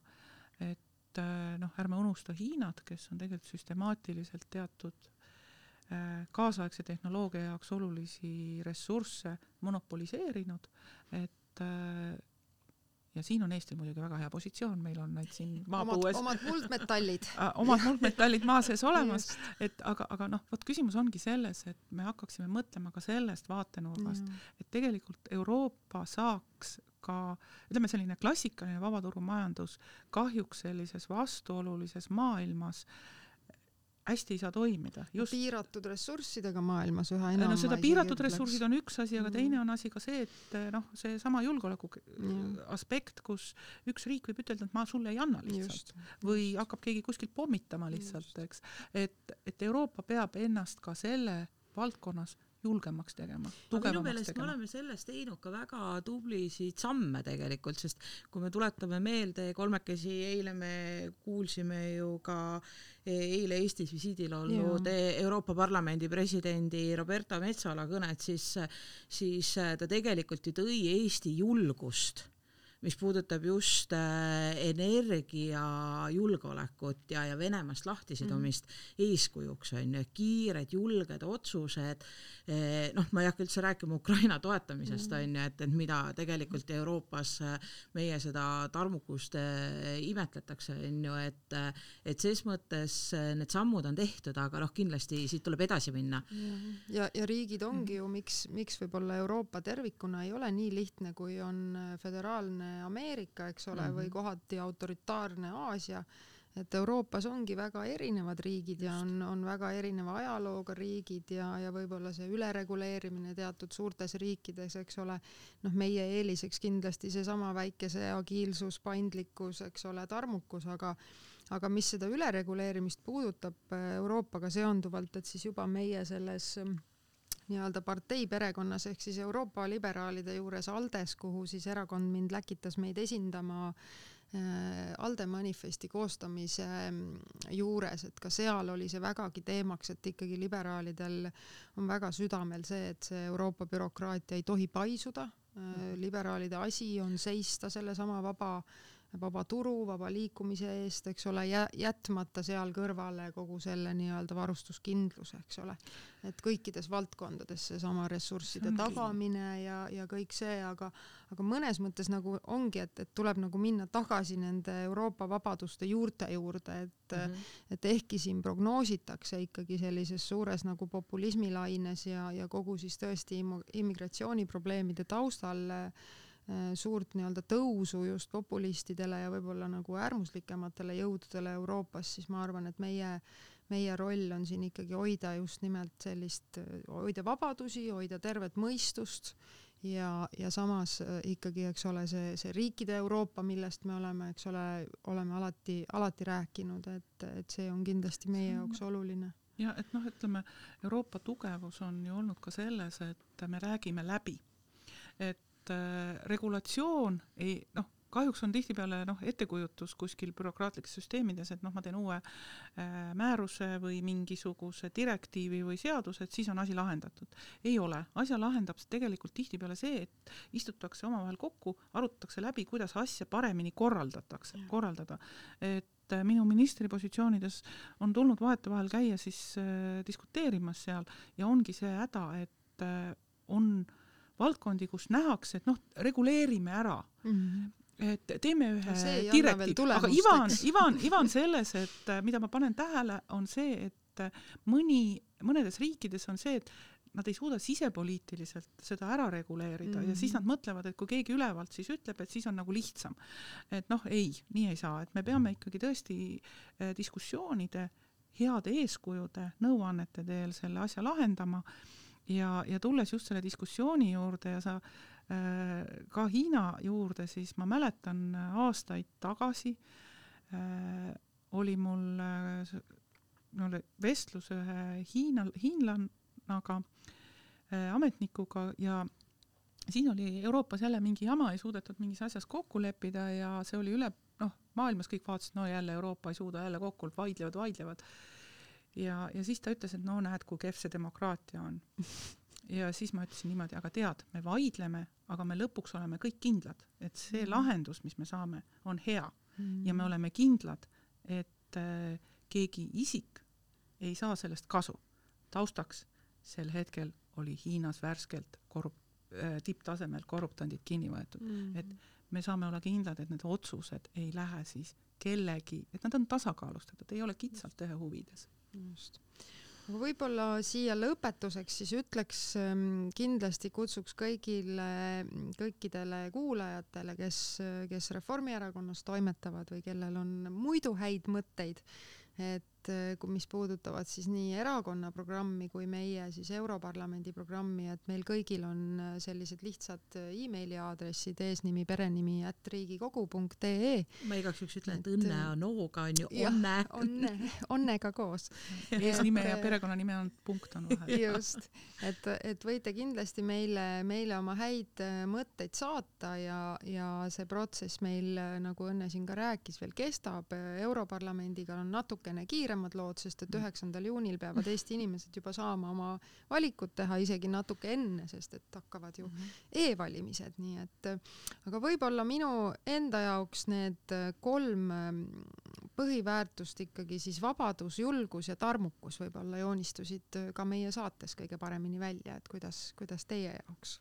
et 0.59 1.21
äh, 1.23 1.55
noh, 1.61 1.75
ärme 1.79 2.01
unusta 2.01 2.35
Hiinat, 2.35 2.83
kes 2.87 3.11
on 3.13 3.21
tegelikult 3.21 3.51
süstemaatiliselt 3.55 4.49
teatud 4.51 5.11
kaasaegse 6.35 6.81
tehnoloogia 6.83 7.43
jaoks 7.51 7.69
olulisi 7.77 8.63
ressursse 8.65 9.35
monopoliseerinud, 9.69 10.65
et 11.13 11.61
ja 13.15 13.23
siin 13.23 13.43
on 13.47 13.53
Eestil 13.55 13.79
muidugi 13.79 14.03
väga 14.03 14.19
hea 14.21 14.31
positsioon, 14.31 14.79
meil 14.83 14.99
on 15.03 15.15
neid 15.15 15.31
siin 15.35 15.57
maapõues 15.71 16.19
omad, 16.19 16.43
muldmetallid. 16.49 17.29
Omad 17.63 17.85
muldmetallid 17.87 18.47
maa 18.49 18.63
sees 18.67 18.85
olemas, 18.87 19.29
et 19.63 19.85
aga, 19.87 20.09
aga 20.17 20.29
noh, 20.37 20.45
vot 20.51 20.67
küsimus 20.67 20.97
ongi 21.01 21.21
selles, 21.23 21.65
et 21.71 21.81
me 21.95 22.07
hakkaksime 22.09 22.49
mõtlema 22.51 22.93
ka 22.95 23.03
sellest 23.05 23.49
vaatenurgast, 23.51 24.29
et 24.61 24.71
tegelikult 24.75 25.33
Euroopa 25.35 26.05
saaks 26.09 26.79
ka 27.05 27.19
ütleme, 27.69 27.89
selline 27.91 28.17
klassikaline 28.17 28.81
vabaturumajandus 28.81 29.77
kahjuks 30.15 30.65
sellises 30.65 31.05
vastuolulises 31.11 32.09
maailmas 32.11 32.87
äh, 32.87 33.24
hästi 34.09 34.35
ei 34.35 34.39
saa 34.39 34.53
toimida. 34.53 35.05
piiratud 35.31 35.87
ressurssidega 35.89 36.61
maailmas 36.65 37.13
üha 37.17 37.33
enam. 37.35 37.55
no 37.55 37.59
seda 37.61 37.79
piiratud 37.81 38.21
ressursid 38.27 38.63
on 38.67 38.77
üks 38.79 38.99
asi, 39.03 39.19
aga 39.21 39.31
mm. 39.31 39.37
teine 39.39 39.61
on 39.61 39.75
asi 39.75 39.91
ka 39.93 40.03
see, 40.03 40.25
et 40.27 40.57
noh, 40.75 40.87
seesama 40.99 41.43
julgeoleku 41.47 41.91
mm. 41.97 42.57
aspekt, 42.77 43.23
kus 43.25 43.53
üks 43.91 44.09
riik 44.11 44.29
võib 44.31 44.45
ütelda, 44.45 44.69
et 44.69 44.77
ma 44.77 44.85
sulle 44.89 45.15
ei 45.15 45.21
anna 45.25 45.41
lihtsalt 45.47 45.95
Just. 45.95 45.95
või 46.25 46.51
hakkab 46.59 46.85
keegi 46.85 47.05
kuskilt 47.07 47.35
pommitama 47.37 47.89
lihtsalt, 47.93 48.37
eks. 48.45 48.65
et, 48.93 49.37
et 49.47 49.69
Euroopa 49.69 50.05
peab 50.07 50.37
ennast 50.41 50.85
ka 50.85 50.97
selle 50.99 51.45
valdkonnas 51.77 52.37
julgemaks 52.65 53.17
tegema, 53.19 53.51
tugevamaks 53.71 54.29
tegema. 54.31 54.47
me 54.47 54.49
oleme 54.49 54.69
selles 54.71 55.05
teinud 55.09 55.41
ka 55.43 55.53
väga 55.53 56.01
tublisid 56.07 56.81
samme 56.81 57.23
tegelikult, 57.27 57.79
sest 57.81 58.03
kui 58.31 58.43
me 58.43 58.51
tuletame 58.55 59.01
meelde, 59.05 59.51
kolmekesi 59.57 60.17
eile 60.33 60.55
me 60.57 60.75
kuulsime 61.25 61.81
ju 61.95 62.19
ka 62.25 62.39
eile 63.05 63.61
Eestis 63.61 63.93
visiidil 63.93 64.33
olnud. 64.33 64.89
Euroopa 64.89 65.55
Parlamendi 65.55 66.09
presidendi 66.09 66.87
Roberta 66.97 67.41
Metsola 67.43 67.87
kõnet, 67.91 68.21
siis, 68.25 68.55
siis 69.09 69.55
ta 69.55 69.89
tegelikult 69.91 70.47
ju 70.49 70.57
tõi 70.57 70.79
Eesti 70.95 71.37
julgust 71.39 72.25
mis 72.85 72.97
puudutab 73.01 73.45
just 73.45 73.93
äh, 73.97 74.53
energiajulgeolekut 74.69 77.11
ja, 77.11 77.25
ja 77.31 77.39
Venemaast 77.39 77.87
lahtisidumist 77.89 78.65
mm 78.69 78.73
eeskujuks 79.05 79.73
on 79.79 79.95
ju, 79.97 80.03
kiired 80.15 80.73
julged 80.75 81.23
otsused, 81.27 82.05
eh, 82.51 82.93
noh, 82.95 83.07
ma 83.15 83.21
ei 83.23 83.29
hakka 83.29 83.43
üldse 83.45 83.61
rääkima 83.65 83.95
Ukraina 83.99 84.37
toetamisest 84.43 85.11
-hmm. 85.11 85.23
on 85.23 85.37
ju, 85.37 85.43
et, 85.47 85.61
et 85.61 85.73
mida 85.73 85.99
tegelikult 86.17 86.71
Euroopas 86.71 87.41
äh, 87.41 87.59
meie 87.95 88.21
seda 88.21 88.69
tarmukust 88.73 89.35
äh, 89.35 90.09
imetletakse, 90.09 90.73
on 90.89 91.05
ju, 91.05 91.15
et 91.15 91.55
et 92.05 92.21
ses 92.21 92.45
mõttes 92.45 93.13
need 93.37 93.51
sammud 93.51 93.87
on 93.87 93.95
tehtud, 93.95 94.39
aga 94.39 94.61
noh, 94.61 94.73
kindlasti 94.75 95.29
siit 95.29 95.43
tuleb 95.43 95.61
edasi 95.61 95.93
minna. 95.93 96.23
ja, 96.89 97.11
ja 97.15 97.27
riigid 97.27 97.63
ongi 97.63 97.97
ju, 97.97 98.09
miks, 98.09 98.49
miks 98.49 98.81
võib-olla 98.81 99.17
Euroopa 99.17 99.61
tervikuna 99.61 100.25
ei 100.25 100.33
ole 100.33 100.53
nii 100.53 100.75
lihtne, 100.75 101.13
kui 101.15 101.41
on 101.41 101.79
föderaalne 102.03 102.74
Ameerika, 102.83 103.49
eks 103.49 103.69
ole 103.69 103.81
mm, 103.81 103.87
-hmm. 103.87 103.97
või 103.97 104.05
Mhm. 104.05 104.13
kohati 104.13 104.59
autoritaarne 104.59 105.51
Aasia, 105.51 106.05
et 106.57 106.75
Euroopas 106.75 107.27
ongi 107.27 107.57
väga 107.57 107.85
erinevad 107.85 108.39
riigid 108.39 108.81
ja 108.81 108.95
on, 109.03 109.23
on 109.23 109.45
väga 109.45 109.73
erineva 109.73 110.17
ajalooga 110.21 110.75
riigid 110.75 111.31
ja, 111.35 111.49
ja 111.59 111.73
võib-olla 111.75 112.13
see 112.15 112.29
ülereguleerimine 112.31 113.35
teatud 113.35 113.73
suurtes 113.73 114.15
riikides, 114.15 114.77
eks 114.77 114.99
ole, 114.99 115.19
noh, 115.63 115.73
meie 115.73 116.07
eeliseks 116.19 116.61
kindlasti 116.61 117.11
seesama 117.11 117.55
väikese 117.55 118.11
agiilsus, 118.13 118.79
paindlikkus, 118.81 119.61
eks 119.67 119.85
ole, 119.91 120.07
tarmukus, 120.07 120.67
aga 120.67 120.95
aga 121.53 121.69
mis 121.69 121.91
seda 121.91 122.09
ülereguleerimist 122.09 123.03
puudutab 123.05 123.75
Euroopaga 123.77 124.49
seonduvalt, 124.51 125.17
et 125.17 125.27
siis 125.29 125.45
juba 125.45 125.67
meie 125.67 126.05
selles 126.09 126.55
nii-öelda 127.49 127.83
partei 127.85 128.27
perekonnas 128.27 128.87
ehk 128.91 129.01
siis 129.01 129.19
Euroopa 129.19 129.69
liberaalide 129.69 130.35
juures 130.39 130.69
ALDE-s, 130.69 131.17
kuhu 131.21 131.47
siis 131.47 131.67
erakond 131.67 132.11
mind 132.13 132.33
läkitas 132.33 132.79
meid 132.81 132.99
esindama 132.99 133.69
äh, 133.69 134.95
ALDE 134.99 135.27
manifesti 135.27 135.89
koostamise 135.89 136.67
mm, 136.91 137.19
juures, 137.59 138.05
et 138.09 138.21
ka 138.21 138.31
seal 138.33 138.73
oli 138.75 138.89
see 138.89 139.03
vägagi 139.03 139.45
teemaks, 139.45 139.95
et 139.95 140.11
ikkagi 140.15 140.39
liberaalidel 140.41 141.29
on 141.77 141.89
väga 141.89 142.11
südamel 142.13 142.65
see, 142.67 142.91
et 142.95 143.11
see 143.13 143.27
Euroopa 143.29 143.67
bürokraatia 143.67 144.41
ei 144.41 144.43
tohi 144.43 144.69
paisuda. 144.69 145.29
liberaalide 145.97 146.57
asi 146.57 147.01
on 147.01 147.19
seista 147.19 147.69
sellesama 147.71 148.23
vaba 148.23 148.63
vaba 149.21 149.45
turu, 149.45 149.85
vaba 149.87 150.11
liikumise 150.13 150.71
eest, 150.85 151.07
eks 151.13 151.27
ole, 151.31 151.47
jätmata 151.79 152.43
seal 152.43 152.73
kõrvale 152.75 153.31
kogu 153.35 153.61
selle 153.63 153.95
nii-öelda 153.95 154.37
varustuskindluse, 154.37 155.41
eks 155.45 155.59
ole. 155.65 155.77
et 156.25 156.41
kõikides 156.41 156.89
valdkondades 156.91 157.67
seesama 157.69 158.09
ressursside 158.09 158.71
ongi- 158.71 158.81
tagamine 158.81 159.49
ja, 159.63 159.85
ja 159.93 160.07
kõik 160.09 160.33
see, 160.33 160.63
aga 160.65 160.91
aga 161.35 161.45
mõnes 161.47 161.81
mõttes 161.83 162.09
nagu 162.13 162.37
ongi, 162.53 162.83
et, 162.85 163.01
et 163.03 163.11
tuleb 163.17 163.41
nagu 163.43 163.59
minna 163.61 163.87
tagasi 163.91 164.37
nende 164.41 164.75
Euroopa 164.87 165.29
vabaduste 165.31 165.87
juurte 165.89 166.29
juurde, 166.33 166.83
et 166.87 167.17
mm 167.17 167.33
-hmm. 167.33 167.55
et 167.71 167.85
ehkki 167.85 168.19
siin 168.19 168.43
prognoositakse 168.43 169.41
ikkagi 169.43 169.79
sellises 169.79 170.29
suures 170.29 170.65
nagu 170.65 170.87
populismilaines 170.87 172.07
ja, 172.07 172.33
ja 172.33 172.49
kogu 172.49 172.79
siis 172.79 172.99
tõesti 172.99 173.43
immigratsiooniprobleemide 173.75 175.05
taustal 175.05 175.71
äh, 175.71 175.93
suurt 176.77 177.15
nii-öelda 177.17 177.41
tõusu 177.49 178.03
just 178.05 178.29
populistidele 178.29 179.23
ja 179.23 179.31
võib-olla 179.33 179.65
nagu 179.73 179.97
äärmuslikematele 179.97 180.99
jõududele 180.99 181.55
Euroopas, 181.57 182.11
siis 182.19 182.29
ma 182.29 182.43
arvan, 182.45 182.67
et 182.69 182.79
meie 182.85 183.15
meie 183.73 183.97
roll 183.97 184.33
on 184.37 184.45
siin 184.47 184.67
ikkagi 184.69 184.93
hoida 184.93 185.35
just 185.39 185.63
nimelt 185.65 185.95
sellist, 186.05 186.59
hoida 186.89 187.25
vabadusi, 187.25 187.87
hoida 187.89 188.19
tervet 188.21 188.59
mõistust 188.61 189.33
ja, 189.85 190.29
ja 190.39 190.51
samas 190.51 191.01
äh, 191.01 191.21
ikkagi, 191.25 191.65
eks 191.71 191.87
ole, 191.87 192.07
see, 192.11 192.35
see 192.41 192.53
riikide 192.57 192.97
Euroopa, 193.01 193.43
millest 193.43 193.85
me 193.89 193.97
oleme, 193.99 194.31
eks 194.35 194.47
ole, 194.51 194.67
oleme 195.13 195.37
alati, 195.39 195.79
alati 195.93 196.29
rääkinud, 196.29 196.91
et, 196.93 197.27
et 197.41 197.57
see 197.57 197.71
on 197.73 197.83
kindlasti 197.85 198.33
meie 198.33 198.53
jaoks 198.55 198.83
oluline. 198.83 199.33
ja 199.59 199.75
et 199.79 199.93
noh, 199.95 200.03
ütleme 200.03 200.43
Euroopa 200.83 201.19
tugevus 201.19 201.81
on 201.83 202.05
ju 202.07 202.15
olnud 202.17 202.41
ka 202.43 202.51
selles, 202.51 203.01
et 203.01 203.49
me 203.49 203.59
räägime 203.63 204.07
läbi. 204.07 204.39
et 205.19 205.41
äh, 205.73 206.17
regulatsioon 206.31 207.21
ei 207.37 207.61
noh, 207.75 207.91
kahjuks 208.15 208.45
on 208.47 208.53
tihtipeale 208.55 209.01
noh, 209.09 209.21
ettekujutus 209.27 209.95
kuskil 209.99 210.33
bürokraatlikes 210.37 210.99
süsteemides, 210.99 211.51
et 211.55 211.65
noh, 211.65 211.73
ma 211.75 211.83
teen 211.85 211.97
uue 211.99 212.17
äh, 212.17 212.93
määruse 213.19 213.75
või 213.83 214.01
mingisuguse 214.07 214.91
direktiivi 214.95 215.63
või 215.67 215.79
seaduse, 215.81 216.27
et 216.27 216.37
siis 216.37 216.51
on 216.53 216.61
asi 216.63 216.77
lahendatud. 216.77 217.35
ei 217.65 217.79
ole, 217.83 218.05
asja 218.21 218.39
lahendab 218.41 218.79
tegelikult 218.91 219.35
tihtipeale 219.35 219.77
see, 219.79 220.05
et 220.05 220.35
istutakse 220.61 221.09
omavahel 221.09 221.39
kokku, 221.41 221.75
arutatakse 221.99 222.45
läbi, 222.45 222.67
kuidas 222.69 222.97
asja 223.01 223.27
paremini 223.27 223.75
korraldatakse, 223.75 224.63
korraldada. 224.71 225.19
et 225.61 226.13
äh, 226.13 226.25
minu 226.25 226.45
ministripositsioonides 226.45 227.63
on 228.01 228.13
tulnud 228.13 228.41
vahetevahel 228.41 228.93
käia 228.93 229.19
siis 229.19 229.57
äh, 229.59 230.05
diskuteerimas 230.07 230.87
seal 230.87 231.05
ja 231.39 231.51
ongi 231.51 231.75
see 231.75 231.91
häda, 231.99 232.29
et 232.45 232.87
äh, 232.87 233.13
on 233.49 233.85
valdkondi, 234.39 234.89
kus 234.91 235.09
nähakse, 235.15 235.61
et 235.61 235.67
noh, 235.67 235.79
reguleerime 235.97 236.71
ära 236.83 236.99
mm. 237.25 237.33
-hmm 237.41 237.73
et 237.99 238.33
teeme 238.43 238.73
ühe 238.75 238.95
veel 238.95 239.29
direktiivi, 239.31 239.71
aga 239.71 239.77
tulemust, 239.79 240.17
Ivan, 240.19 240.49
eks. 240.51 240.65
Ivan, 240.67 240.97
Ivan 241.07 241.29
selles, 241.31 241.75
et 241.79 242.09
äh, 242.11 242.23
mida 242.27 242.41
ma 242.43 242.49
panen 242.51 242.75
tähele, 242.75 243.21
on 243.37 243.47
see, 243.47 243.87
et 243.87 244.23
äh, 244.25 244.43
mõni, 244.67 245.21
mõnedes 245.47 245.79
riikides 245.79 246.27
on 246.29 246.41
see, 246.41 246.57
et 246.59 246.73
nad 247.15 247.29
ei 247.31 247.35
suuda 247.37 247.61
sisepoliitiliselt 247.63 248.83
seda 248.83 249.13
ära 249.15 249.29
reguleerida 249.31 249.99
mm 249.99 250.05
-hmm. 250.05 250.09
ja 250.09 250.17
siis 250.17 250.33
nad 250.35 250.43
mõtlevad, 250.45 250.87
et 250.87 250.97
kui 250.97 251.07
keegi 251.07 251.33
ülevalt 251.33 251.73
siis 251.73 251.91
ütleb, 251.91 252.21
et 252.21 252.31
siis 252.31 252.47
on 252.47 252.57
nagu 252.57 252.73
lihtsam. 252.73 253.15
et 253.71 253.89
noh, 253.89 254.03
ei, 254.07 254.33
nii 254.55 254.69
ei 254.69 254.77
saa, 254.77 255.03
et 255.03 255.15
me 255.15 255.23
peame 255.23 255.51
ikkagi 255.55 255.79
tõesti 255.79 256.17
äh, 256.41 256.97
diskussioonide, 256.97 257.91
heade 258.41 258.71
eeskujude, 258.71 259.53
nõuannete 259.61 260.25
teel 260.25 260.53
selle 260.53 260.81
asja 260.81 261.03
lahendama 261.05 261.63
ja, 262.29 262.65
ja 262.67 262.81
tulles 262.81 263.13
just 263.13 263.27
selle 263.29 263.43
diskussiooni 263.43 264.13
juurde 264.13 264.57
ja 264.57 264.61
sa 264.61 264.75
äh, 264.77 265.85
ka 266.09 266.27
Hiina 266.29 266.79
juurde, 266.83 267.27
siis 267.27 267.57
ma 267.57 267.67
mäletan 267.67 268.35
äh, 268.35 268.59
aastaid 268.67 269.07
tagasi 269.21 269.77
äh, 270.55 271.15
oli 271.53 271.77
mul 271.77 272.21
äh, 272.21 272.75
mul 273.59 273.79
vestlus 274.03 274.51
ühe 274.55 275.05
Hiina, 275.13 275.47
hiinlannaga 275.63 276.81
äh,, 277.73 277.93
ametnikuga 277.95 278.73
ja 278.79 279.05
siin 279.91 280.11
oli 280.11 280.43
Euroopas 280.45 280.83
jälle 280.83 281.01
mingi 281.01 281.25
jama, 281.25 281.53
ei 281.53 281.59
suudetud 281.59 281.99
mingis 281.99 282.23
asjas 282.23 282.47
kokku 282.47 282.83
leppida 282.83 283.29
ja 283.31 283.51
see 283.67 283.79
oli 283.79 283.95
üle, 283.95 284.11
noh, 284.41 284.53
maailmas 284.79 285.11
kõik 285.11 285.27
vaatasid, 285.29 285.59
no 285.59 285.67
jälle 285.69 285.93
Euroopa 285.99 286.33
ei 286.33 286.39
suuda 286.39 286.65
jälle 286.65 286.81
kokku, 286.81 287.11
vaidlevad, 287.17 287.59
vaidlevad. 287.61 288.05
Ja, 288.97 289.29
ja 289.35 289.45
siis 289.45 289.61
ta 289.61 289.71
ütles, 289.75 289.95
et 289.95 290.05
no 290.05 290.21
näed, 290.21 290.45
kui 290.45 290.59
kehv 290.59 290.77
see 290.79 290.91
demokraatia 290.93 291.63
on. 291.63 291.81
ja 292.69 292.93
siis 292.93 293.13
ma 293.13 293.25
ütlesin 293.27 293.49
niimoodi, 293.53 293.77
aga 293.77 293.91
tead, 293.91 294.25
me 294.33 294.45
vaidleme, 294.45 295.07
aga 295.29 295.45
me 295.45 295.57
lõpuks 295.59 295.97
oleme 295.99 296.19
kõik 296.23 296.39
kindlad, 296.41 296.85
et 297.01 297.17
see 297.17 297.47
lahendus, 297.47 298.05
mis 298.05 298.19
me 298.19 298.25
saame, 298.29 298.63
on 298.85 298.99
hea 299.07 299.31
Mm. 299.59 299.87
ja 299.87 299.95
me 299.95 300.05
oleme 300.05 300.31
kindlad, 300.31 300.87
et 301.25 301.77
äh, 301.79 302.19
keegi 302.51 302.89
isik 302.93 303.39
ei 304.01 304.15
saa 304.15 304.37
sellest 304.37 304.67
kasu. 304.67 304.95
taustaks 305.51 306.07
sel 306.43 306.73
hetkel 306.75 307.13
oli 307.37 307.55
Hiinas 307.65 308.01
värskelt 308.03 308.57
korrup- 308.69 308.99
äh,, 309.33 309.63
tipptasemel 309.63 310.23
korruptandid 310.27 310.81
kinni 310.85 311.09
võetud. 311.09 311.41
Mm. 311.41 311.77
et 311.77 311.87
me 312.31 312.43
saame 312.43 312.67
olla 312.67 312.81
kindlad, 312.81 313.21
et 313.21 313.31
need 313.31 313.45
otsused 313.45 314.09
ei 314.17 314.33
lähe 314.35 314.65
siis 314.65 314.97
kellegi, 315.19 315.87
et 315.95 316.03
nad 316.03 316.15
on 316.15 316.27
tasakaalustatud, 316.27 317.13
ei 317.13 317.23
ole 317.23 317.35
kitsalt 317.35 317.81
ühe 317.87 317.95
huvides. 317.95 318.49
Just. 318.75 319.21
võib-olla 319.89 320.63
siia 320.65 320.97
lõpetuseks 320.97 321.81
siis 321.81 321.93
ütleks 321.99 322.43
ähm, 322.61 323.09
kindlasti 323.17 323.71
kutsuks 323.75 324.17
kõigile, 324.19 324.89
kõikidele 325.61 326.29
kuulajatele, 326.35 327.17
kes, 327.19 327.41
kes 327.91 328.11
Reformierakonnas 328.19 329.05
toimetavad 329.05 329.71
või 329.75 329.83
kellel 329.85 330.17
on 330.21 330.37
muidu 330.53 330.95
häid 331.01 331.29
mõtteid, 331.29 331.83
et 332.39 332.74
äh, 332.93 333.15
kui, 333.21 333.31
mis 333.35 333.47
puudutavad 333.51 334.09
siis 334.09 334.27
nii 334.31 334.55
erakonna 334.61 335.11
programmi 335.15 335.69
kui 335.73 335.87
meie 335.91 336.27
siis 336.35 336.51
Europarlamendi 336.55 337.33
programmi, 337.35 337.89
et 337.93 338.03
meil 338.11 338.25
kõigil 338.27 338.65
on 338.69 338.81
äh, 339.01 339.13
sellised 339.23 339.65
lihtsad 339.65 340.19
äh, 340.21 340.31
emaili 340.45 340.79
aadressid 340.81 341.41
eesnimi, 341.45 341.85
perenimi 341.89 342.43
at 342.49 342.71
riigikogu.ee 342.73 343.95
ma 344.31 344.39
igaks 344.41 344.63
juhuks 344.63 344.79
ütlen, 344.81 345.01
et 345.01 345.09
Et, 345.09 345.13
õnne 345.15 345.41
on 345.53 345.67
hooga, 345.69 346.07
on 346.09 346.23
ju, 346.25 346.31
onne. 346.49 346.75
onne, 346.99 347.51
onnega 347.75 348.13
koos. 348.17 348.49
eesnime 349.01 349.45
ja 349.47 349.59
Et, 349.59 349.63
perekonnanime 349.65 350.19
on 350.19 350.31
punkt 350.45 350.77
on 350.79 350.89
vahel. 350.91 351.15
just, 351.27 351.69
et, 352.03 352.29
et 352.45 352.67
võite 352.67 352.95
kindlasti 352.97 353.45
meile, 353.47 354.03
meile 354.07 354.39
oma 354.39 354.57
häid 354.59 355.03
mõtteid 355.31 355.75
saata 355.77 356.35
ja, 356.41 356.59
ja 356.89 357.09
see 357.33 357.47
protsess 357.51 358.03
meil, 358.05 358.35
nagu 358.63 358.85
Õnne 358.85 359.09
siin 359.09 359.25
ka 359.27 359.37
rääkis, 359.39 359.79
veel 359.81 359.95
kestab. 359.97 360.53
Europarlamendiga 360.85 361.79
on 361.81 361.93
natukene 361.95 362.45
kiiremad 362.75 362.95
lood, 362.99 363.21
sest 363.23 363.45
et 363.45 363.55
üheksandal 363.55 364.05
juunil 364.09 364.39
peavad 364.39 364.67
Eesti 364.67 364.95
inimesed 364.99 365.35
juba 365.37 365.53
saama 365.55 365.91
oma 365.93 366.09
valikut 366.51 366.95
teha 366.97 367.19
isegi 367.23 367.49
natuke 367.49 367.93
enne, 367.95 368.27
sest 368.29 368.55
et 368.59 368.79
hakkavad 368.79 369.19
ju 369.19 369.31
e-valimised, 369.73 370.59
nii 370.59 370.83
et 370.83 371.11
aga 371.69 371.81
võib-olla 371.81 372.25
minu 372.27 372.73
enda 372.87 373.21
jaoks 373.25 373.67
need 373.71 374.15
kolm 374.41 374.91
ähm, 374.91 375.23
põhiväärtust 375.95 376.81
ikkagi 376.89 377.21
siis 377.23 377.41
vabadus, 377.43 378.01
julgus 378.03 378.51
ja 378.51 378.57
tarmukus 378.57 379.21
võib-olla 379.23 379.63
joonistusid 379.63 380.41
äh, 380.41 380.53
ka 380.55 380.67
meie 380.67 380.91
saates 380.93 381.37
kõige 381.39 381.59
paremini 381.59 382.01
välja, 382.01 382.39
et 382.39 382.49
kuidas, 382.51 382.93
kuidas 382.99 383.27
teie 383.31 383.55
jaoks? 383.55 383.99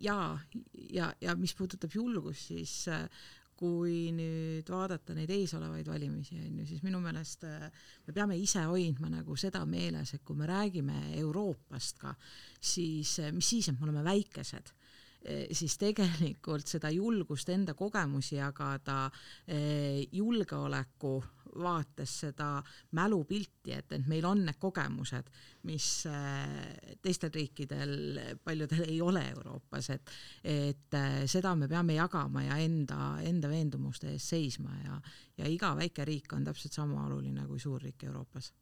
ja, 0.00 0.38
ja, 0.72 1.10
ja 1.20 1.34
mis 1.36 1.52
puudutab 1.54 1.92
julgust, 1.92 2.46
siis 2.48 2.72
äh, 2.88 3.04
kui 3.58 4.12
nüüd 4.14 4.68
vaadata 4.70 5.16
neid 5.16 5.30
eesolevaid 5.34 5.88
valimisi, 5.90 6.38
on 6.38 6.60
ju, 6.60 6.66
siis 6.68 6.84
minu 6.86 7.00
meelest 7.02 7.44
äh, 7.48 7.68
me 8.06 8.14
peame 8.14 8.38
ise 8.38 8.62
hoidma 8.70 9.10
nagu 9.12 9.36
seda 9.38 9.64
meeles, 9.66 10.14
et 10.14 10.24
kui 10.24 10.38
me 10.38 10.46
räägime 10.48 11.16
Euroopast 11.18 11.98
ka, 12.04 12.14
siis 12.60 13.18
äh, 13.24 13.32
mis 13.34 13.50
siis, 13.50 13.70
et 13.70 13.78
me 13.80 13.88
oleme 13.88 14.04
väikesed, 14.06 14.74
siis 15.58 15.74
tegelikult 15.76 16.70
seda 16.70 16.92
julgust 16.94 17.48
enda 17.50 17.74
kogemusi 17.76 18.36
jagada, 18.36 19.10
julgeoleku 20.14 21.10
vaates 21.62 22.14
seda 22.24 22.48
mälupilti, 22.98 23.72
et, 23.76 23.92
et 23.92 24.06
meil 24.10 24.26
on 24.28 24.44
need 24.46 24.58
kogemused, 24.60 25.30
mis 25.68 25.88
teistel 27.02 27.32
riikidel, 27.34 28.20
paljudel 28.44 28.84
ei 28.86 29.00
ole 29.04 29.24
Euroopas, 29.32 29.90
et 29.94 30.14
et 30.48 30.96
seda 31.28 31.54
me 31.58 31.68
peame 31.68 31.98
jagama 31.98 32.44
ja 32.46 32.56
enda, 32.62 33.18
enda 33.24 33.50
veendumuste 33.50 34.12
eest 34.12 34.32
seisma 34.34 34.72
ja, 34.84 35.00
ja 35.38 35.50
iga 35.50 35.74
väike 35.76 36.06
riik 36.08 36.32
on 36.36 36.46
täpselt 36.46 36.76
sama 36.78 37.04
oluline 37.06 37.46
kui 37.46 37.60
suur 37.60 37.82
riik 37.82 38.04
Euroopas. 38.08 38.52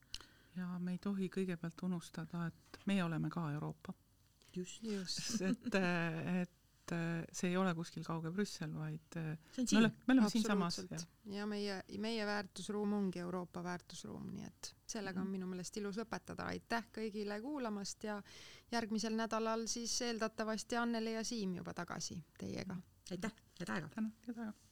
ja 0.56 0.78
me 0.78 0.96
ei 0.96 0.98
tohi 0.98 1.28
kõigepealt 1.28 1.82
unustada, 1.86 2.46
et 2.46 2.80
meie 2.86 3.04
oleme 3.04 3.30
ka 3.30 3.50
Euroopa 3.52 3.94
just, 4.56 4.82
just. 4.82 5.42
et, 5.42 5.74
et 6.42 6.50
see 7.32 7.50
ei 7.50 7.56
ole 7.56 7.72
kuskil 7.74 8.04
kauge 8.06 8.30
Brüssel, 8.34 8.72
vaid 8.74 9.16
siin. 9.16 9.68
me 9.72 9.78
oleme, 9.78 9.94
me 10.06 10.14
oleme 10.14 10.30
siinsamas. 10.30 10.80
ja 11.32 11.46
meie, 11.46 11.80
meie 11.98 12.26
väärtusruum 12.26 12.92
ongi 12.92 13.22
Euroopa 13.24 13.62
väärtusruum, 13.64 14.28
nii 14.34 14.46
et 14.46 14.72
sellega 14.86 15.20
on 15.20 15.26
mhm. 15.26 15.38
minu 15.38 15.50
meelest 15.50 15.76
ilus 15.82 15.98
lõpetada. 16.02 16.50
aitäh 16.52 16.86
kõigile 16.98 17.40
kuulamast 17.42 18.04
ja 18.04 18.20
järgmisel 18.72 19.16
nädalal 19.16 19.66
siis 19.70 19.96
eeldatavasti 20.02 20.76
Anneli 20.76 21.14
ja 21.14 21.24
Siim 21.24 21.56
juba 21.60 21.74
tagasi 21.74 22.20
teiega. 22.38 22.76
aitäh, 23.10 23.34
head 23.60 23.74
aega! 23.76 23.90
tänan, 23.94 24.14
head 24.28 24.38
aega! 24.38 24.65